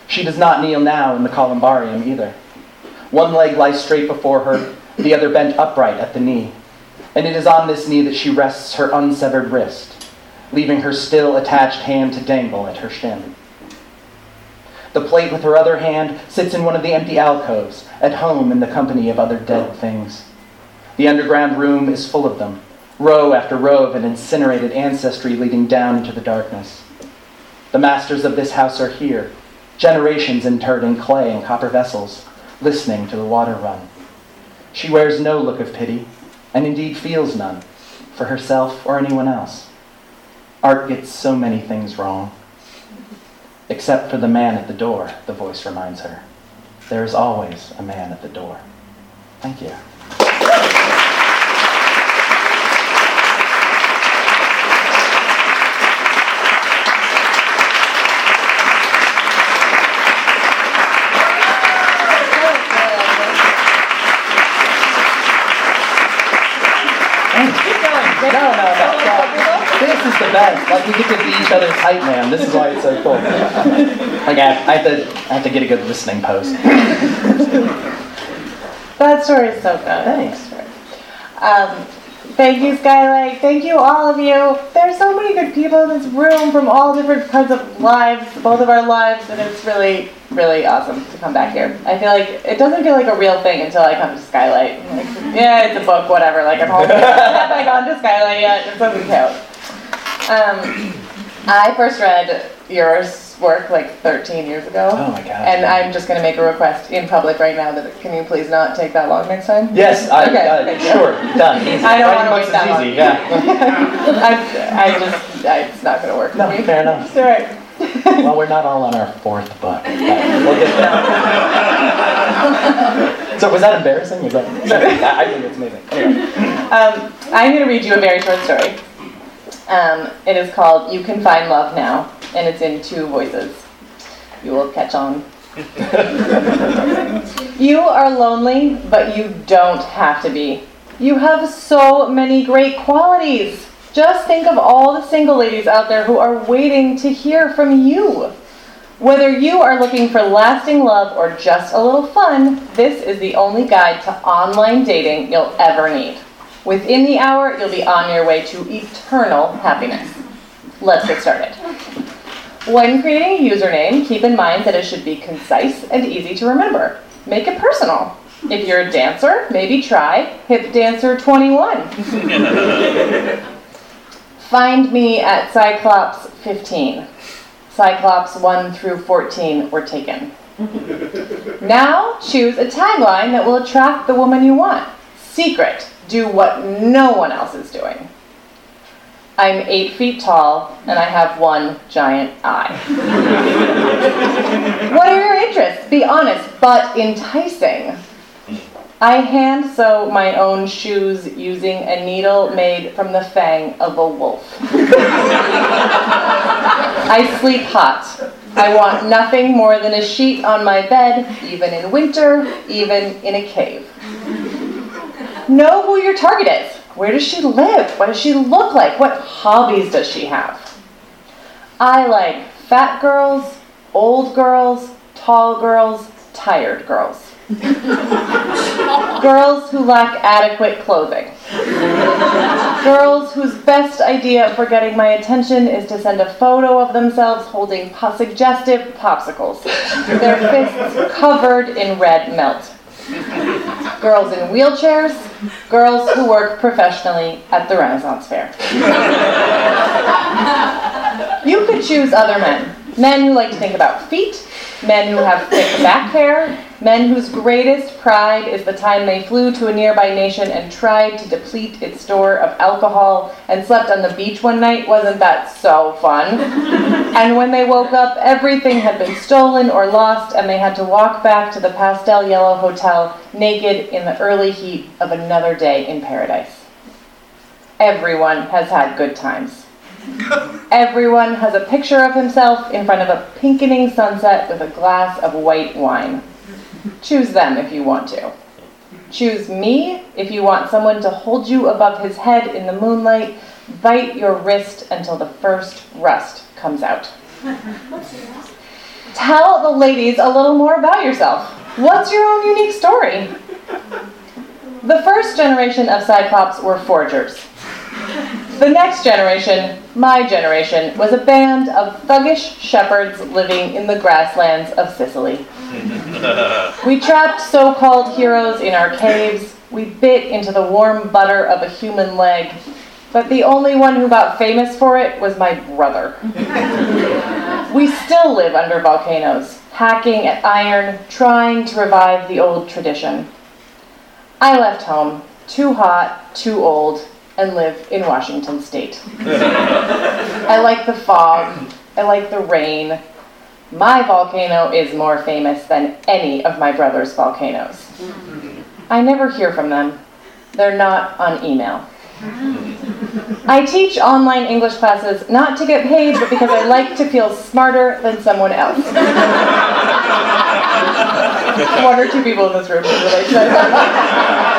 She 0.08 0.24
does 0.24 0.38
not 0.38 0.62
kneel 0.62 0.80
now 0.80 1.16
in 1.16 1.24
the 1.24 1.30
columbarium 1.30 2.08
either. 2.10 2.34
One 3.12 3.34
leg 3.34 3.58
lies 3.58 3.84
straight 3.84 4.08
before 4.08 4.42
her, 4.42 4.76
the 4.98 5.14
other 5.14 5.30
bent 5.30 5.58
upright 5.58 5.98
at 5.98 6.14
the 6.14 6.20
knee, 6.20 6.52
and 7.16 7.28
it 7.28 7.36
is 7.36 7.48
on 7.48 7.68
this 7.68 7.88
knee 7.88 8.02
that 8.02 8.16
she 8.16 8.30
rests 8.30 8.76
her 8.76 8.90
unsevered 8.92 9.52
wrist 9.52 9.97
leaving 10.52 10.82
her 10.82 10.94
still 10.94 11.38
attached 11.38 11.82
hand 11.82 12.14
to 12.14 12.22
dangle 12.22 12.68
at 12.68 12.78
her 12.78 12.90
shin. 12.90 13.36
The 14.94 15.06
plate 15.06 15.32
with 15.32 15.44
her 15.44 15.58
other 15.58 15.78
hand 15.78 16.20
sits 16.30 16.54
in 16.54 16.64
one 16.64 16.76
of 16.76 16.82
the 16.82 16.94
empty 16.94 17.20
alcoves, 17.20 17.88
at 18.02 18.16
home 18.16 18.52
in 18.52 18.60
the 18.60 18.68
company 18.68 19.10
of 19.10 19.20
other 19.20 19.40
dead 19.40 19.76
things. 19.76 20.26
The 20.96 21.08
underground 21.08 21.60
room 21.60 21.90
is 21.90 22.10
full 22.10 22.26
of 22.26 22.40
them, 22.40 22.62
row 22.98 23.34
after 23.34 23.56
row 23.58 23.86
of 23.86 23.96
an 23.96 24.04
incinerated 24.04 24.72
ancestry 24.72 25.36
leading 25.36 25.68
down 25.68 25.98
into 25.98 26.12
the 26.12 26.22
darkness. 26.22 26.84
The 27.72 27.80
masters 27.80 28.26
of 28.26 28.36
this 28.36 28.54
house 28.54 28.82
are 28.82 28.90
here, 28.90 29.32
generations 29.78 30.46
interred 30.46 30.84
in 30.84 30.98
clay 30.98 31.32
and 31.32 31.44
copper 31.44 31.70
vessels, 31.70 32.26
listening 32.62 33.08
to 33.10 33.16
the 33.16 33.26
water 33.26 33.54
run. 33.54 33.88
She 34.74 34.90
wears 34.90 35.20
no 35.20 35.40
look 35.40 35.60
of 35.60 35.74
pity, 35.74 36.08
and 36.54 36.66
indeed 36.66 36.98
feels 36.98 37.36
none, 37.36 37.62
for 38.16 38.26
herself 38.26 38.86
or 38.86 38.98
anyone 38.98 39.28
else. 39.28 39.67
Art 40.64 40.90
gets 40.90 41.10
so 41.10 41.36
many 41.36 41.62
things 41.62 41.98
wrong. 41.98 42.32
Except 43.70 44.10
for 44.10 44.18
the 44.18 44.28
man 44.28 44.56
at 44.56 44.68
the 44.68 44.74
door, 44.74 45.14
the 45.26 45.34
voice 45.34 45.66
reminds 45.66 46.02
her. 46.02 46.24
There 46.90 47.04
is 47.04 47.14
always 47.14 47.74
a 47.78 47.84
man 47.84 48.12
at 48.12 48.22
the 48.22 48.30
door. 48.30 48.60
Thank 49.42 49.62
you. 49.62 49.72
No, 68.20 68.52
no, 68.52 68.64
no. 69.82 69.87
This 69.98 70.14
is 70.14 70.20
the 70.20 70.32
best. 70.32 70.70
Like 70.70 70.86
we 70.88 70.94
get 70.94 71.10
to 71.10 71.24
be 71.24 71.30
each 71.30 71.52
other's 71.52 71.72
hype 71.72 72.02
man. 72.02 72.30
This 72.30 72.48
is 72.48 72.54
why 72.54 72.70
it's 72.70 72.84
so 72.84 73.02
cool. 73.04 73.18
Like 74.28 74.40
I, 74.40 74.50
I 74.50 74.76
have 74.76 74.86
to, 74.86 75.08
I 75.32 75.36
have 75.36 75.44
to 75.44 75.50
get 75.50 75.64
a 75.64 75.68
good 75.68 75.88
listening 75.88 76.22
post. 76.22 76.54
That 78.98 79.24
story 79.24 79.50
is 79.50 79.62
so 79.62 79.78
good. 79.78 79.86
Thanks. 79.86 80.52
Um, 81.40 81.86
thank 82.34 82.64
you, 82.64 82.76
Skylight. 82.78 83.40
Thank 83.42 83.64
you, 83.64 83.78
all 83.78 84.10
of 84.10 84.18
you. 84.18 84.58
There's 84.74 84.98
so 84.98 85.16
many 85.16 85.36
good 85.36 85.54
people 85.54 85.84
in 85.84 85.90
this 85.90 86.08
room 86.08 86.52
from 86.52 86.68
all 86.68 86.96
different 86.96 87.30
parts 87.30 87.52
of 87.52 87.80
lives, 87.80 88.26
both 88.42 88.60
of 88.60 88.70
our 88.70 88.88
lives, 88.88 89.30
and 89.30 89.40
it's 89.40 89.64
really, 89.66 90.10
really 90.32 90.66
awesome 90.66 91.06
to 91.06 91.18
come 91.20 91.32
back 91.32 91.54
here. 91.54 91.80
I 91.86 92.00
feel 92.00 92.10
like 92.10 92.44
it 92.44 92.58
doesn't 92.58 92.84
feel 92.84 92.94
like 92.94 93.06
a 93.06 93.16
real 93.16 93.40
thing 93.44 93.62
until 93.62 93.84
I 93.84 93.94
come 93.94 94.16
to 94.16 94.22
Skylight. 94.22 94.80
Like, 94.90 95.06
yeah, 95.36 95.68
it's 95.68 95.80
a 95.80 95.86
book, 95.86 96.10
whatever. 96.10 96.44
Like 96.44 96.60
I'm 96.60 96.70
home. 96.70 96.88
Have 96.90 97.52
I 97.52 97.64
gone 97.64 97.88
to 97.88 98.00
Skylight 98.00 98.42
yet? 98.42 98.76
It 98.76 98.80
doesn't 98.80 99.08
count. 99.08 99.47
Um, 100.30 100.94
I 101.48 101.74
first 101.78 102.00
read 102.02 102.52
yours 102.70 103.38
work 103.40 103.70
like 103.70 103.92
13 104.00 104.46
years 104.46 104.68
ago. 104.68 104.90
Oh 104.92 105.12
my 105.12 105.22
god. 105.22 105.30
And 105.48 105.66
I'm 105.66 105.94
just 105.94 106.08
going 106.08 106.18
to 106.18 106.24
make 106.24 106.38
a 106.38 106.42
request 106.44 106.92
in 106.92 107.08
public 107.08 107.40
right 107.40 107.56
now 107.56 107.72
that 107.72 107.98
can 108.02 108.14
you 108.14 108.24
please 108.28 108.50
not 108.50 108.76
take 108.76 108.92
that 108.94 109.08
long 109.10 109.28
next 109.30 109.46
time? 109.48 109.74
Yes, 109.74 110.10
I, 110.10 110.26
Okay, 110.26 110.48
uh, 110.48 110.66
thank 110.66 110.82
you. 110.84 110.90
sure, 110.92 111.12
done. 111.38 111.62
Easy. 111.68 111.86
I 111.86 111.98
don't 112.00 112.16
wanna 112.16 112.30
books 112.32 112.48
wait 112.48 112.52
that 112.52 112.82
easy. 112.82 112.96
Yeah. 112.96 113.20
I, 114.76 114.86
I 114.86 115.00
just, 115.00 115.46
I, 115.46 115.60
it's 115.60 115.84
not 115.84 116.02
going 116.02 116.12
to 116.14 116.18
work 116.18 116.36
No, 116.36 116.50
for 116.50 116.58
me. 116.58 116.64
fair 116.64 116.82
enough. 116.82 117.06
It's 117.08 117.16
all 117.16 117.24
right. 117.24 117.48
well, 118.24 118.36
we're 118.38 118.48
not 118.50 118.66
all 118.66 118.84
on 118.84 118.96
our 118.96 119.12
fourth 119.20 119.50
book. 119.62 119.84
We'll 119.86 119.96
get 120.60 120.76
there. 120.76 120.90
so 123.40 123.52
was 123.54 123.62
that 123.62 123.76
embarrassing? 123.78 124.24
Was 124.24 124.34
that? 124.34 124.46
I 124.76 125.22
I 125.22 125.26
think 125.32 125.46
it's 125.46 125.58
amazing. 125.58 125.82
Anyway. 125.92 126.22
Um, 126.74 127.14
I'm 127.32 127.52
going 127.54 127.64
to 127.64 127.70
read 127.70 127.86
you 127.86 127.94
a 127.94 128.00
very 128.00 128.20
short 128.20 128.40
story. 128.44 128.78
Um, 129.68 130.10
it 130.26 130.38
is 130.38 130.54
called 130.54 130.94
You 130.94 131.04
Can 131.04 131.22
Find 131.22 131.50
Love 131.50 131.76
Now, 131.76 132.10
and 132.34 132.48
it's 132.48 132.62
in 132.62 132.82
two 132.82 133.06
voices. 133.08 133.66
You 134.44 134.52
will 134.52 134.72
catch 134.72 134.96
on. 134.96 135.26
you 137.60 137.80
are 137.80 138.10
lonely, 138.10 138.76
but 138.90 139.18
you 139.18 139.34
don't 139.46 139.84
have 139.84 140.22
to 140.24 140.30
be. 140.30 140.64
You 141.00 141.18
have 141.18 141.50
so 141.50 142.08
many 142.08 142.46
great 142.46 142.78
qualities. 142.78 143.68
Just 143.92 144.26
think 144.26 144.48
of 144.48 144.58
all 144.58 144.94
the 144.94 145.06
single 145.06 145.36
ladies 145.36 145.68
out 145.68 145.90
there 145.90 146.06
who 146.06 146.18
are 146.18 146.46
waiting 146.46 146.98
to 147.00 147.12
hear 147.12 147.54
from 147.54 147.86
you. 147.86 148.32
Whether 149.00 149.38
you 149.38 149.62
are 149.62 149.80
looking 149.80 150.10
for 150.10 150.22
lasting 150.22 150.84
love 150.84 151.18
or 151.18 151.38
just 151.38 151.74
a 151.74 151.84
little 151.84 152.08
fun, 152.08 152.66
this 152.74 153.04
is 153.04 153.20
the 153.20 153.36
only 153.36 153.68
guide 153.68 154.02
to 154.04 154.18
online 154.24 154.86
dating 154.86 155.32
you'll 155.32 155.54
ever 155.60 155.94
need. 155.94 156.18
Within 156.68 157.06
the 157.06 157.18
hour, 157.18 157.58
you'll 157.58 157.72
be 157.72 157.86
on 157.86 158.14
your 158.14 158.28
way 158.28 158.46
to 158.48 158.70
eternal 158.70 159.54
happiness. 159.54 160.14
Let's 160.82 161.08
get 161.08 161.22
started. 161.22 161.54
When 162.70 163.02
creating 163.02 163.48
a 163.48 163.56
username, 163.56 164.06
keep 164.06 164.26
in 164.26 164.36
mind 164.36 164.66
that 164.66 164.76
it 164.76 164.84
should 164.84 165.06
be 165.06 165.16
concise 165.16 165.86
and 165.86 166.06
easy 166.06 166.36
to 166.36 166.46
remember. 166.46 167.00
Make 167.26 167.48
it 167.48 167.58
personal. 167.58 168.18
If 168.52 168.68
you're 168.68 168.82
a 168.82 168.92
dancer, 168.92 169.48
maybe 169.50 169.82
try 169.82 170.24
Hip 170.50 170.74
Dancer 170.74 171.18
21. 171.18 171.88
Find 174.50 174.92
me 174.92 175.22
at 175.22 175.54
Cyclops 175.54 176.28
15. 176.44 177.08
Cyclops 177.70 178.36
1 178.36 178.74
through 178.74 178.98
14 179.04 179.72
were 179.72 179.86
taken. 179.86 180.34
Now 181.62 182.20
choose 182.20 182.58
a 182.58 182.66
tagline 182.66 183.32
that 183.32 183.46
will 183.46 183.64
attract 183.64 184.08
the 184.08 184.16
woman 184.16 184.44
you 184.44 184.54
want. 184.54 184.86
Secret. 185.18 185.88
Do 186.08 186.30
what 186.30 186.64
no 186.64 187.12
one 187.12 187.32
else 187.32 187.56
is 187.56 187.72
doing. 187.72 188.08
I'm 189.38 189.68
eight 189.68 189.94
feet 189.94 190.22
tall 190.22 190.78
and 190.88 190.98
I 190.98 191.04
have 191.04 191.40
one 191.40 191.80
giant 191.90 192.34
eye. 192.44 192.76
what 194.96 195.08
are 195.08 195.16
your 195.16 195.36
interests? 195.36 195.88
Be 195.90 196.04
honest, 196.04 196.50
but 196.60 196.98
enticing. 196.98 197.96
I 199.00 199.18
hand 199.18 199.70
sew 199.70 200.10
my 200.10 200.38
own 200.38 200.66
shoes 200.66 201.28
using 201.38 201.84
a 201.84 202.04
needle 202.04 202.50
made 202.56 202.96
from 202.96 203.12
the 203.12 203.22
fang 203.22 203.80
of 203.80 204.00
a 204.00 204.08
wolf. 204.08 204.58
I 207.10 207.38
sleep 207.40 207.62
hot. 207.62 208.34
I 208.56 208.74
want 208.74 209.08
nothing 209.08 209.56
more 209.56 209.78
than 209.78 209.94
a 209.94 210.02
sheet 210.02 210.44
on 210.44 210.66
my 210.66 210.82
bed, 210.88 211.28
even 211.44 211.76
in 211.76 211.92
winter, 211.92 212.52
even 212.68 213.18
in 213.18 213.36
a 213.36 213.48
cave. 213.48 213.88
Know 215.48 215.84
who 215.86 215.98
your 216.02 216.16
target 216.18 216.48
is. 216.48 216.76
Where 216.96 217.12
does 217.12 217.24
she 217.24 217.42
live? 217.42 217.92
What 218.00 218.08
does 218.08 218.20
she 218.20 218.34
look 218.34 218.74
like? 218.74 219.00
What 219.00 219.22
hobbies 219.22 219.92
does 219.92 220.08
she 220.10 220.26
have? 220.26 220.78
I 221.80 222.08
like 222.08 222.50
fat 222.68 223.02
girls, 223.02 223.58
old 223.94 224.36
girls, 224.36 224.90
tall 225.16 225.60
girls, 225.62 226.12
tired 226.34 226.86
girls. 226.88 227.32
Girls 229.22 229.72
who 229.72 229.80
lack 229.80 230.22
adequate 230.22 230.80
clothing. 230.82 231.32
Girls 232.84 233.34
whose 233.34 233.56
best 233.56 234.02
idea 234.02 234.54
for 234.56 234.66
getting 234.66 234.98
my 234.98 235.12
attention 235.14 235.66
is 235.68 235.88
to 235.88 235.98
send 235.98 236.20
a 236.20 236.34
photo 236.34 236.78
of 236.78 236.92
themselves 236.92 237.46
holding 237.48 237.92
po- 237.92 238.16
suggestive 238.18 238.94
popsicles, 238.96 239.64
their 240.20 240.38
fists 240.50 241.14
covered 241.16 241.70
in 241.78 241.98
red 241.98 242.36
melt. 242.36 242.74
Girls 244.02 244.34
in 244.34 244.50
wheelchairs, 244.50 245.16
girls 245.70 246.10
who 246.12 246.28
work 246.30 246.60
professionally 246.60 247.42
at 247.52 247.68
the 247.70 247.78
Renaissance 247.78 248.28
Fair. 248.28 248.54
You 251.46 251.66
could 251.66 251.84
choose 251.84 252.14
other 252.14 252.38
men. 252.40 252.76
Men 252.98 253.28
who 253.28 253.34
like 253.34 253.52
to 253.52 253.56
think 253.56 253.76
about 253.76 254.02
feet, 254.10 254.48
men 254.84 255.12
who 255.12 255.18
have 255.18 255.48
thick 255.50 255.82
back 255.82 256.12
hair, 256.12 256.64
men 256.82 257.10
whose 257.10 257.30
greatest 257.30 257.98
pride 258.00 258.48
is 258.48 258.64
the 258.64 258.74
time 258.74 259.06
they 259.06 259.24
flew 259.24 259.52
to 259.52 259.68
a 259.68 259.74
nearby 259.74 260.14
nation 260.14 260.52
and 260.52 260.72
tried 260.72 261.18
to 261.18 261.30
deplete 261.30 261.82
its 261.82 262.02
store 262.02 262.38
of 262.38 262.60
alcohol 262.60 263.36
and 263.48 263.66
slept 263.66 263.90
on 263.90 264.02
the 264.02 264.14
beach 264.14 264.44
one 264.44 264.60
night. 264.60 264.88
Wasn't 264.88 265.20
that 265.20 265.50
so 265.50 265.94
fun? 265.94 266.40
and 267.16 267.36
when 267.36 267.52
they 267.52 267.66
woke 267.66 267.94
up, 267.94 268.18
everything 268.18 268.80
had 268.80 269.00
been 269.00 269.16
stolen 269.16 269.70
or 269.70 269.88
lost, 269.88 270.36
and 270.36 270.48
they 270.48 270.60
had 270.60 270.76
to 270.76 270.84
walk 270.84 271.24
back 271.24 271.52
to 271.54 271.60
the 271.60 271.72
pastel 271.72 272.28
yellow 272.28 272.56
hotel 272.56 273.20
naked 273.34 273.90
in 273.90 274.06
the 274.06 274.18
early 274.20 274.52
heat 274.52 274.90
of 275.00 275.12
another 275.12 275.56
day 275.56 275.88
in 275.88 276.02
paradise. 276.02 276.66
Everyone 277.80 278.44
has 278.48 278.70
had 278.70 278.98
good 278.98 279.16
times. 279.16 279.67
Everyone 280.72 281.36
has 281.36 281.54
a 281.54 281.66
picture 281.66 282.04
of 282.04 282.14
himself 282.14 282.72
in 282.72 282.86
front 282.86 283.02
of 283.02 283.10
a 283.10 283.30
pinkening 283.40 283.90
sunset 283.90 284.50
with 284.50 284.62
a 284.62 284.74
glass 284.74 285.22
of 285.24 285.34
white 285.34 285.76
wine. 285.76 286.22
Choose 287.02 287.30
them 287.30 287.58
if 287.58 287.72
you 287.72 287.84
want 287.84 288.10
to. 288.10 288.32
Choose 289.12 289.48
me 289.48 290.04
if 290.16 290.32
you 290.32 290.44
want 290.44 290.70
someone 290.70 291.02
to 291.02 291.10
hold 291.10 291.48
you 291.48 291.70
above 291.70 292.02
his 292.02 292.18
head 292.18 292.54
in 292.56 292.66
the 292.66 292.74
moonlight, 292.74 293.36
bite 293.82 294.16
your 294.16 294.36
wrist 294.36 294.88
until 294.92 295.18
the 295.18 295.28
first 295.28 295.86
rust 295.96 296.44
comes 296.56 296.84
out. 296.84 297.12
Tell 299.14 299.62
the 299.64 299.78
ladies 299.78 300.20
a 300.20 300.28
little 300.28 300.56
more 300.56 300.76
about 300.76 301.06
yourself. 301.06 301.50
What's 301.78 302.12
your 302.12 302.26
own 302.26 302.48
unique 302.48 302.74
story? 302.74 303.28
The 304.84 305.02
first 305.04 305.38
generation 305.38 305.90
of 305.90 306.04
Cyclops 306.04 306.62
were 306.62 306.80
forgers. 306.80 307.46
The 308.60 308.70
next 308.70 309.04
generation, 309.04 309.84
my 309.94 310.28
generation, 310.28 310.98
was 310.98 311.14
a 311.14 311.20
band 311.20 311.70
of 311.70 312.02
thuggish 312.08 312.60
shepherds 312.60 313.22
living 313.22 313.76
in 313.76 313.86
the 313.86 314.00
grasslands 314.00 314.72
of 314.72 314.94
Sicily. 314.96 315.46
We 316.86 317.00
trapped 317.00 317.42
so 317.42 317.74
called 317.76 318.16
heroes 318.16 318.62
in 318.62 318.74
our 318.74 318.96
caves. 318.98 319.56
We 319.70 319.86
bit 319.86 320.32
into 320.32 320.52
the 320.52 320.64
warm 320.64 321.10
butter 321.10 321.46
of 321.46 321.62
a 321.62 321.70
human 321.70 322.18
leg. 322.18 322.54
But 323.14 323.30
the 323.30 323.44
only 323.44 323.76
one 323.76 323.96
who 323.96 324.10
got 324.10 324.38
famous 324.38 324.76
for 324.78 324.98
it 324.98 325.22
was 325.22 325.38
my 325.38 325.54
brother. 325.76 326.16
We 327.74 327.88
still 327.88 328.34
live 328.34 328.56
under 328.56 328.80
volcanoes, 328.80 329.60
hacking 329.74 330.26
at 330.26 330.44
iron, 330.44 330.98
trying 331.10 331.66
to 331.66 331.82
revive 331.82 332.28
the 332.28 332.40
old 332.40 332.70
tradition. 332.70 333.28
I 334.40 334.58
left 334.58 334.84
home, 334.84 335.22
too 335.48 335.74
hot, 335.74 336.34
too 336.34 336.64
old, 336.64 337.06
and 337.38 337.56
live 337.56 337.88
in 337.92 338.02
Washington 338.02 338.62
state. 338.62 339.02
I 339.20 340.60
like 340.62 340.86
the 340.86 340.94
fog. 340.94 341.72
I 341.96 342.02
like 342.02 342.30
the 342.30 342.40
rain. 342.40 343.00
My 343.72 344.02
volcano 344.02 344.72
is 344.72 344.96
more 344.96 345.22
famous 345.24 345.66
than 345.66 345.98
any 346.08 346.44
of 346.46 346.58
my 346.58 346.72
brother's 346.72 347.14
volcanoes. 347.14 347.92
I 348.90 349.02
never 349.02 349.30
hear 349.30 349.54
from 349.54 349.70
them. 349.70 350.00
They're 350.54 350.78
not 350.78 351.20
on 351.20 351.44
email. 351.46 351.86
I 353.50 353.66
teach 353.68 354.00
online 354.00 354.46
English 354.46 354.76
classes 354.76 355.30
not 355.30 355.58
to 355.60 355.68
get 355.68 355.86
paid, 355.86 356.16
but 356.16 356.30
because 356.30 356.50
I 356.50 356.66
like 356.66 356.96
to 356.98 357.08
feel 357.08 357.34
smarter 357.34 358.02
than 358.02 358.22
someone 358.22 358.52
else. 358.52 358.78
One 361.84 362.00
or 362.00 362.08
two 362.10 362.24
people 362.24 362.48
in 362.48 362.54
this 362.54 362.70
room 362.70 362.84
can 362.84 363.06
relate 363.06 363.28
to 363.28 363.34
that. 363.34 364.54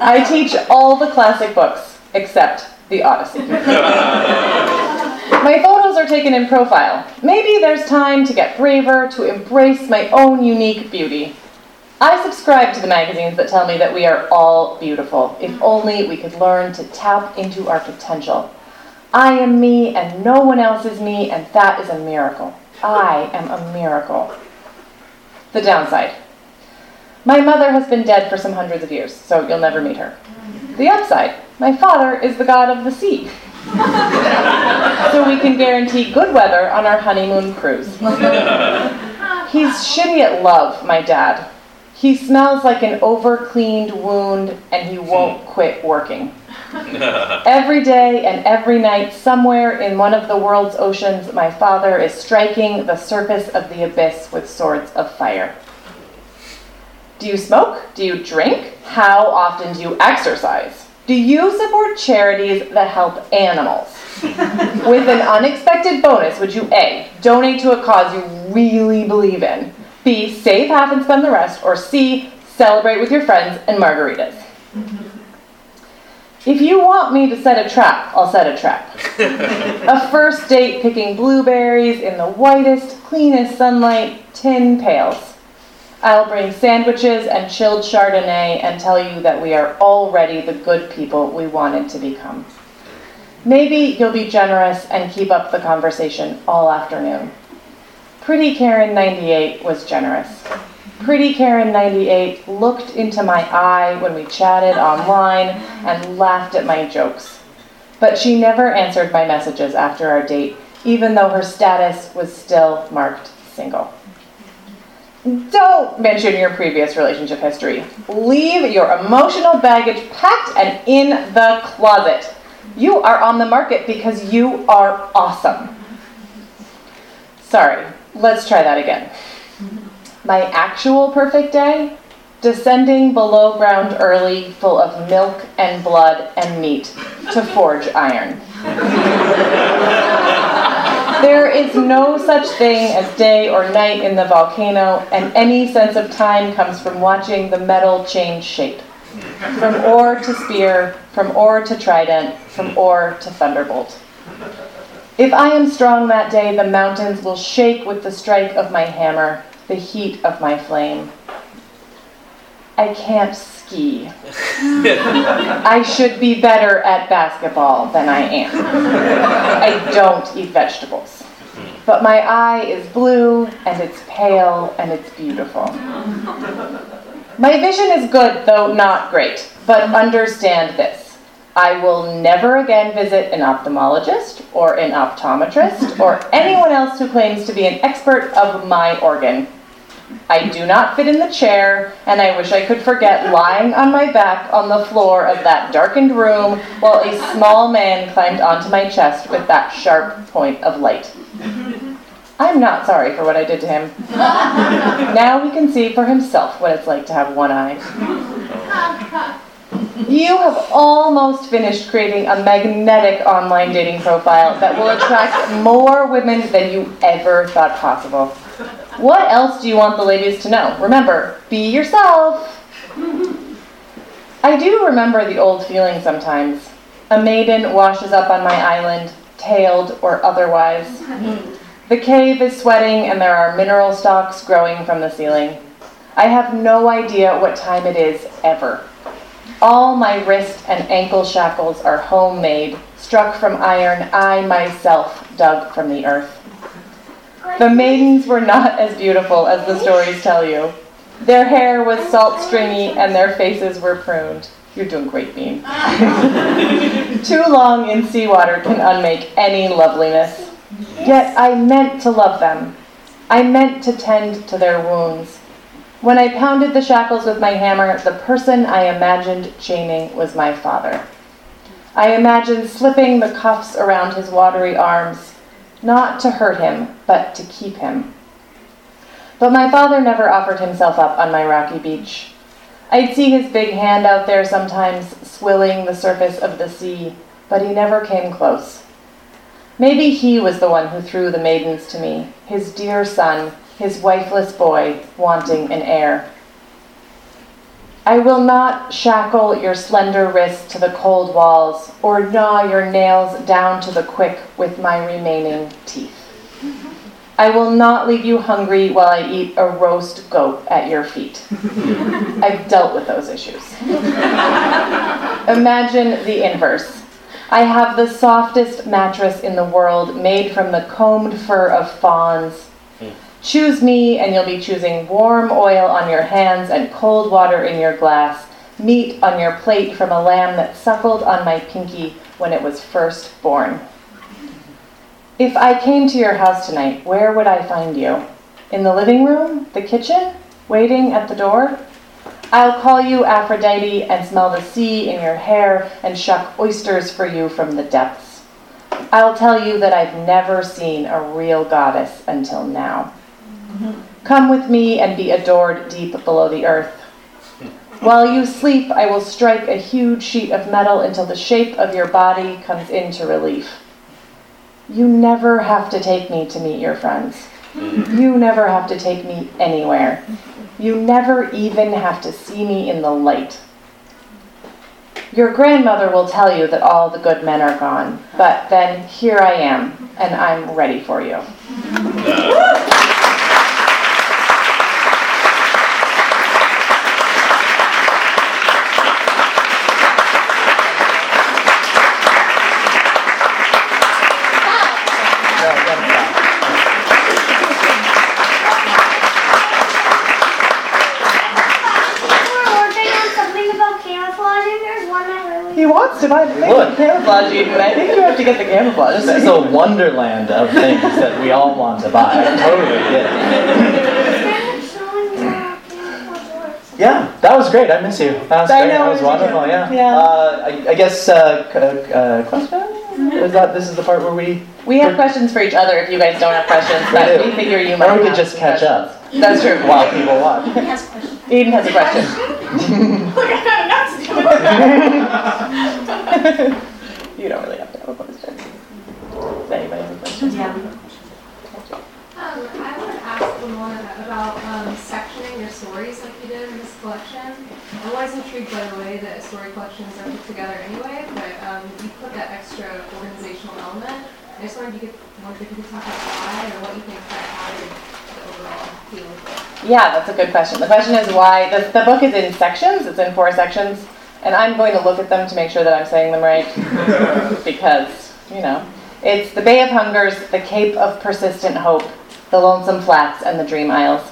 I 0.00 0.24
teach 0.28 0.54
all 0.68 0.96
the 0.96 1.10
classic 1.10 1.54
books 1.54 1.98
except 2.14 2.66
the 2.88 3.02
Odyssey. 3.02 3.40
My 5.42 5.60
photos 5.62 5.96
are 5.96 6.06
taken 6.06 6.34
in 6.34 6.46
profile. 6.46 7.06
Maybe 7.22 7.58
there's 7.60 7.88
time 7.88 8.24
to 8.26 8.32
get 8.32 8.56
braver, 8.56 9.08
to 9.12 9.34
embrace 9.34 9.88
my 9.88 10.08
own 10.10 10.44
unique 10.44 10.90
beauty. 10.90 11.34
I 12.00 12.22
subscribe 12.22 12.74
to 12.74 12.80
the 12.80 12.86
magazines 12.86 13.36
that 13.36 13.48
tell 13.48 13.66
me 13.66 13.78
that 13.78 13.94
we 13.94 14.06
are 14.06 14.28
all 14.30 14.78
beautiful, 14.78 15.36
if 15.40 15.60
only 15.62 16.06
we 16.06 16.16
could 16.16 16.34
learn 16.34 16.72
to 16.74 16.84
tap 16.88 17.38
into 17.38 17.68
our 17.68 17.80
potential. 17.80 18.54
I 19.14 19.38
am 19.38 19.60
me 19.60 19.94
and 19.94 20.24
no 20.24 20.40
one 20.40 20.58
else 20.58 20.84
is 20.84 21.00
me, 21.00 21.30
and 21.30 21.46
that 21.52 21.80
is 21.80 21.88
a 21.88 21.98
miracle. 21.98 22.54
I 22.82 23.30
am 23.32 23.50
a 23.50 23.72
miracle. 23.72 24.34
The 25.52 25.62
downside. 25.62 26.14
My 27.24 27.40
mother 27.40 27.70
has 27.70 27.88
been 27.88 28.02
dead 28.02 28.28
for 28.28 28.36
some 28.36 28.52
hundreds 28.52 28.82
of 28.82 28.90
years, 28.90 29.14
so 29.14 29.46
you'll 29.46 29.60
never 29.60 29.80
meet 29.80 29.96
her. 29.96 30.16
The 30.76 30.88
upside. 30.88 31.34
My 31.58 31.76
father 31.76 32.18
is 32.18 32.36
the 32.36 32.44
god 32.44 32.76
of 32.76 32.84
the 32.84 32.90
sea. 32.90 33.28
so 35.12 35.24
we 35.26 35.38
can 35.38 35.56
guarantee 35.56 36.12
good 36.12 36.34
weather 36.34 36.70
on 36.70 36.84
our 36.84 36.98
honeymoon 36.98 37.54
cruise. 37.54 37.86
He's 39.50 39.72
shitty 39.86 40.20
at 40.20 40.42
love, 40.42 40.84
my 40.84 41.00
dad. 41.00 41.48
He 41.94 42.16
smells 42.16 42.64
like 42.64 42.82
an 42.82 42.98
over-cleaned 43.00 43.92
wound 43.92 44.56
and 44.72 44.88
he 44.88 44.98
won't 44.98 45.46
quit 45.46 45.84
working. 45.84 46.34
every 46.74 47.84
day 47.84 48.24
and 48.24 48.44
every 48.44 48.80
night, 48.80 49.12
somewhere 49.12 49.78
in 49.78 49.96
one 49.96 50.14
of 50.14 50.26
the 50.26 50.36
world's 50.36 50.74
oceans, 50.76 51.32
my 51.32 51.50
father 51.50 51.98
is 51.98 52.12
striking 52.12 52.86
the 52.86 52.96
surface 52.96 53.48
of 53.50 53.68
the 53.68 53.84
abyss 53.84 54.32
with 54.32 54.50
swords 54.50 54.90
of 54.92 55.14
fire. 55.16 55.54
Do 57.22 57.28
you 57.28 57.36
smoke? 57.36 57.80
Do 57.94 58.04
you 58.04 58.20
drink? 58.20 58.76
How 58.82 59.24
often 59.26 59.74
do 59.74 59.80
you 59.80 59.96
exercise? 60.00 60.88
Do 61.06 61.14
you 61.14 61.56
support 61.56 61.96
charities 61.96 62.68
that 62.70 62.90
help 62.90 63.32
animals? 63.32 63.96
With 64.22 65.08
an 65.08 65.20
unexpected 65.20 66.02
bonus, 66.02 66.40
would 66.40 66.52
you 66.52 66.68
A, 66.72 67.08
donate 67.20 67.60
to 67.60 67.78
a 67.78 67.84
cause 67.84 68.12
you 68.12 68.52
really 68.52 69.06
believe 69.06 69.44
in? 69.44 69.72
B, 70.02 70.34
save 70.34 70.66
half 70.66 70.92
and 70.92 71.04
spend 71.04 71.22
the 71.22 71.30
rest, 71.30 71.62
or 71.62 71.76
C, 71.76 72.32
celebrate 72.56 72.98
with 72.98 73.12
your 73.12 73.22
friends 73.22 73.62
and 73.68 73.80
margaritas. 73.80 74.34
If 76.44 76.60
you 76.60 76.80
want 76.80 77.14
me 77.14 77.30
to 77.30 77.40
set 77.40 77.64
a 77.64 77.72
trap, 77.72 78.12
I'll 78.16 78.32
set 78.32 78.52
a 78.52 78.60
trap. 78.60 78.98
a 79.20 80.10
first 80.10 80.48
date 80.48 80.82
picking 80.82 81.14
blueberries 81.14 82.00
in 82.00 82.16
the 82.16 82.32
whitest, 82.32 83.00
cleanest 83.04 83.56
sunlight, 83.56 84.34
tin 84.34 84.80
pails. 84.80 85.31
I'll 86.04 86.26
bring 86.28 86.50
sandwiches 86.50 87.28
and 87.28 87.48
chilled 87.48 87.84
Chardonnay 87.84 88.60
and 88.64 88.80
tell 88.80 88.98
you 88.98 89.22
that 89.22 89.40
we 89.40 89.54
are 89.54 89.76
already 89.76 90.40
the 90.40 90.52
good 90.52 90.90
people 90.90 91.30
we 91.30 91.46
wanted 91.46 91.88
to 91.90 92.00
become. 92.00 92.44
Maybe 93.44 93.96
you'll 93.96 94.12
be 94.12 94.28
generous 94.28 94.84
and 94.86 95.12
keep 95.12 95.30
up 95.30 95.52
the 95.52 95.60
conversation 95.60 96.40
all 96.48 96.72
afternoon. 96.72 97.30
Pretty 98.20 98.56
Karen 98.56 98.96
98 98.96 99.62
was 99.62 99.86
generous. 99.86 100.42
Pretty 101.04 101.34
Karen 101.34 101.72
98 101.72 102.48
looked 102.48 102.96
into 102.96 103.22
my 103.22 103.48
eye 103.50 103.96
when 104.02 104.16
we 104.16 104.24
chatted 104.26 104.76
online 104.78 105.50
and 105.86 106.18
laughed 106.18 106.56
at 106.56 106.66
my 106.66 106.88
jokes. 106.88 107.38
But 108.00 108.18
she 108.18 108.40
never 108.40 108.74
answered 108.74 109.12
my 109.12 109.24
messages 109.24 109.76
after 109.76 110.08
our 110.08 110.26
date, 110.26 110.56
even 110.84 111.14
though 111.14 111.28
her 111.28 111.44
status 111.44 112.12
was 112.12 112.34
still 112.34 112.88
marked 112.90 113.30
single. 113.54 113.92
Don't 115.24 116.00
mention 116.00 116.34
your 116.34 116.50
previous 116.50 116.96
relationship 116.96 117.38
history. 117.38 117.84
Leave 118.08 118.72
your 118.72 118.98
emotional 118.98 119.58
baggage 119.58 120.10
packed 120.10 120.56
and 120.56 120.80
in 120.86 121.10
the 121.32 121.60
closet. 121.64 122.34
You 122.76 123.00
are 123.02 123.20
on 123.20 123.38
the 123.38 123.46
market 123.46 123.86
because 123.86 124.32
you 124.32 124.66
are 124.68 125.10
awesome. 125.14 125.76
Sorry, 127.42 127.86
Let's 128.14 128.46
try 128.46 128.62
that 128.62 128.78
again. 128.78 129.10
My 130.24 130.42
actual 130.50 131.10
perfect 131.12 131.52
day 131.52 131.96
descending 132.42 133.14
below 133.14 133.56
ground 133.56 133.96
early, 134.00 134.52
full 134.52 134.78
of 134.78 135.08
milk 135.08 135.46
and 135.56 135.82
blood 135.82 136.30
and 136.36 136.60
meat 136.60 136.92
to 137.32 137.42
forge 137.42 137.88
iron. 137.94 138.40
There 141.22 141.48
is 141.48 141.74
no 141.74 142.18
such 142.18 142.46
thing 142.58 142.94
as 142.94 143.16
day 143.16 143.48
or 143.48 143.70
night 143.70 144.02
in 144.02 144.16
the 144.16 144.26
volcano, 144.26 144.98
and 145.12 145.32
any 145.34 145.72
sense 145.72 145.96
of 145.96 146.10
time 146.10 146.52
comes 146.54 146.82
from 146.82 147.00
watching 147.00 147.48
the 147.48 147.58
metal 147.58 148.04
change 148.04 148.44
shape. 148.44 148.80
From 149.58 149.74
ore 149.84 150.16
to 150.16 150.34
spear, 150.34 150.96
from 151.12 151.34
ore 151.36 151.62
to 151.62 151.78
trident, 151.78 152.38
from 152.48 152.76
ore 152.76 153.16
to 153.20 153.30
thunderbolt. 153.30 153.98
If 155.18 155.32
I 155.32 155.50
am 155.50 155.68
strong 155.68 156.08
that 156.08 156.32
day, 156.32 156.56
the 156.56 156.64
mountains 156.64 157.22
will 157.22 157.36
shake 157.36 157.86
with 157.86 158.02
the 158.02 158.10
strike 158.10 158.52
of 158.56 158.72
my 158.72 158.82
hammer, 158.82 159.44
the 159.68 159.74
heat 159.74 160.24
of 160.24 160.40
my 160.40 160.58
flame. 160.58 161.12
I 162.76 162.94
can't 162.94 163.36
ski. 163.72 164.10
I 165.64 165.82
should 165.82 166.20
be 166.20 166.40
better 166.40 166.78
at 166.78 167.08
basketball 167.08 167.90
than 167.92 168.08
I 168.08 168.20
am. 168.20 168.50
I 169.62 169.92
don't 169.92 170.36
eat 170.36 170.50
vegetables. 170.50 171.24
But 171.84 172.02
my 172.02 172.20
eye 172.20 172.62
is 172.64 172.86
blue 172.90 173.46
and 173.66 173.82
it's 173.82 174.02
pale 174.08 174.74
and 174.78 174.92
it's 174.92 175.10
beautiful. 175.10 175.66
My 177.38 177.58
vision 177.58 177.90
is 177.92 178.10
good, 178.10 178.46
though 178.46 178.72
not 178.72 179.10
great. 179.10 179.50
But 179.66 179.94
understand 179.94 180.78
this 180.78 181.18
I 181.54 181.78
will 181.82 182.20
never 182.22 182.56
again 182.58 182.94
visit 182.94 183.32
an 183.32 183.40
ophthalmologist 183.40 184.42
or 184.54 184.78
an 184.78 184.92
optometrist 184.92 186.00
or 186.00 186.18
anyone 186.32 186.72
else 186.72 186.98
who 186.98 187.08
claims 187.08 187.44
to 187.46 187.52
be 187.52 187.66
an 187.66 187.78
expert 187.82 188.32
of 188.32 188.66
my 188.66 188.98
organ. 189.00 189.46
I 190.28 190.48
do 190.48 190.66
not 190.66 190.96
fit 190.96 191.08
in 191.08 191.18
the 191.18 191.30
chair, 191.30 191.94
and 192.06 192.20
I 192.20 192.36
wish 192.36 192.52
I 192.52 192.64
could 192.64 192.80
forget 192.80 193.32
lying 193.32 193.74
on 193.74 193.92
my 193.92 194.10
back 194.12 194.52
on 194.52 194.68
the 194.68 194.84
floor 194.86 195.26
of 195.26 195.42
that 195.44 195.72
darkened 195.72 196.16
room 196.16 196.58
while 196.80 197.00
a 197.00 197.32
small 197.34 197.70
man 197.70 198.12
climbed 198.12 198.40
onto 198.40 198.70
my 198.70 198.88
chest 198.88 199.30
with 199.30 199.46
that 199.48 199.70
sharp 199.70 200.26
point 200.28 200.62
of 200.62 200.80
light. 200.80 201.14
I'm 202.38 202.58
not 202.58 202.86
sorry 202.86 203.14
for 203.14 203.24
what 203.24 203.36
I 203.36 203.44
did 203.44 203.60
to 203.60 203.66
him. 203.66 203.92
now 204.10 205.44
he 205.44 205.50
can 205.50 205.70
see 205.70 205.92
for 205.92 206.06
himself 206.06 206.60
what 206.60 206.72
it's 206.72 206.86
like 206.86 207.06
to 207.06 207.12
have 207.12 207.36
one 207.36 207.52
eye. 207.52 207.78
You 210.08 210.36
have 210.38 210.68
almost 210.72 211.48
finished 211.48 211.88
creating 211.90 212.26
a 212.26 212.42
magnetic 212.42 213.24
online 213.26 213.72
dating 213.72 214.00
profile 214.00 214.58
that 214.58 214.76
will 214.76 214.90
attract 214.90 215.52
more 215.62 216.06
women 216.06 216.50
than 216.50 216.72
you 216.72 216.92
ever 217.02 217.46
thought 217.48 217.78
possible. 217.78 218.36
What 219.02 219.32
else 219.32 219.60
do 219.60 219.66
you 219.66 219.76
want 219.76 219.96
the 219.96 220.04
ladies 220.04 220.44
to 220.44 220.48
know? 220.48 220.78
Remember, 220.80 221.40
be 221.50 221.68
yourself. 221.68 222.64
I 224.44 224.56
do 224.56 224.86
remember 224.86 225.24
the 225.24 225.38
old 225.38 225.66
feeling 225.66 226.00
sometimes. 226.00 226.70
A 227.10 227.20
maiden 227.20 227.72
washes 227.72 228.12
up 228.12 228.30
on 228.30 228.44
my 228.44 228.54
island, 228.54 229.12
tailed 229.38 229.98
or 230.02 230.24
otherwise. 230.24 231.02
The 231.88 231.98
cave 231.98 232.40
is 232.40 232.56
sweating 232.56 233.10
and 233.10 233.20
there 233.20 233.34
are 233.34 233.56
mineral 233.56 233.92
stalks 233.92 234.44
growing 234.44 234.86
from 234.86 235.00
the 235.00 235.10
ceiling. 235.10 235.58
I 236.16 236.28
have 236.28 236.54
no 236.54 236.88
idea 236.88 237.40
what 237.40 237.56
time 237.56 237.86
it 237.86 237.96
is 237.96 238.28
ever. 238.44 238.88
All 239.60 239.96
my 239.96 240.24
wrist 240.24 240.64
and 240.68 240.88
ankle 240.88 241.24
shackles 241.24 241.80
are 241.80 241.98
homemade, 241.98 242.78
struck 242.98 243.34
from 243.34 243.60
iron 243.60 244.08
I 244.12 244.46
myself 244.46 245.28
dug 245.36 245.74
from 245.74 245.88
the 245.88 246.06
earth. 246.06 246.41
The 247.58 247.70
maidens 247.70 248.26
were 248.26 248.40
not 248.40 248.78
as 248.78 248.96
beautiful 248.96 249.46
as 249.46 249.66
the 249.66 249.78
stories 249.78 250.22
tell 250.22 250.44
you. 250.44 250.72
Their 251.22 251.44
hair 251.44 251.84
was 251.84 252.08
salt 252.08 252.40
stringy 252.40 252.90
and 252.98 253.14
their 253.14 253.36
faces 253.36 253.80
were 253.80 253.96
pruned. 253.96 254.48
You're 254.74 254.86
doing 254.86 255.08
great, 255.08 255.34
Bean. 255.34 255.62
Too 257.24 257.44
long 257.48 257.90
in 257.90 258.06
seawater 258.06 258.60
can 258.60 258.80
unmake 258.80 259.30
any 259.36 259.68
loveliness. 259.68 260.50
Yet 261.00 261.36
I 261.38 261.54
meant 261.54 262.00
to 262.02 262.10
love 262.10 262.40
them. 262.40 262.76
I 263.28 263.42
meant 263.42 263.82
to 263.84 263.96
tend 263.96 264.48
to 264.48 264.58
their 264.58 264.80
wounds. 264.80 265.38
When 266.00 266.18
I 266.18 266.36
pounded 266.36 266.74
the 266.74 266.82
shackles 266.82 267.26
with 267.26 267.38
my 267.38 267.50
hammer, 267.50 267.98
the 267.98 268.18
person 268.24 268.66
I 268.66 268.94
imagined 268.94 269.52
chaining 269.60 270.14
was 270.16 270.34
my 270.34 270.52
father. 270.52 271.06
I 271.94 272.16
imagined 272.16 272.68
slipping 272.68 273.20
the 273.20 273.32
cuffs 273.32 273.76
around 273.76 274.14
his 274.14 274.30
watery 274.30 274.76
arms, 274.76 275.31
not 275.82 276.20
to 276.20 276.30
hurt 276.30 276.60
him, 276.60 276.96
but 277.06 277.34
to 277.34 277.44
keep 277.44 277.76
him. 277.76 278.14
But 279.38 279.52
my 279.52 279.70
father 279.70 280.00
never 280.00 280.30
offered 280.30 280.60
himself 280.60 280.98
up 280.98 281.18
on 281.18 281.32
my 281.32 281.44
rocky 281.44 281.78
beach. 281.78 282.32
I'd 282.90 283.14
see 283.14 283.30
his 283.30 283.52
big 283.52 283.70
hand 283.70 284.06
out 284.06 284.26
there 284.26 284.44
sometimes, 284.44 285.16
swilling 285.26 285.84
the 285.84 285.94
surface 285.94 286.38
of 286.38 286.58
the 286.58 286.68
sea, 286.68 287.14
but 287.48 287.62
he 287.62 287.72
never 287.72 288.04
came 288.04 288.32
close. 288.32 288.82
Maybe 289.78 290.10
he 290.10 290.38
was 290.38 290.60
the 290.60 290.70
one 290.70 290.88
who 290.88 291.00
threw 291.00 291.30
the 291.30 291.38
maidens 291.38 291.86
to 291.88 291.98
me, 291.98 292.32
his 292.46 292.72
dear 292.72 293.04
son, 293.04 293.52
his 293.78 293.98
wifeless 293.98 294.52
boy, 294.52 295.00
wanting 295.16 295.72
an 295.72 295.82
heir. 295.82 296.30
I 298.04 298.18
will 298.18 298.40
not 298.40 298.92
shackle 298.92 299.56
your 299.56 299.76
slender 299.76 300.28
wrists 300.28 300.72
to 300.72 300.78
the 300.80 300.90
cold 300.90 301.36
walls, 301.36 301.92
or 302.02 302.28
gnaw 302.30 302.64
your 302.64 302.90
nails 302.90 303.40
down 303.46 303.80
to 303.82 303.92
the 303.92 304.02
quick 304.02 304.40
with 304.56 304.80
my 304.80 305.06
remaining 305.06 305.72
teeth. 305.86 306.18
I 307.38 307.50
will 307.50 307.70
not 307.70 308.08
leave 308.08 308.24
you 308.24 308.38
hungry 308.38 308.90
while 308.90 309.08
I 309.08 309.30
eat 309.30 309.54
a 309.56 309.66
roast 309.66 310.28
goat 310.30 310.66
at 310.68 310.90
your 310.90 311.04
feet. 311.04 311.46
I've 312.42 312.68
dealt 312.68 312.94
with 312.94 313.06
those 313.06 313.28
issues. 313.28 313.62
Imagine 315.48 316.24
the 316.24 316.50
inverse. 316.52 317.02
I 317.50 317.62
have 317.62 317.96
the 317.96 318.08
softest 318.08 318.86
mattress 318.86 319.40
in 319.40 319.54
the 319.54 319.64
world 319.64 320.16
made 320.16 320.52
from 320.52 320.72
the 320.72 320.86
combed 320.90 321.38
fur 321.40 321.68
of 321.68 321.90
fawns. 322.00 322.68
Choose 323.42 323.82
me, 323.82 324.20
and 324.20 324.32
you'll 324.32 324.46
be 324.46 324.60
choosing 324.60 325.08
warm 325.08 325.50
oil 325.50 325.86
on 325.86 326.08
your 326.08 326.22
hands 326.22 326.70
and 326.70 326.92
cold 326.92 327.30
water 327.30 327.64
in 327.64 327.80
your 327.80 327.96
glass, 327.96 328.46
meat 328.78 329.20
on 329.20 329.40
your 329.40 329.56
plate 329.56 329.96
from 329.96 330.12
a 330.12 330.22
lamb 330.22 330.56
that 330.56 330.76
suckled 330.76 331.24
on 331.24 331.44
my 331.44 331.58
pinky 331.58 332.10
when 332.38 332.52
it 332.52 332.62
was 332.62 332.80
first 332.80 333.42
born. 333.42 333.80
If 335.40 335.56
I 335.56 335.80
came 335.80 336.08
to 336.08 336.18
your 336.18 336.34
house 336.34 336.68
tonight, 336.68 337.04
where 337.04 337.32
would 337.32 337.48
I 337.48 337.66
find 337.66 337.96
you? 337.96 338.24
In 338.70 338.84
the 338.84 338.94
living 338.94 339.24
room? 339.24 339.66
The 339.74 339.82
kitchen? 339.82 340.34
Waiting 340.68 341.12
at 341.12 341.28
the 341.28 341.34
door? 341.34 341.80
I'll 342.52 342.80
call 342.80 343.00
you 343.00 343.24
Aphrodite 343.24 344.04
and 344.04 344.24
smell 344.24 344.50
the 344.50 344.62
sea 344.62 345.10
in 345.10 345.20
your 345.20 345.34
hair 345.34 345.90
and 346.04 346.16
shuck 346.16 346.56
oysters 346.60 347.10
for 347.10 347.26
you 347.26 347.48
from 347.48 347.74
the 347.74 347.82
depths. 347.82 348.44
I'll 349.10 349.36
tell 349.36 349.66
you 349.66 349.80
that 349.80 349.92
I've 349.92 350.26
never 350.26 350.62
seen 350.62 351.06
a 351.06 351.20
real 351.20 351.64
goddess 351.64 352.22
until 352.28 352.64
now. 352.64 353.12
Come 354.24 354.48
with 354.48 354.70
me 354.70 355.00
and 355.00 355.16
be 355.16 355.30
adored 355.30 355.88
deep 355.88 356.12
below 356.24 356.48
the 356.48 356.66
earth. 356.66 357.00
While 358.00 358.32
you 358.32 358.46
sleep, 358.46 358.90
I 358.90 359.06
will 359.06 359.20
strike 359.20 359.68
a 359.68 359.76
huge 359.76 360.22
sheet 360.22 360.50
of 360.50 360.70
metal 360.70 361.00
until 361.00 361.24
the 361.24 361.36
shape 361.36 361.78
of 361.78 361.94
your 361.94 362.08
body 362.08 362.60
comes 362.64 362.90
into 362.90 363.26
relief. 363.26 363.78
You 364.88 365.06
never 365.06 365.60
have 365.60 365.88
to 365.90 366.00
take 366.00 366.28
me 366.28 366.46
to 366.48 366.60
meet 366.60 366.80
your 366.80 366.96
friends. 366.96 367.46
You 367.74 368.36
never 368.36 368.68
have 368.68 368.88
to 368.88 368.98
take 368.98 369.24
me 369.24 369.48
anywhere. 369.58 370.24
You 370.78 371.00
never 371.00 371.50
even 371.52 371.92
have 371.92 372.20
to 372.22 372.32
see 372.32 372.64
me 372.64 372.90
in 372.90 373.02
the 373.02 373.10
light. 373.10 373.60
Your 375.32 375.52
grandmother 375.52 376.10
will 376.10 376.28
tell 376.28 376.54
you 376.56 376.66
that 376.66 376.82
all 376.82 377.08
the 377.08 377.18
good 377.18 377.44
men 377.44 377.62
are 377.62 377.78
gone, 377.78 378.22
but 378.36 378.68
then 378.68 379.06
here 379.06 379.38
I 379.38 379.52
am, 379.52 380.10
and 380.18 380.34
I'm 380.34 380.72
ready 380.72 381.00
for 381.00 381.22
you. 381.22 381.40
He 406.32 406.40
wants 406.40 406.54
to 406.54 406.54
buy 406.54 406.54
the 406.54 406.60
thing 406.60 406.70
Look. 406.70 406.96
camouflage 406.96 407.52
Eden. 407.52 407.74
I 407.80 407.94
think 407.94 408.10
you 408.16 408.22
have 408.22 408.36
to 408.36 408.44
get 408.44 408.58
the 408.58 408.64
camouflage. 408.64 409.24
This 409.24 409.42
is 409.42 409.48
a 409.48 409.60
wonderland 409.70 410.50
of 410.50 410.70
things 410.70 411.00
that 411.02 411.40
we 411.40 411.50
all 411.50 411.74
want 411.74 412.02
to 412.04 412.08
buy. 412.10 412.32
I 412.32 412.56
totally 412.56 412.98
get 413.10 413.26
it. 413.26 414.22
Yeah, 416.98 417.32
that 417.40 417.56
was 417.56 417.70
great. 417.70 417.90
I 417.90 418.00
miss 418.00 418.20
you. 418.20 418.32
That 418.48 418.62
was 418.62 418.70
I 418.70 418.82
great. 418.86 418.92
know, 418.94 419.04
that 419.06 419.12
was 419.12 419.22
wonderful. 419.22 419.66
Yeah. 419.66 419.90
Yeah. 419.90 420.16
Uh, 420.18 420.62
I, 420.66 420.90
I 420.90 420.94
guess 420.94 421.28
uh, 421.28 421.64
c- 421.72 422.12
uh, 422.12 422.42
question. 422.48 422.78
Is 423.32 423.52
that 423.52 423.72
this 423.74 423.88
is 423.88 423.96
the 423.96 424.02
part 424.02 424.20
where 424.22 424.34
we? 424.34 424.62
We 424.86 424.98
have 424.98 425.14
questions 425.16 425.52
for 425.52 425.60
each 425.62 425.74
other 425.74 425.98
if 425.98 426.10
you 426.10 426.18
guys 426.18 426.38
don't 426.38 426.52
have 426.52 426.66
questions, 426.66 427.04
but 427.12 427.38
do. 427.38 427.44
we 427.48 427.54
figure 427.56 427.78
you 427.78 427.96
might 427.96 428.10
Or 428.10 428.18
we 428.18 428.26
have 428.26 428.36
could 428.36 428.44
just 428.44 428.56
catch 428.56 428.80
questions. 428.80 429.10
up 429.10 429.32
That's 429.32 429.62
true. 429.62 429.78
while 429.88 430.10
people 430.10 430.38
watch. 430.40 430.66
Eden 431.50 431.72
has 431.72 431.86
a 431.86 431.92
question. 431.92 432.24
you 437.38 437.48
don't 437.48 437.62
really 437.64 437.78
have 437.78 437.92
to 437.92 437.98
have 438.00 438.08
a 438.08 438.14
question. 438.14 438.56
Does 438.56 439.70
anybody 439.70 440.02
have 440.02 440.10
a 440.10 440.16
question? 440.18 440.50
Yeah. 440.52 440.72
Um, 440.72 440.98
I 442.42 442.96
would 442.98 443.14
ask 443.22 443.60
the 443.60 443.68
one 443.76 444.00
about 444.24 444.56
um, 444.64 444.96
sectioning 444.96 445.60
your 445.60 445.68
stories 445.68 446.24
like 446.24 446.32
you 446.42 446.48
did 446.48 446.70
in 446.70 446.78
this 446.78 446.98
collection. 447.00 447.40
I'm 447.44 448.10
always 448.10 448.32
intrigued 448.34 448.72
by 448.72 448.84
the 448.88 448.96
way 448.96 449.18
that 449.18 449.42
story 449.42 449.70
collections 449.72 450.16
are 450.18 450.30
put 450.30 450.46
together 450.46 450.72
anyway, 450.74 451.26
but 451.34 451.62
um, 451.62 451.82
you 452.02 452.08
put 452.20 452.32
that 452.34 452.50
extra 452.50 453.04
organizational 453.14 453.78
element. 453.78 454.26
I 454.58 454.62
just 454.62 454.76
wanted 454.76 454.94
you 454.94 455.00
could, 455.00 455.14
wondered 455.44 455.62
if 455.62 455.70
you 455.70 455.76
could 455.76 455.88
talk 455.90 456.02
about 456.02 456.18
why 456.18 456.66
or 456.66 456.80
what 456.82 456.96
you 456.96 457.02
think 457.02 457.20
that 457.28 457.46
added 457.68 457.90
to 457.92 458.34
the 458.34 458.42
overall 458.48 458.86
feel. 459.12 459.28
Yeah, 459.88 460.12
that's 460.14 460.28
a 460.28 460.34
good 460.34 460.50
question. 460.50 460.80
The 460.80 460.86
question 460.86 461.14
is 461.14 461.32
why, 461.34 461.68
the, 461.70 461.88
the 461.92 462.04
book 462.04 462.22
is 462.22 462.34
in 462.34 462.52
sections, 462.54 463.06
it's 463.06 463.18
in 463.18 463.34
four 463.34 463.50
sections, 463.52 464.06
and 464.42 464.54
I'm 464.54 464.76
going 464.76 464.92
to 464.92 465.02
look 465.02 465.18
at 465.18 465.28
them 465.28 465.48
to 465.48 465.54
make 465.54 465.70
sure 465.70 465.84
that 465.84 465.92
I'm 465.92 466.06
saying 466.06 466.32
them 466.32 466.42
right, 466.42 466.66
because, 467.64 468.32
you 468.50 468.60
know, 468.60 468.86
it's 469.22 469.52
the 469.52 469.62
Bay 469.62 469.82
of 469.82 469.90
Hungers, 469.90 470.34
the 470.50 470.60
Cape 470.60 470.96
of 470.96 471.20
Persistent 471.20 471.76
Hope, 471.76 472.04
the 472.50 472.58
Lonesome 472.58 473.00
Flats, 473.00 473.44
and 473.44 473.58
the 473.58 473.64
Dream 473.64 473.90
Isles. 473.90 474.22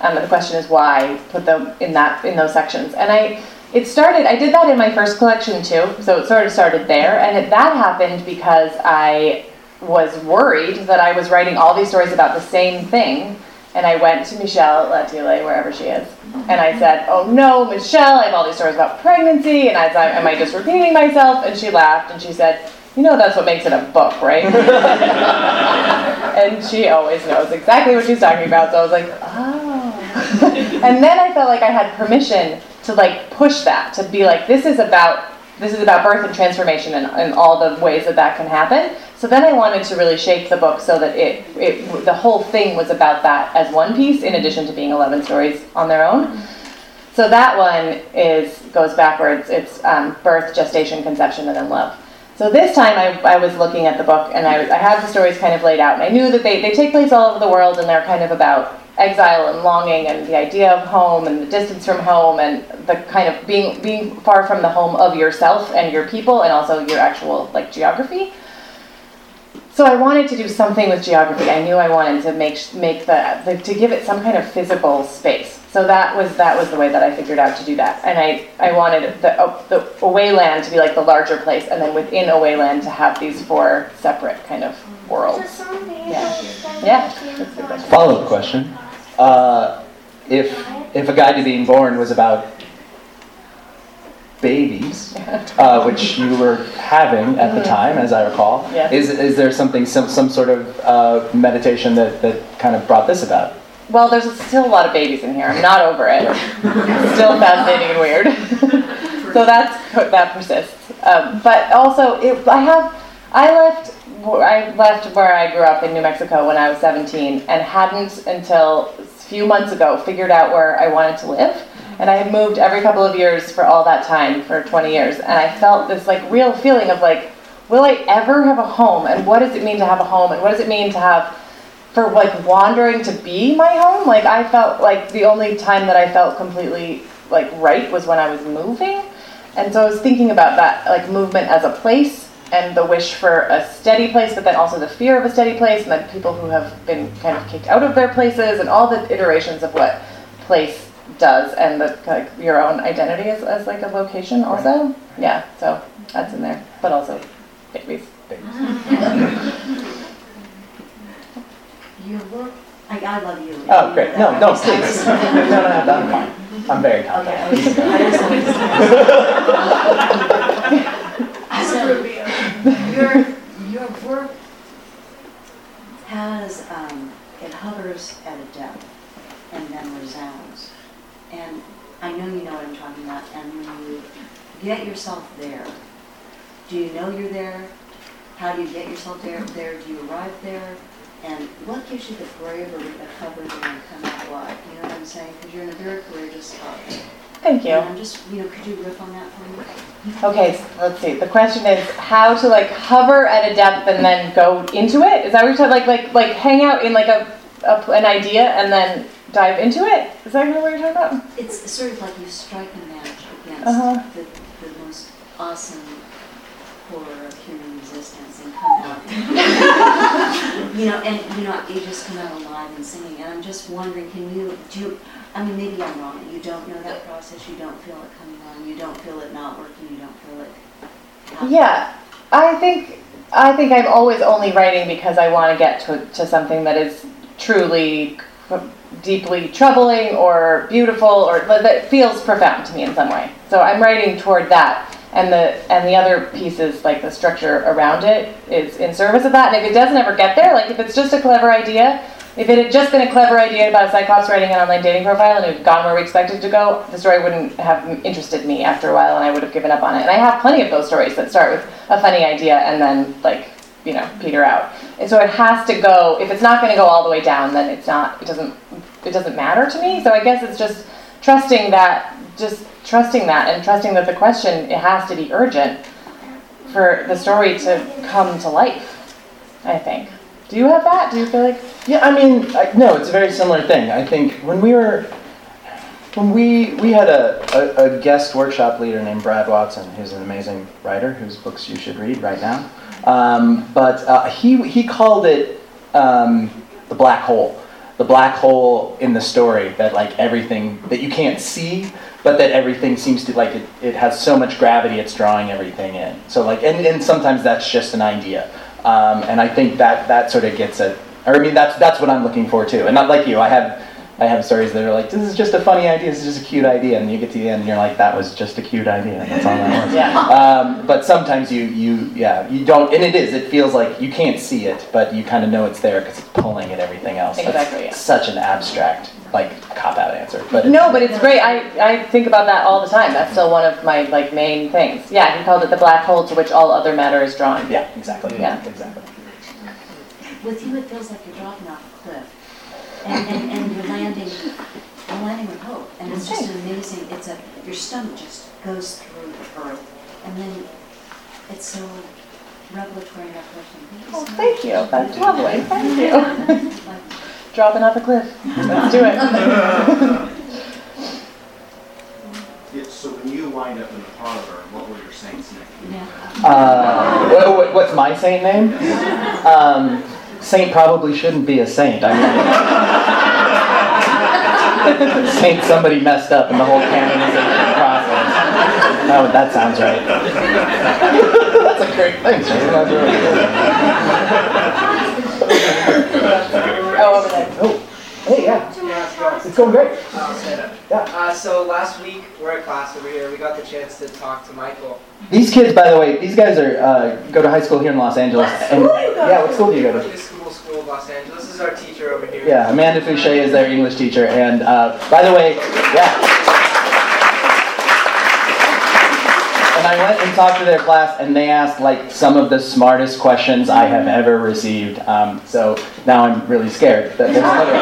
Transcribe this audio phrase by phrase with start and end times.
[0.00, 2.94] Um, and the question is why put them in that in those sections.
[2.94, 3.42] And I,
[3.72, 4.26] it started.
[4.26, 7.18] I did that in my first collection too, so it sort of started there.
[7.18, 9.46] And it, that happened because I
[9.80, 13.38] was worried that I was writing all these stories about the same thing.
[13.78, 16.08] And I went to Michelle Latiolais, wherever she is,
[16.48, 19.88] and I said, "Oh no, Michelle, I have all these stories about pregnancy, and I
[19.88, 23.36] thought, am I just repeating myself?" And she laughed and she said, "You know, that's
[23.36, 24.44] what makes it a book, right?"
[26.42, 28.72] and she always knows exactly what she's talking about.
[28.72, 33.30] So I was like, "Oh." and then I felt like I had permission to like
[33.30, 37.06] push that to be like, "This is about." This is about birth and transformation and,
[37.06, 38.94] and all the ways that that can happen.
[39.18, 42.44] So then I wanted to really shape the book so that it, it the whole
[42.44, 46.06] thing was about that as one piece, in addition to being 11 stories on their
[46.06, 46.40] own.
[47.14, 49.50] So that one is goes backwards.
[49.50, 51.98] It's um, birth, gestation, conception, and then love.
[52.36, 55.08] So this time I, I was looking at the book and I, I had the
[55.08, 57.44] stories kind of laid out, and I knew that they, they take place all over
[57.44, 61.26] the world and they're kind of about exile and longing and the idea of home
[61.26, 64.94] and the distance from home and the kind of being being far from the home
[64.94, 68.32] of yourself and your people and also your actual like geography.
[69.78, 71.48] So I wanted to do something with geography.
[71.48, 74.50] I knew I wanted to make make the, the to give it some kind of
[74.50, 75.60] physical space.
[75.70, 78.04] So that was that was the way that I figured out to do that.
[78.04, 81.80] And I, I wanted the uh, the Awayland to be like the larger place, and
[81.80, 84.76] then within Awayland to have these four separate kind of
[85.08, 85.60] worlds.
[85.60, 86.42] Yeah.
[86.82, 87.14] Yeah.
[87.38, 87.88] That's a good question.
[87.88, 88.76] Follow up question.
[89.16, 89.84] Uh,
[90.28, 90.58] if
[90.92, 92.57] if a guide to being born was about
[94.40, 95.14] babies,
[95.58, 98.90] uh, which you were having at the time, as I recall, Yeah.
[98.90, 103.06] is is there something some some sort of uh, meditation that that kind of brought
[103.06, 103.54] this about?
[103.90, 105.46] Well, there's still a lot of babies in here.
[105.46, 106.22] I'm not over it.
[107.14, 108.26] still fascinating and weird.
[109.32, 110.92] so that's that persists.
[111.02, 112.94] Um, but also, it, I have
[113.32, 117.42] I left I left where I grew up in New Mexico when I was 17
[117.48, 121.56] and hadn't until a few months ago figured out where I wanted to live.
[121.98, 125.16] And I had moved every couple of years for all that time, for 20 years,
[125.16, 127.32] and I felt this like real feeling of like,
[127.68, 129.06] will I ever have a home?
[129.06, 130.32] And what does it mean to have a home?
[130.32, 131.36] And what does it mean to have
[131.92, 135.96] for like wandering to be my home like i felt like the only time that
[135.96, 139.02] i felt completely like right was when i was moving
[139.56, 143.14] and so i was thinking about that like movement as a place and the wish
[143.14, 146.08] for a steady place but then also the fear of a steady place and then
[146.10, 149.62] people who have been kind of kicked out of their places and all the iterations
[149.62, 150.00] of what
[150.40, 150.87] place
[151.18, 155.80] does and the like your own identity as, as like a location also yeah so
[156.12, 157.20] that's in there but also
[157.72, 158.06] babies
[162.06, 162.52] Your work,
[162.88, 163.54] I, I love you.
[163.68, 164.16] Oh, great!
[164.16, 165.04] No, no, please.
[165.04, 166.30] no, no, no, I'm fine.
[166.70, 167.38] I'm very Okay, confident.
[167.38, 168.30] I was, I
[171.58, 171.68] was.
[171.68, 171.78] So,
[172.92, 173.12] your,
[173.70, 174.30] your work
[176.06, 178.84] has, um, it hovers at a depth
[179.52, 180.70] and then resounds.
[181.32, 181.62] And
[182.00, 184.02] I know you know what I'm talking about, and when you
[184.62, 185.66] get yourself there,
[186.68, 187.66] do you know you're there?
[188.36, 189.40] How do you get yourself there?
[189.40, 189.54] Mm-hmm.
[189.54, 190.76] There, do you arrive there?
[191.24, 194.56] And what gives you the bravery to there and come out alive?
[194.68, 195.32] You know what I'm saying?
[195.40, 196.78] Because you're in a very courageous spot.
[197.42, 200.14] thank you And I'm just, you know, could you riff on that for me?
[200.22, 201.14] Okay, so let's see.
[201.14, 205.26] The question is how to like hover at a depth and then go into it.
[205.26, 205.70] Is that what you're talking?
[205.70, 207.26] Like like like hang out in like a,
[207.64, 210.10] a an idea and then dive into it.
[210.24, 211.38] Is that kind of what you're talking about?
[211.38, 213.08] It's sort of like you strike a match
[213.44, 214.02] against Uh-huh.
[214.14, 215.82] the, the most awesome
[216.90, 219.02] horror of human existence and come out.
[220.76, 223.16] you know, and you know, you just come out alive and singing.
[223.22, 224.80] And I'm just wondering, can you do?
[224.80, 225.00] You,
[225.34, 226.26] I mean, maybe I'm wrong.
[226.32, 227.46] You don't know that process.
[227.48, 228.66] You don't feel it coming on.
[228.66, 229.88] You don't feel it not working.
[229.90, 230.50] You don't feel it.
[231.50, 231.94] Yeah,
[232.32, 233.00] I think
[233.32, 236.78] I think I'm always only writing because I want to get to to something that
[236.78, 237.04] is
[237.38, 238.18] truly
[239.02, 243.30] deeply troubling or beautiful or that feels profound to me in some way.
[243.50, 244.94] So I'm writing toward that.
[245.12, 249.32] And the and the other pieces, like the structure around it, is in service of
[249.32, 249.54] that.
[249.54, 252.04] And if it doesn't ever get there, like if it's just a clever idea,
[252.36, 255.04] if it had just been a clever idea about a cyclops writing an online dating
[255.04, 258.46] profile and it had gone where we expected to go, the story wouldn't have interested
[258.46, 260.02] me after a while, and I would have given up on it.
[260.02, 263.20] And I have plenty of those stories that start with a funny idea and then
[263.22, 263.48] like
[263.88, 264.72] you know peter out.
[265.00, 266.20] And so it has to go.
[266.20, 268.20] If it's not going to go all the way down, then it's not.
[268.22, 268.54] It doesn't.
[269.04, 270.04] It doesn't matter to me.
[270.04, 270.86] So I guess it's just
[271.22, 272.14] trusting that.
[272.36, 275.84] Just trusting that and trusting that the question it has to be urgent
[276.72, 278.94] for the story to come to life.
[279.64, 280.10] I think.
[280.48, 281.12] Do you have that?
[281.12, 281.60] Do you feel like?
[281.86, 283.90] Yeah, I mean, I, no, it's a very similar thing.
[283.90, 285.02] I think when we were,
[286.14, 290.22] when we we had a, a, a guest workshop leader named Brad Watson, who's an
[290.22, 292.70] amazing writer whose books you should read right now.
[293.04, 295.60] Um, but uh, he he called it
[295.94, 296.50] um,
[296.88, 297.60] the black hole,
[297.96, 301.90] the black hole in the story that like everything that you can't see,
[302.22, 305.94] but that everything seems to like it, it has so much gravity it's drawing everything
[305.94, 306.18] in.
[306.28, 308.50] So like, and, and sometimes that's just an idea.
[308.84, 310.98] Um, and I think that that sort of gets it.
[311.26, 312.86] or I mean, that's that's what I'm looking for too.
[312.86, 313.87] And not like you, I have
[314.20, 316.44] I have stories that are like, this is just a funny idea, this is just
[316.44, 318.58] a cute idea, and you get to the end and you're like, that was just
[318.58, 319.24] a cute idea.
[319.28, 319.94] That's all that was.
[319.94, 320.18] Yeah.
[320.18, 323.32] Um, but sometimes you you yeah you don't, and it is.
[323.32, 326.18] It feels like you can't see it, but you kind of know it's there because
[326.18, 327.36] it's pulling at everything else.
[327.36, 327.92] That's Exactly, yeah.
[327.92, 331.40] Such an abstract like cop out answer, but No, but it's great.
[331.40, 333.12] I, I think about that all the time.
[333.12, 335.10] That's still one of my like main things.
[335.12, 337.70] Yeah, he called it the black hole to which all other matter is drawn.
[337.70, 338.38] yeah, exactly.
[338.38, 338.64] Yeah.
[338.64, 339.02] exactly.
[340.44, 341.87] With you, it feels like you're dropping off a cliff,
[343.08, 347.06] and, and, and you're landing, you're landing with hope, and it's just an amazing.
[347.10, 350.64] It's a your stomach just goes through the earth, and then
[351.50, 351.88] it's so
[352.72, 354.12] revelatory and uplifting.
[354.12, 354.86] Oh, thank you.
[354.90, 355.60] That's lovely.
[355.62, 356.12] Thank you.
[356.86, 357.00] Like,
[357.54, 358.26] Dropping off a cliff.
[358.44, 360.28] Let's do it.
[362.74, 365.66] Yeah, so when you wind up in the parlor, what were your saints' names?
[365.90, 366.06] yeah.
[366.44, 368.74] Uh, wha- wha- what's my saint name?
[369.46, 370.02] Um,
[370.48, 372.02] saint probably shouldn't be a saint.
[372.02, 372.32] I mean,
[375.40, 378.32] saint somebody messed up in the whole canonization process.
[379.10, 380.02] Oh, that sounds right.
[380.08, 382.42] That's a great thing.
[382.42, 382.72] Susan.
[382.72, 383.38] That's really good.
[387.00, 387.48] Oh, over there.
[387.60, 387.78] Oh,
[388.24, 388.72] hey, yeah.
[388.72, 389.40] Can I ask, going?
[389.44, 389.90] It's going great.
[389.90, 390.76] Okay.
[390.90, 391.06] Yeah.
[391.12, 393.30] Uh, so last week we're at class over here.
[393.30, 395.00] We got the chance to talk to Michael.
[395.30, 397.98] These kids, by the way, these guys are uh, go to high school here in
[397.98, 398.50] Los Angeles.
[398.50, 400.16] What and- school you go Yeah, what school do you go to?
[400.16, 402.46] School school of Los Angeles This is our teacher over here.
[402.46, 405.56] Yeah, Amanda Fouché is their English teacher, and uh, by the way,
[405.94, 406.38] yeah.
[409.76, 412.58] And I went and talked to their class, and they asked like some of the
[412.58, 414.98] smartest questions I have ever received.
[415.00, 417.74] Um, so now I'm really scared that there's another.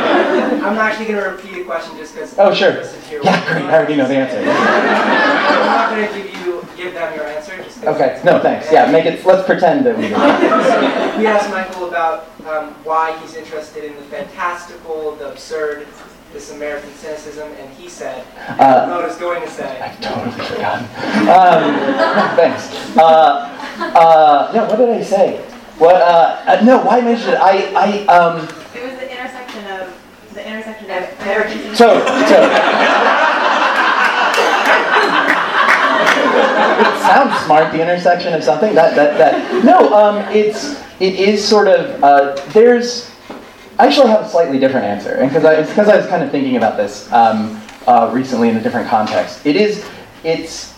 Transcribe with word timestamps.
I'm 0.67 0.77
actually 0.79 1.07
going 1.07 1.23
to 1.23 1.31
repeat 1.31 1.63
a 1.63 1.65
question 1.65 1.97
just 1.97 2.15
because. 2.15 2.39
Oh, 2.39 2.53
sure. 2.53 2.83
Yeah, 3.23 3.53
great. 3.53 3.65
I 3.65 3.77
already 3.77 3.97
know 3.97 4.09
the 4.09 4.17
answer. 4.17 4.39
I'm 4.41 5.67
not 5.67 5.91
going 5.91 6.07
to 6.09 6.15
give 6.15 6.35
you 6.35 6.46
give 6.87 6.95
them 6.95 7.15
your 7.15 7.27
answer. 7.27 7.57
Just 7.63 7.83
'cause- 7.83 7.95
Okay. 7.97 8.21
No, 8.25 8.39
thanks. 8.41 8.71
Yeah, 8.71 8.91
make 8.91 9.07
it. 9.07 9.25
Let's 9.27 9.45
pretend 9.47 9.85
that 9.87 9.97
we. 9.97 10.09
Do. 10.09 11.19
We 11.19 11.27
asked 11.27 11.51
Michael 11.51 11.89
about 11.89 12.27
um, 12.47 12.75
why 12.85 13.17
he's 13.19 13.35
interested 13.35 13.85
in 13.85 13.97
the 13.97 14.03
fantastical, 14.03 15.17
the 15.17 15.29
absurd, 15.31 15.87
this 16.33 16.53
American 16.53 16.93
cynicism, 16.95 17.49
and 17.59 17.71
he 17.75 17.89
said, 17.89 18.23
Uh, 18.59 18.63
I 19.01 19.07
was 19.07 19.17
going 19.17 19.41
to 19.43 19.49
say, 19.49 19.81
I've 19.81 20.01
totally 20.01 20.31
forgotten. 20.47 20.85
Um, 21.29 22.37
thanks. 22.37 22.97
Uh, 22.97 23.49
uh, 23.79 24.53
no, 24.55 24.65
what 24.67 24.77
did 24.77 24.91
I 24.91 25.03
say? 25.03 25.39
What? 25.79 25.97
Uh, 25.97 26.43
uh, 26.47 26.61
no, 26.65 26.79
why 26.85 27.01
mention 27.01 27.31
it? 27.31 27.39
I, 27.41 27.73
I, 27.75 28.07
um, 28.15 28.41
It 28.75 28.83
was 28.83 28.99
the 28.99 29.11
intersection 29.11 29.65
of, 29.81 29.95
the 30.35 30.47
intersection 30.47 30.91
of 30.91 31.21
American. 31.23 31.75
so, 31.75 32.05
so. 32.27 33.43
It 36.37 37.01
sounds 37.03 37.45
smart. 37.45 37.73
The 37.73 37.81
intersection 37.81 38.33
of 38.35 38.43
something. 38.43 38.75
That, 38.75 38.95
that, 38.97 39.19
that. 39.19 39.65
No, 39.65 39.93
um, 39.95 40.17
it's, 40.33 40.81
it 41.01 41.15
is 41.15 41.47
sort 41.47 41.69
of. 41.69 42.03
Uh, 42.03 42.35
there's. 42.51 43.11
I 43.79 43.87
actually 43.87 44.09
have 44.09 44.23
a 44.23 44.29
slightly 44.29 44.59
different 44.59 44.87
answer, 44.87 45.11
and 45.11 45.29
because 45.29 45.45
I, 45.45 45.63
because 45.63 45.89
I 45.89 45.97
was 45.97 46.07
kind 46.07 46.23
of 46.23 46.31
thinking 46.31 46.57
about 46.57 46.77
this 46.77 47.11
um, 47.13 47.61
uh, 47.87 48.11
recently 48.13 48.49
in 48.49 48.57
a 48.57 48.63
different 48.63 48.89
context. 48.89 49.45
It 49.45 49.57
is. 49.57 49.87
It's. 50.25 50.75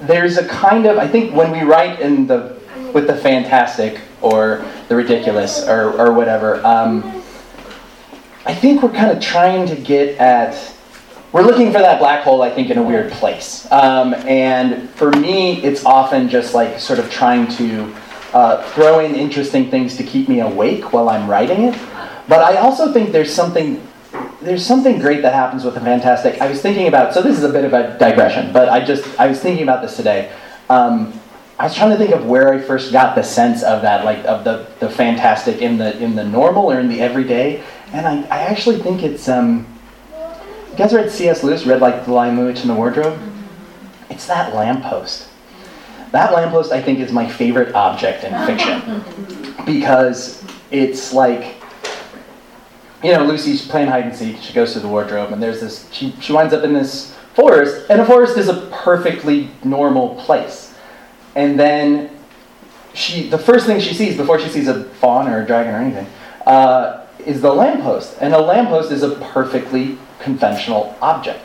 There's 0.00 0.38
a 0.38 0.46
kind 0.46 0.86
of. 0.86 0.98
I 0.98 1.08
think 1.08 1.34
when 1.34 1.50
we 1.50 1.62
write 1.62 2.00
in 2.00 2.26
the 2.26 2.58
with 2.92 3.06
the 3.06 3.16
fantastic 3.16 4.00
or 4.20 4.64
the 4.88 4.96
ridiculous 4.96 5.66
or, 5.66 5.92
or 6.00 6.12
whatever. 6.12 6.64
Um, 6.64 7.22
I 8.46 8.54
think 8.54 8.82
we're 8.82 8.92
kind 8.92 9.10
of 9.10 9.20
trying 9.22 9.66
to 9.66 9.76
get 9.76 10.18
at. 10.18 10.74
We're 11.30 11.42
looking 11.42 11.72
for 11.72 11.78
that 11.78 11.98
black 11.98 12.24
hole, 12.24 12.40
I 12.40 12.50
think, 12.50 12.70
in 12.70 12.78
a 12.78 12.82
weird 12.82 13.12
place. 13.12 13.70
Um, 13.70 14.14
and 14.14 14.88
for 14.90 15.10
me, 15.10 15.62
it's 15.62 15.84
often 15.84 16.30
just 16.30 16.54
like 16.54 16.80
sort 16.80 16.98
of 16.98 17.10
trying 17.10 17.48
to 17.48 17.94
uh, 18.32 18.62
throw 18.70 19.00
in 19.00 19.14
interesting 19.14 19.70
things 19.70 19.94
to 19.98 20.04
keep 20.04 20.26
me 20.26 20.40
awake 20.40 20.94
while 20.94 21.10
I'm 21.10 21.28
writing 21.28 21.64
it. 21.64 21.78
But 22.28 22.40
I 22.40 22.56
also 22.56 22.92
think 22.92 23.12
there's 23.12 23.32
something 23.32 23.86
there's 24.40 24.64
something 24.64 24.98
great 25.00 25.20
that 25.22 25.34
happens 25.34 25.64
with 25.64 25.74
the 25.74 25.80
fantastic. 25.80 26.40
I 26.40 26.48
was 26.48 26.62
thinking 26.62 26.88
about 26.88 27.12
so 27.12 27.20
this 27.20 27.36
is 27.36 27.44
a 27.44 27.52
bit 27.52 27.66
of 27.66 27.74
a 27.74 27.98
digression, 27.98 28.50
but 28.50 28.70
I 28.70 28.82
just 28.82 29.20
I 29.20 29.26
was 29.26 29.38
thinking 29.38 29.64
about 29.64 29.82
this 29.82 29.96
today. 29.96 30.32
Um, 30.70 31.12
I 31.58 31.64
was 31.64 31.74
trying 31.74 31.90
to 31.90 31.98
think 31.98 32.12
of 32.12 32.24
where 32.24 32.54
I 32.54 32.58
first 32.60 32.90
got 32.90 33.14
the 33.14 33.22
sense 33.22 33.62
of 33.62 33.82
that, 33.82 34.04
like 34.04 34.24
of 34.24 34.44
the, 34.44 34.66
the 34.78 34.88
fantastic 34.88 35.60
in 35.60 35.76
the 35.76 35.98
in 35.98 36.14
the 36.14 36.24
normal 36.24 36.70
or 36.70 36.80
in 36.80 36.88
the 36.88 37.00
everyday, 37.00 37.62
and 37.92 38.06
I, 38.06 38.22
I 38.22 38.40
actually 38.44 38.78
think 38.78 39.02
it's 39.02 39.28
um. 39.28 39.66
You 40.78 40.84
guys 40.84 40.94
read 40.94 41.10
C.S. 41.10 41.42
Lewis? 41.42 41.66
Read 41.66 41.80
like 41.80 42.04
The 42.04 42.12
Lion, 42.12 42.36
the 42.36 42.44
Witch, 42.44 42.60
and 42.60 42.70
the 42.70 42.74
Wardrobe? 42.74 43.18
It's 44.10 44.28
that 44.28 44.54
lamppost. 44.54 45.28
That 46.12 46.32
lamppost, 46.32 46.70
I 46.70 46.80
think, 46.80 47.00
is 47.00 47.10
my 47.10 47.28
favorite 47.28 47.74
object 47.74 48.22
in 48.22 48.32
fiction 48.46 49.02
because 49.66 50.44
it's 50.70 51.12
like 51.12 51.56
you 53.02 53.10
know, 53.10 53.24
Lucy's 53.24 53.66
playing 53.66 53.88
hide 53.88 54.04
and 54.04 54.14
seek. 54.14 54.40
She 54.40 54.52
goes 54.52 54.72
to 54.74 54.78
the 54.78 54.86
wardrobe, 54.86 55.32
and 55.32 55.42
there's 55.42 55.60
this. 55.60 55.88
She 55.90 56.14
she 56.20 56.32
winds 56.32 56.54
up 56.54 56.62
in 56.62 56.74
this 56.74 57.12
forest, 57.34 57.86
and 57.90 58.00
a 58.00 58.06
forest 58.06 58.38
is 58.38 58.48
a 58.48 58.68
perfectly 58.70 59.50
normal 59.64 60.14
place. 60.14 60.76
And 61.34 61.58
then 61.58 62.16
she, 62.94 63.28
the 63.28 63.38
first 63.38 63.66
thing 63.66 63.80
she 63.80 63.94
sees 63.94 64.16
before 64.16 64.38
she 64.38 64.48
sees 64.48 64.68
a 64.68 64.84
fawn 64.84 65.26
or 65.26 65.42
a 65.42 65.46
dragon 65.46 65.74
or 65.74 65.78
anything, 65.78 66.06
uh, 66.46 67.04
is 67.26 67.40
the 67.40 67.52
lamppost. 67.52 68.16
And 68.20 68.32
a 68.32 68.38
lamppost 68.38 68.92
is 68.92 69.02
a 69.02 69.16
perfectly 69.16 69.98
conventional 70.18 70.96
object. 71.00 71.44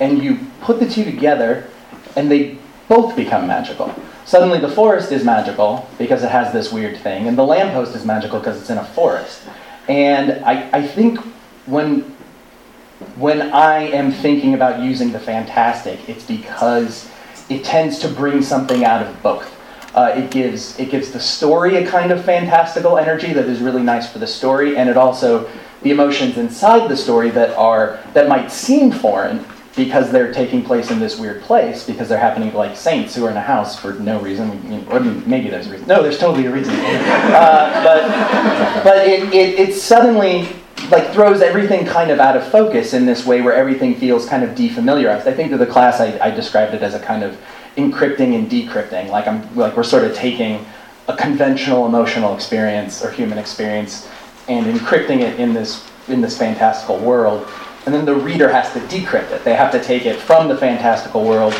And 0.00 0.22
you 0.22 0.38
put 0.60 0.80
the 0.80 0.88
two 0.88 1.04
together, 1.04 1.68
and 2.16 2.30
they 2.30 2.58
both 2.88 3.16
become 3.16 3.46
magical. 3.46 3.94
Suddenly, 4.24 4.60
the 4.60 4.70
forest 4.70 5.10
is 5.12 5.24
magical 5.24 5.88
because 5.98 6.22
it 6.22 6.30
has 6.30 6.52
this 6.52 6.72
weird 6.72 6.98
thing, 6.98 7.28
and 7.28 7.36
the 7.36 7.44
lamppost 7.44 7.96
is 7.96 8.04
magical 8.04 8.38
because 8.38 8.60
it's 8.60 8.70
in 8.70 8.78
a 8.78 8.84
forest. 8.84 9.42
And 9.88 10.44
I, 10.44 10.68
I 10.70 10.86
think 10.86 11.18
when, 11.66 12.00
when 13.16 13.52
I 13.52 13.80
am 13.80 14.12
thinking 14.12 14.54
about 14.54 14.82
using 14.82 15.12
the 15.12 15.18
fantastic, 15.18 16.08
it's 16.08 16.24
because 16.24 17.10
it 17.48 17.64
tends 17.64 17.98
to 18.00 18.08
bring 18.08 18.42
something 18.42 18.84
out 18.84 19.04
of 19.04 19.22
both. 19.22 19.54
Uh, 19.94 20.12
it 20.14 20.30
gives 20.30 20.78
it 20.78 20.90
gives 20.90 21.10
the 21.10 21.18
story 21.18 21.76
a 21.76 21.86
kind 21.90 22.12
of 22.12 22.22
fantastical 22.22 22.98
energy 22.98 23.32
that 23.32 23.46
is 23.46 23.60
really 23.60 23.82
nice 23.82 24.10
for 24.12 24.18
the 24.18 24.26
story, 24.26 24.76
and 24.76 24.88
it 24.88 24.96
also 24.98 25.50
the 25.82 25.90
emotions 25.90 26.38
inside 26.38 26.88
the 26.88 26.96
story 26.96 27.30
that 27.30 27.56
are 27.56 28.00
that 28.14 28.28
might 28.28 28.50
seem 28.50 28.90
foreign 28.90 29.44
because 29.78 30.10
they're 30.10 30.32
taking 30.32 30.64
place 30.64 30.90
in 30.90 30.98
this 30.98 31.18
weird 31.18 31.40
place 31.42 31.86
because 31.86 32.08
they're 32.08 32.18
happening 32.18 32.50
to 32.50 32.58
like 32.58 32.76
saints 32.76 33.14
who 33.14 33.24
are 33.24 33.30
in 33.30 33.36
a 33.36 33.40
house 33.40 33.78
for 33.78 33.92
no 33.94 34.20
reason. 34.20 34.50
I 34.90 34.98
mean, 34.98 35.22
maybe 35.24 35.48
there's 35.48 35.68
a 35.68 35.70
reason. 35.70 35.86
No, 35.86 36.02
there's 36.02 36.18
totally 36.18 36.46
a 36.46 36.52
reason. 36.52 36.74
Uh, 37.38 37.84
but 37.84 38.84
but 38.84 39.06
it, 39.06 39.32
it, 39.32 39.68
it 39.68 39.74
suddenly 39.74 40.48
like 40.90 41.12
throws 41.12 41.40
everything 41.40 41.86
kind 41.86 42.10
of 42.10 42.18
out 42.18 42.36
of 42.36 42.46
focus 42.50 42.94
in 42.94 43.06
this 43.06 43.24
way 43.24 43.40
where 43.40 43.54
everything 43.54 43.94
feels 43.94 44.26
kind 44.26 44.42
of 44.42 44.50
defamiliarized. 44.50 45.26
I 45.26 45.32
think 45.32 45.50
to 45.50 45.58
the 45.58 45.66
class 45.66 46.00
I, 46.00 46.18
I 46.18 46.30
described 46.30 46.74
it 46.74 46.82
as 46.82 46.94
a 46.94 47.00
kind 47.00 47.22
of 47.22 47.38
encrypting 47.76 48.34
and 48.34 48.50
decrypting. 48.50 49.08
Like 49.10 49.28
I'm 49.28 49.54
like 49.54 49.76
we're 49.76 49.84
sort 49.84 50.04
of 50.04 50.14
taking 50.16 50.66
a 51.06 51.16
conventional 51.16 51.86
emotional 51.86 52.34
experience 52.34 53.04
or 53.04 53.10
human 53.10 53.38
experience 53.38 54.08
and 54.48 54.66
encrypting 54.66 55.20
it 55.20 55.38
in 55.38 55.52
this 55.52 55.88
in 56.08 56.20
this 56.20 56.36
fantastical 56.38 56.98
world. 56.98 57.48
And 57.86 57.94
then 57.94 58.04
the 58.04 58.14
reader 58.14 58.50
has 58.50 58.72
to 58.72 58.80
decrypt 58.80 59.30
it. 59.30 59.44
They 59.44 59.54
have 59.54 59.72
to 59.72 59.82
take 59.82 60.04
it 60.04 60.16
from 60.16 60.48
the 60.48 60.56
fantastical 60.56 61.24
world 61.24 61.54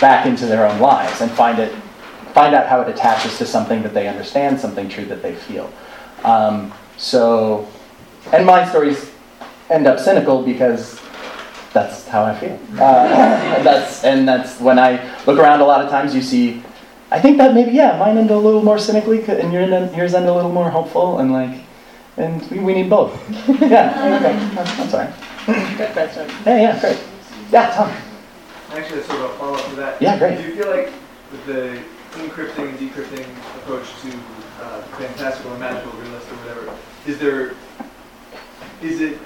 back 0.00 0.26
into 0.26 0.46
their 0.46 0.66
own 0.66 0.78
lives 0.78 1.20
and 1.20 1.30
find 1.30 1.58
it 1.58 1.74
find 2.32 2.54
out 2.54 2.66
how 2.66 2.82
it 2.82 2.88
attaches 2.88 3.38
to 3.38 3.46
something 3.46 3.82
that 3.82 3.94
they 3.94 4.06
understand, 4.08 4.60
something 4.60 4.90
true 4.90 5.06
that 5.06 5.22
they 5.22 5.34
feel. 5.34 5.72
Um, 6.22 6.72
so, 6.98 7.66
and 8.32 8.44
my 8.44 8.68
stories 8.68 9.10
end 9.70 9.86
up 9.86 9.98
cynical 9.98 10.42
because 10.42 11.00
that's 11.72 12.06
how 12.08 12.24
I 12.24 12.34
feel. 12.34 12.58
Uh, 12.74 12.78
that's 13.62 14.04
and 14.04 14.28
that's 14.28 14.60
when 14.60 14.78
I 14.78 15.00
look 15.24 15.38
around. 15.38 15.60
A 15.60 15.64
lot 15.64 15.84
of 15.84 15.90
times 15.90 16.14
you 16.14 16.22
see, 16.22 16.62
I 17.10 17.20
think 17.20 17.38
that 17.38 17.54
maybe 17.54 17.72
yeah, 17.72 17.98
mine 17.98 18.18
end 18.18 18.30
a 18.30 18.38
little 18.38 18.62
more 18.62 18.78
cynically, 18.78 19.22
and 19.24 19.52
yours 19.52 20.14
end 20.14 20.26
a 20.26 20.34
little 20.34 20.52
more 20.52 20.70
hopeful, 20.70 21.18
and 21.18 21.32
like, 21.32 21.65
and 22.16 22.42
we, 22.50 22.58
we 22.60 22.74
need 22.74 22.90
both. 22.90 23.12
yeah, 23.60 24.16
okay, 24.16 24.54
that's, 24.54 24.76
that's 24.76 24.94
all 24.94 25.00
right. 25.00 25.76
Good 25.76 25.92
question. 25.92 26.28
Yeah, 26.44 26.60
yeah, 26.60 26.80
great. 26.80 26.98
Yeah, 27.52 27.74
Tom. 27.74 27.90
Actually, 28.70 28.96
that's 28.96 29.08
sort 29.08 29.20
of 29.20 29.30
a 29.30 29.34
follow-up 29.38 29.70
to 29.70 29.76
that. 29.76 30.02
Yeah, 30.02 30.18
great. 30.18 30.38
Do 30.38 30.48
you 30.48 30.56
feel 30.56 30.70
like 30.70 30.92
with 31.30 31.46
the 31.46 31.82
encrypting 32.18 32.68
and 32.68 32.78
decrypting 32.78 33.26
approach 33.58 33.86
to 34.02 34.12
uh, 34.62 34.82
fantastical 34.98 35.52
or 35.52 35.58
magical, 35.58 35.92
realist 36.00 36.28
or 36.30 36.36
whatever, 36.36 36.76
is 37.06 37.18
there, 37.18 37.54
is 38.82 39.00
it 39.00 39.18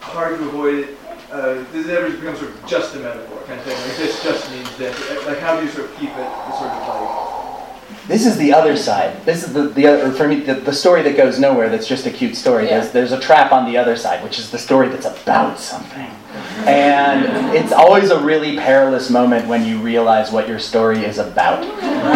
hard 0.00 0.38
to 0.38 0.48
avoid 0.48 0.74
it? 0.74 0.98
Uh, 1.30 1.62
does 1.72 1.86
it 1.86 1.90
ever 1.90 2.10
become 2.10 2.34
sort 2.36 2.50
of 2.50 2.66
just 2.66 2.94
a 2.94 2.98
metaphor 3.00 3.38
kind 3.46 3.60
of 3.60 3.66
thing? 3.66 3.76
Like 3.76 3.96
this 3.98 4.22
just 4.24 4.50
means 4.50 4.76
this. 4.78 4.96
Like 5.26 5.38
how 5.38 5.60
do 5.60 5.66
you 5.66 5.70
sort 5.70 5.90
of 5.90 5.96
keep 5.98 6.08
it 6.08 6.54
sort 6.56 6.72
of 6.72 6.88
like 6.88 7.27
This 8.08 8.24
is 8.24 8.38
the 8.38 8.54
other 8.54 8.74
side. 8.74 9.22
This 9.26 9.46
is 9.46 9.52
the, 9.52 9.68
the 9.68 9.86
other, 9.86 10.10
for 10.12 10.26
me, 10.26 10.40
the, 10.40 10.54
the 10.54 10.72
story 10.72 11.02
that 11.02 11.14
goes 11.14 11.38
nowhere 11.38 11.68
that's 11.68 11.86
just 11.86 12.06
a 12.06 12.10
cute 12.10 12.36
story. 12.36 12.64
Yeah. 12.64 12.80
There's, 12.80 12.92
there's 12.92 13.12
a 13.12 13.20
trap 13.20 13.52
on 13.52 13.70
the 13.70 13.76
other 13.76 13.96
side, 13.96 14.24
which 14.24 14.38
is 14.38 14.50
the 14.50 14.58
story 14.58 14.88
that's 14.88 15.04
about 15.04 15.58
something. 15.58 16.10
And 16.66 17.54
it's 17.54 17.70
always 17.70 18.10
a 18.10 18.18
really 18.20 18.56
perilous 18.56 19.10
moment 19.10 19.46
when 19.46 19.64
you 19.66 19.78
realize 19.78 20.32
what 20.32 20.48
your 20.48 20.58
story 20.58 21.04
is 21.04 21.18
about. 21.18 21.60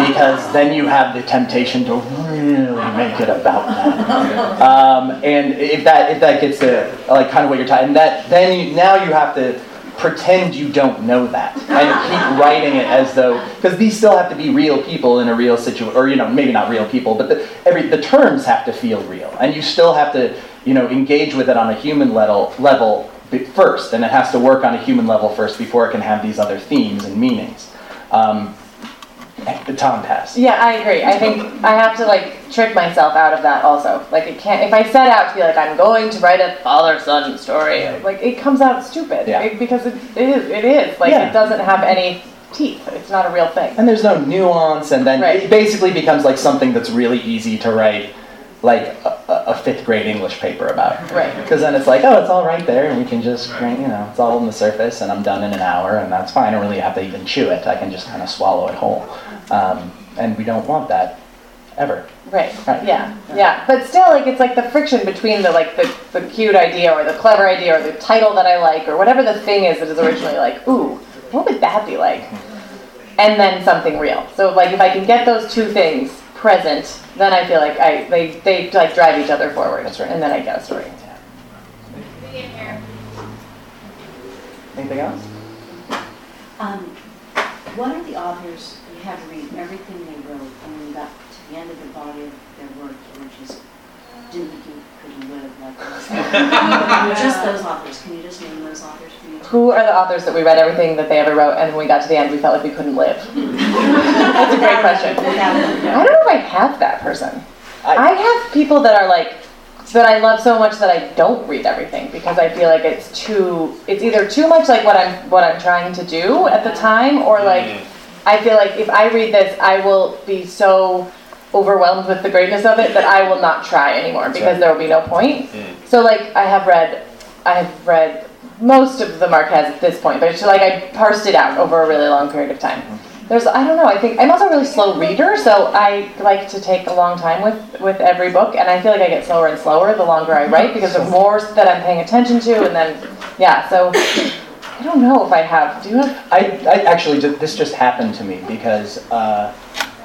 Because 0.07 0.51
then 0.51 0.73
you 0.73 0.87
have 0.87 1.13
the 1.13 1.21
temptation 1.21 1.85
to 1.85 1.95
really 1.95 2.97
make 2.97 3.19
it 3.19 3.29
about 3.29 3.67
that. 3.67 4.61
Um, 4.61 5.11
and 5.23 5.53
if 5.53 5.83
that, 5.83 6.11
if 6.11 6.19
that 6.21 6.41
gets 6.41 6.57
to 6.59 6.97
like 7.07 7.29
kind 7.29 7.43
of 7.43 7.51
what 7.51 7.59
you're 7.59 7.67
talking, 7.67 7.93
that, 7.93 8.27
then 8.31 8.67
you, 8.67 8.75
now 8.75 8.95
you 8.95 9.11
have 9.11 9.35
to 9.35 9.59
pretend 9.97 10.55
you 10.55 10.69
don't 10.69 11.03
know 11.03 11.27
that. 11.27 11.57
And 11.69 12.37
keep 12.37 12.43
writing 12.43 12.75
it 12.75 12.85
as 12.85 13.13
though 13.13 13.43
because 13.55 13.77
these 13.77 13.97
still 13.97 14.17
have 14.17 14.29
to 14.29 14.35
be 14.35 14.49
real 14.49 14.81
people 14.83 15.19
in 15.19 15.29
a 15.29 15.35
real 15.35 15.57
situation 15.57 15.95
or 15.95 16.07
you 16.07 16.15
know 16.15 16.29
maybe 16.29 16.51
not 16.51 16.69
real 16.69 16.87
people 16.89 17.15
but 17.15 17.29
the, 17.29 17.47
every 17.65 17.83
the 17.83 18.01
terms 18.01 18.45
have 18.45 18.65
to 18.65 18.73
feel 18.73 19.01
real. 19.03 19.35
And 19.39 19.55
you 19.55 19.61
still 19.61 19.93
have 19.93 20.13
to 20.13 20.39
you 20.65 20.73
know 20.73 20.89
engage 20.89 21.33
with 21.33 21.49
it 21.49 21.57
on 21.57 21.69
a 21.69 21.75
human 21.75 22.13
level 22.13 22.53
level 22.59 23.09
first, 23.53 23.93
and 23.93 24.03
it 24.03 24.11
has 24.11 24.31
to 24.31 24.39
work 24.39 24.63
on 24.63 24.75
a 24.75 24.77
human 24.77 25.07
level 25.07 25.29
first 25.29 25.57
before 25.57 25.87
it 25.87 25.91
can 25.91 26.01
have 26.01 26.21
these 26.21 26.39
other 26.39 26.59
themes 26.59 27.05
and 27.05 27.17
meanings. 27.17 27.71
Um, 28.11 28.55
the 29.65 29.73
time 29.73 30.03
pass. 30.03 30.37
Yeah, 30.37 30.55
I 30.63 30.73
agree. 30.73 31.03
I 31.03 31.17
think 31.17 31.63
I 31.63 31.71
have 31.75 31.95
to 31.97 32.05
like 32.05 32.51
trick 32.51 32.73
myself 32.75 33.15
out 33.15 33.33
of 33.33 33.41
that 33.43 33.63
also. 33.63 34.05
Like 34.11 34.25
it 34.25 34.39
can't. 34.39 34.63
If 34.63 34.73
I 34.73 34.83
set 34.83 35.07
out 35.09 35.29
to 35.29 35.35
be 35.35 35.41
like 35.41 35.57
I'm 35.57 35.77
going 35.77 36.09
to 36.11 36.19
write 36.19 36.39
a 36.39 36.57
father-son 36.63 37.37
story, 37.37 37.87
like 38.01 38.21
it 38.21 38.37
comes 38.39 38.61
out 38.61 38.83
stupid. 38.83 39.27
Yeah. 39.27 39.41
It- 39.41 39.59
because 39.59 39.85
it, 39.85 39.93
it 40.17 40.29
is. 40.29 40.49
It 40.49 40.65
is 40.65 40.99
like 40.99 41.11
Yeah. 41.11 41.29
it 41.29 41.33
doesn't 41.33 41.59
have 41.59 41.83
any 41.83 42.23
teeth. 42.51 42.87
It's 42.89 43.09
not 43.09 43.25
a 43.25 43.33
real 43.33 43.47
thing. 43.47 43.73
And 43.77 43.87
there's 43.87 44.03
no 44.03 44.19
nuance, 44.19 44.91
and 44.91 45.05
then 45.07 45.21
Right. 45.21 45.43
it 45.43 45.49
basically 45.49 45.91
becomes 45.91 46.23
like 46.23 46.37
something 46.37 46.73
that's 46.73 46.89
really 46.89 47.19
easy 47.21 47.57
to 47.59 47.71
write, 47.71 48.13
like 48.63 48.87
a, 49.05 49.21
a- 49.47 49.53
fifth 49.63 49.85
grade 49.85 50.05
English 50.07 50.39
paper 50.39 50.67
about. 50.67 51.11
Right. 51.11 51.35
Because 51.37 51.61
then 51.61 51.75
it's 51.75 51.87
like, 51.87 52.03
oh, 52.03 52.19
it's 52.19 52.29
all 52.29 52.45
right 52.45 52.65
there, 52.65 52.89
and 52.89 52.97
we 52.99 53.05
can 53.05 53.21
just, 53.21 53.49
you 53.61 53.87
know, 53.87 54.07
it's 54.09 54.19
all 54.19 54.37
on 54.39 54.45
the 54.45 54.51
surface, 54.51 55.01
and 55.01 55.11
I'm 55.11 55.21
done 55.23 55.43
in 55.43 55.53
an 55.53 55.59
hour, 55.59 55.97
and 55.97 56.11
that's 56.11 56.31
fine. 56.31 56.47
I 56.47 56.51
don't 56.51 56.61
really 56.61 56.79
have 56.79 56.95
to 56.95 57.05
even 57.05 57.25
chew 57.25 57.49
it. 57.49 57.67
I 57.67 57.77
can 57.77 57.91
just 57.91 58.07
kind 58.07 58.21
of 58.21 58.29
swallow 58.29 58.67
it 58.69 58.75
whole. 58.75 59.07
Um, 59.51 59.91
and 60.17 60.37
we 60.37 60.43
don't 60.43 60.67
want 60.67 60.87
that 60.89 61.19
ever. 61.77 62.07
Right. 62.29 62.55
Right. 62.67 62.85
Yeah. 62.85 63.17
Yeah. 63.35 63.65
But 63.67 63.85
still, 63.85 64.07
like 64.09 64.27
it's 64.27 64.39
like 64.39 64.55
the 64.55 64.63
friction 64.63 65.05
between 65.05 65.41
the 65.41 65.51
like 65.51 65.75
the, 65.75 65.93
the 66.11 66.27
cute 66.29 66.55
idea 66.55 66.91
or 66.91 67.03
the 67.03 67.13
clever 67.13 67.47
idea 67.47 67.79
or 67.79 67.83
the 67.83 67.97
title 67.99 68.33
that 68.35 68.45
I 68.45 68.59
like 68.59 68.87
or 68.87 68.97
whatever 68.97 69.23
the 69.23 69.39
thing 69.41 69.65
is 69.65 69.79
that 69.79 69.87
is 69.87 69.97
originally 69.97 70.37
like, 70.37 70.67
ooh, 70.67 70.95
what 71.31 71.45
would 71.45 71.61
that 71.61 71.85
be 71.85 71.97
like? 71.97 72.23
And 73.17 73.39
then 73.39 73.63
something 73.63 73.99
real. 73.99 74.27
So 74.35 74.53
like 74.53 74.73
if 74.73 74.79
I 74.81 74.89
can 74.89 75.05
get 75.05 75.25
those 75.25 75.53
two 75.53 75.71
things 75.71 76.22
present, 76.43 76.99
then 77.15 77.31
I 77.31 77.47
feel 77.47 77.61
like 77.61 77.79
I 77.79 78.03
they 78.09 78.31
they 78.41 78.69
like 78.71 78.93
drive 78.93 79.17
each 79.23 79.31
other 79.31 79.49
forward. 79.51 79.85
That's 79.85 79.97
right. 80.01 80.11
And 80.11 80.21
then 80.21 80.29
I 80.29 80.41
get 80.41 80.59
a 80.59 80.63
story. 80.63 80.83
Anything 84.75 84.99
else? 84.99 85.23
Um, 86.59 86.79
what 87.77 87.95
are 87.95 88.03
the 88.03 88.15
authors, 88.15 88.77
you 88.93 89.01
had 89.03 89.19
to 89.19 89.25
read 89.27 89.53
everything 89.55 90.05
they 90.05 90.19
wrote, 90.27 90.41
and 90.41 90.77
when 90.77 90.87
you 90.87 90.93
got 90.93 91.09
to 91.09 91.49
the 91.49 91.57
end 91.57 91.69
of 91.71 91.79
the 91.79 91.87
body 91.93 92.23
of 92.23 92.33
their 92.57 92.83
work, 92.83 92.95
you 93.13 93.21
were 93.21 93.29
just, 93.39 93.61
didn't 94.31 94.49
think 94.49 94.65
you 94.65 94.81
could 95.01 95.29
live 95.29 95.61
like 95.61 95.77
this? 95.77 96.07
Just 97.21 97.45
those 97.45 97.61
authors, 97.63 98.01
can 98.01 98.17
you 98.17 98.23
just 98.23 98.41
name 98.41 98.63
those 98.63 98.81
authors 98.81 99.11
for 99.13 99.27
me? 99.27 99.39
Who 99.43 99.71
are 99.71 99.83
the 99.83 99.95
authors 99.95 100.25
that 100.25 100.33
we 100.33 100.41
read 100.41 100.57
everything 100.57 100.95
that 100.97 101.07
they 101.07 101.19
ever 101.19 101.35
wrote 101.35 101.53
and 101.53 101.75
when 101.75 101.85
we 101.85 101.87
got 101.87 102.01
to 102.01 102.07
the 102.07 102.17
end 102.17 102.31
we 102.31 102.37
felt 102.39 102.55
like 102.55 102.63
we 102.63 102.71
couldn't 102.71 102.95
live? 102.95 103.17
That's 104.33 104.53
a 104.53 104.57
great 104.57 104.79
question. 104.79 105.17
I 105.17 106.03
don't 106.03 106.11
know 106.11 106.21
if 106.21 106.27
I 106.27 106.35
have 106.37 106.79
that 106.79 107.01
person. 107.01 107.43
I 107.85 108.11
have 108.11 108.53
people 108.53 108.81
that 108.81 109.01
are 109.01 109.07
like 109.07 109.43
that 109.93 110.05
I 110.05 110.19
love 110.19 110.39
so 110.39 110.57
much 110.57 110.79
that 110.79 110.89
I 110.89 111.13
don't 111.13 111.47
read 111.47 111.65
everything 111.65 112.11
because 112.11 112.39
I 112.39 112.49
feel 112.49 112.67
like 112.67 112.83
it's 112.83 113.17
too 113.17 113.79
it's 113.87 114.03
either 114.03 114.27
too 114.27 114.47
much 114.47 114.67
like 114.67 114.83
what 114.83 114.97
I'm 114.97 115.29
what 115.29 115.43
I'm 115.43 115.61
trying 115.61 115.93
to 115.93 116.03
do 116.03 116.47
at 116.47 116.63
the 116.63 116.71
time 116.71 117.19
or 117.19 117.37
mm-hmm. 117.37 117.45
like 117.45 117.87
I 118.25 118.43
feel 118.43 118.55
like 118.55 118.71
if 118.71 118.89
I 118.89 119.09
read 119.13 119.33
this 119.33 119.57
I 119.59 119.85
will 119.85 120.17
be 120.25 120.45
so 120.45 121.11
overwhelmed 121.53 122.07
with 122.07 122.23
the 122.23 122.29
greatness 122.29 122.65
of 122.65 122.79
it 122.79 122.93
that 122.95 123.05
I 123.05 123.29
will 123.29 123.39
not 123.39 123.65
try 123.65 123.99
anymore 123.99 124.29
because 124.29 124.59
there 124.59 124.71
will 124.71 124.79
be 124.79 124.87
no 124.87 125.01
point. 125.01 125.49
Mm-hmm. 125.49 125.85
So 125.85 126.01
like 126.01 126.35
I 126.35 126.45
have 126.45 126.65
read 126.65 127.05
I 127.45 127.53
have 127.53 127.87
read 127.87 128.27
most 128.59 129.01
of 129.01 129.19
the 129.19 129.27
Marquez 129.27 129.65
at 129.65 129.81
this 129.81 129.99
point, 129.99 130.19
but 130.19 130.31
it's 130.31 130.41
like 130.41 130.61
I 130.61 130.89
parsed 130.93 131.27
it 131.27 131.35
out 131.35 131.57
over 131.57 131.83
a 131.83 131.87
really 131.87 132.07
long 132.07 132.31
period 132.31 132.51
of 132.51 132.59
time. 132.59 132.81
Mm-hmm. 132.81 133.12
There's 133.27 133.47
I 133.47 133.65
don't 133.65 133.77
know, 133.77 133.85
I 133.85 133.97
think 133.97 134.19
I'm 134.19 134.29
also 134.29 134.45
a 134.45 134.49
really 134.49 134.65
slow 134.65 134.99
reader, 134.99 135.37
so 135.37 135.71
I 135.73 136.11
like 136.19 136.49
to 136.49 136.59
take 136.61 136.87
a 136.87 136.93
long 136.93 137.17
time 137.17 137.41
with 137.41 137.81
with 137.81 138.01
every 138.01 138.31
book 138.31 138.55
and 138.55 138.69
I 138.69 138.81
feel 138.81 138.91
like 138.91 139.01
I 139.01 139.07
get 139.07 139.25
slower 139.25 139.47
and 139.47 139.59
slower 139.59 139.95
the 139.95 140.03
longer 140.03 140.33
I 140.33 140.47
write 140.47 140.73
because 140.73 140.93
there's 140.93 141.09
more 141.09 141.39
that 141.39 141.67
I'm 141.67 141.83
paying 141.83 142.01
attention 142.01 142.39
to 142.41 142.65
and 142.65 142.75
then 142.75 143.07
yeah, 143.39 143.67
so 143.69 143.91
I 144.79 144.81
don't 144.83 145.01
know 145.01 145.25
if 145.25 145.31
I 145.31 145.41
have. 145.41 145.83
Do 145.83 145.89
you 145.89 145.97
have 145.97 146.27
I, 146.31 146.39
I 146.67 146.83
actually, 146.83 147.19
this 147.19 147.55
just 147.55 147.73
happened 147.73 148.15
to 148.15 148.23
me 148.23 148.43
because 148.47 149.09
uh, 149.11 149.55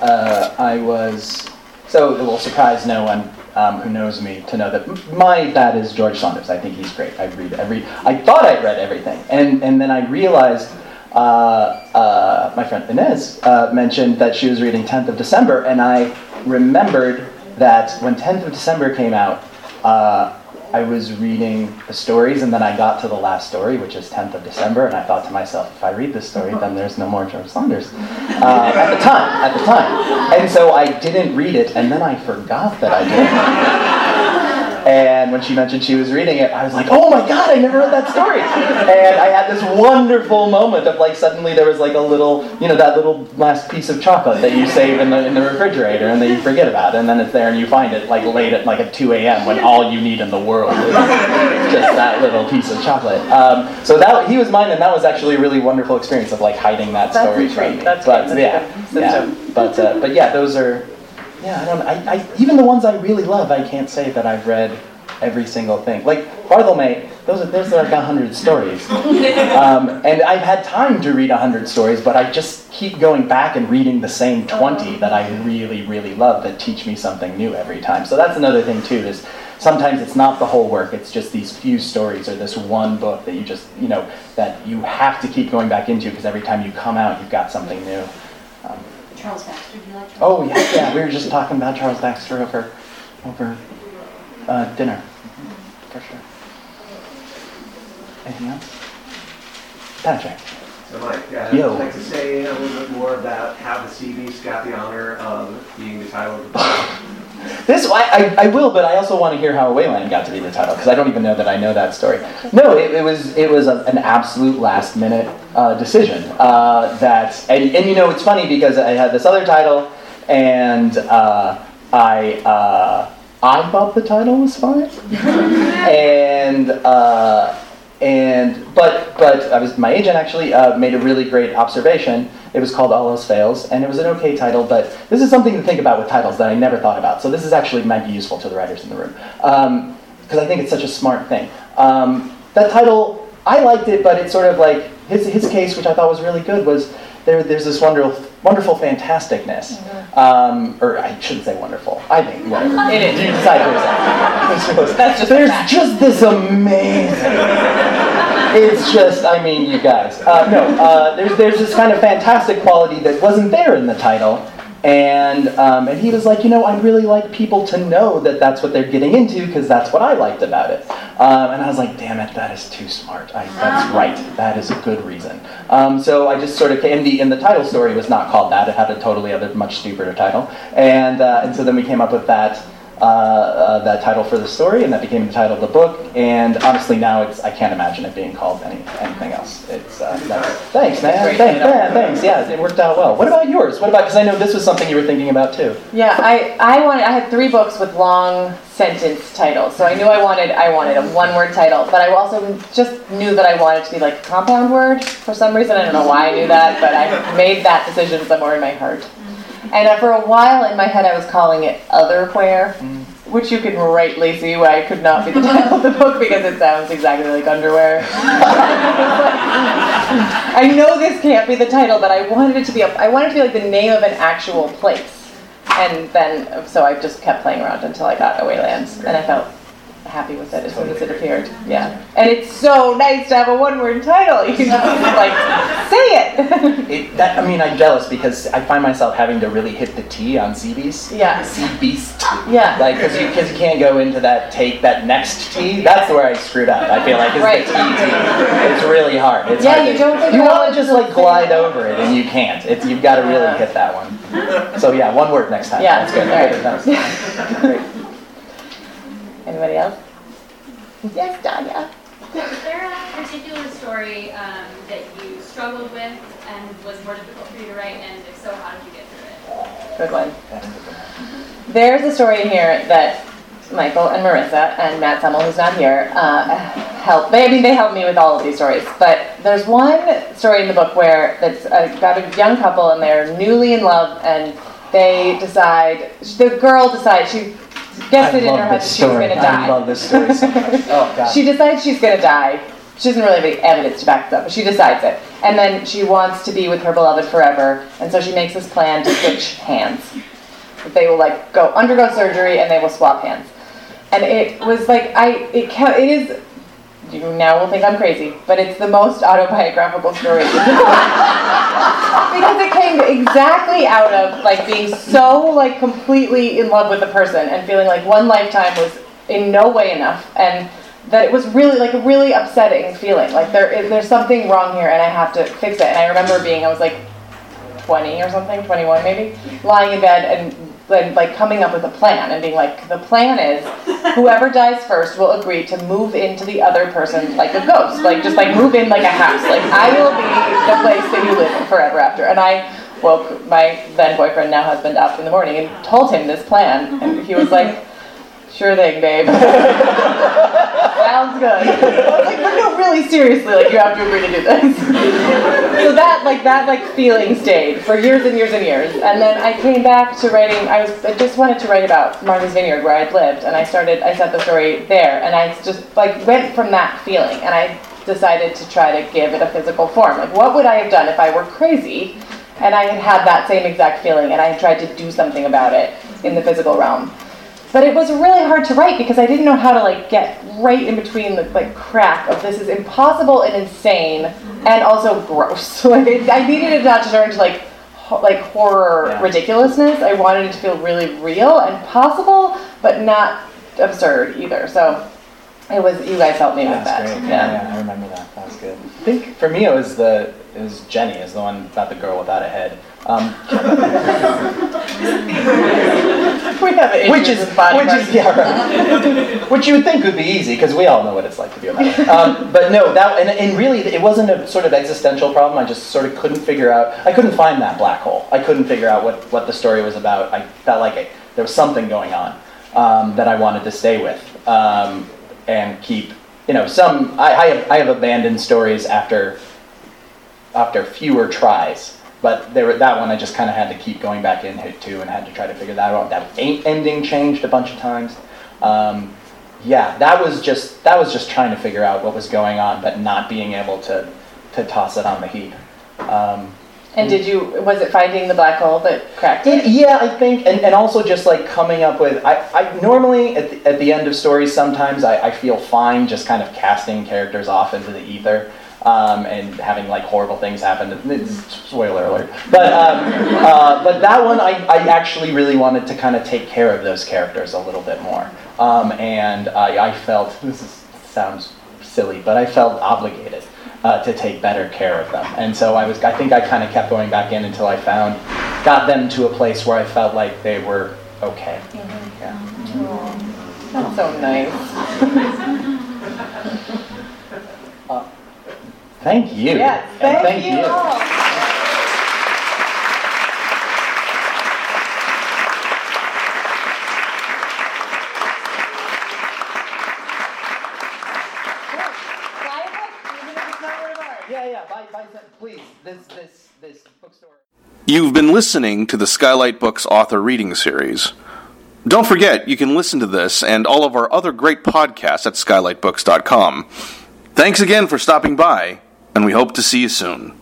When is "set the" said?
364.17-364.41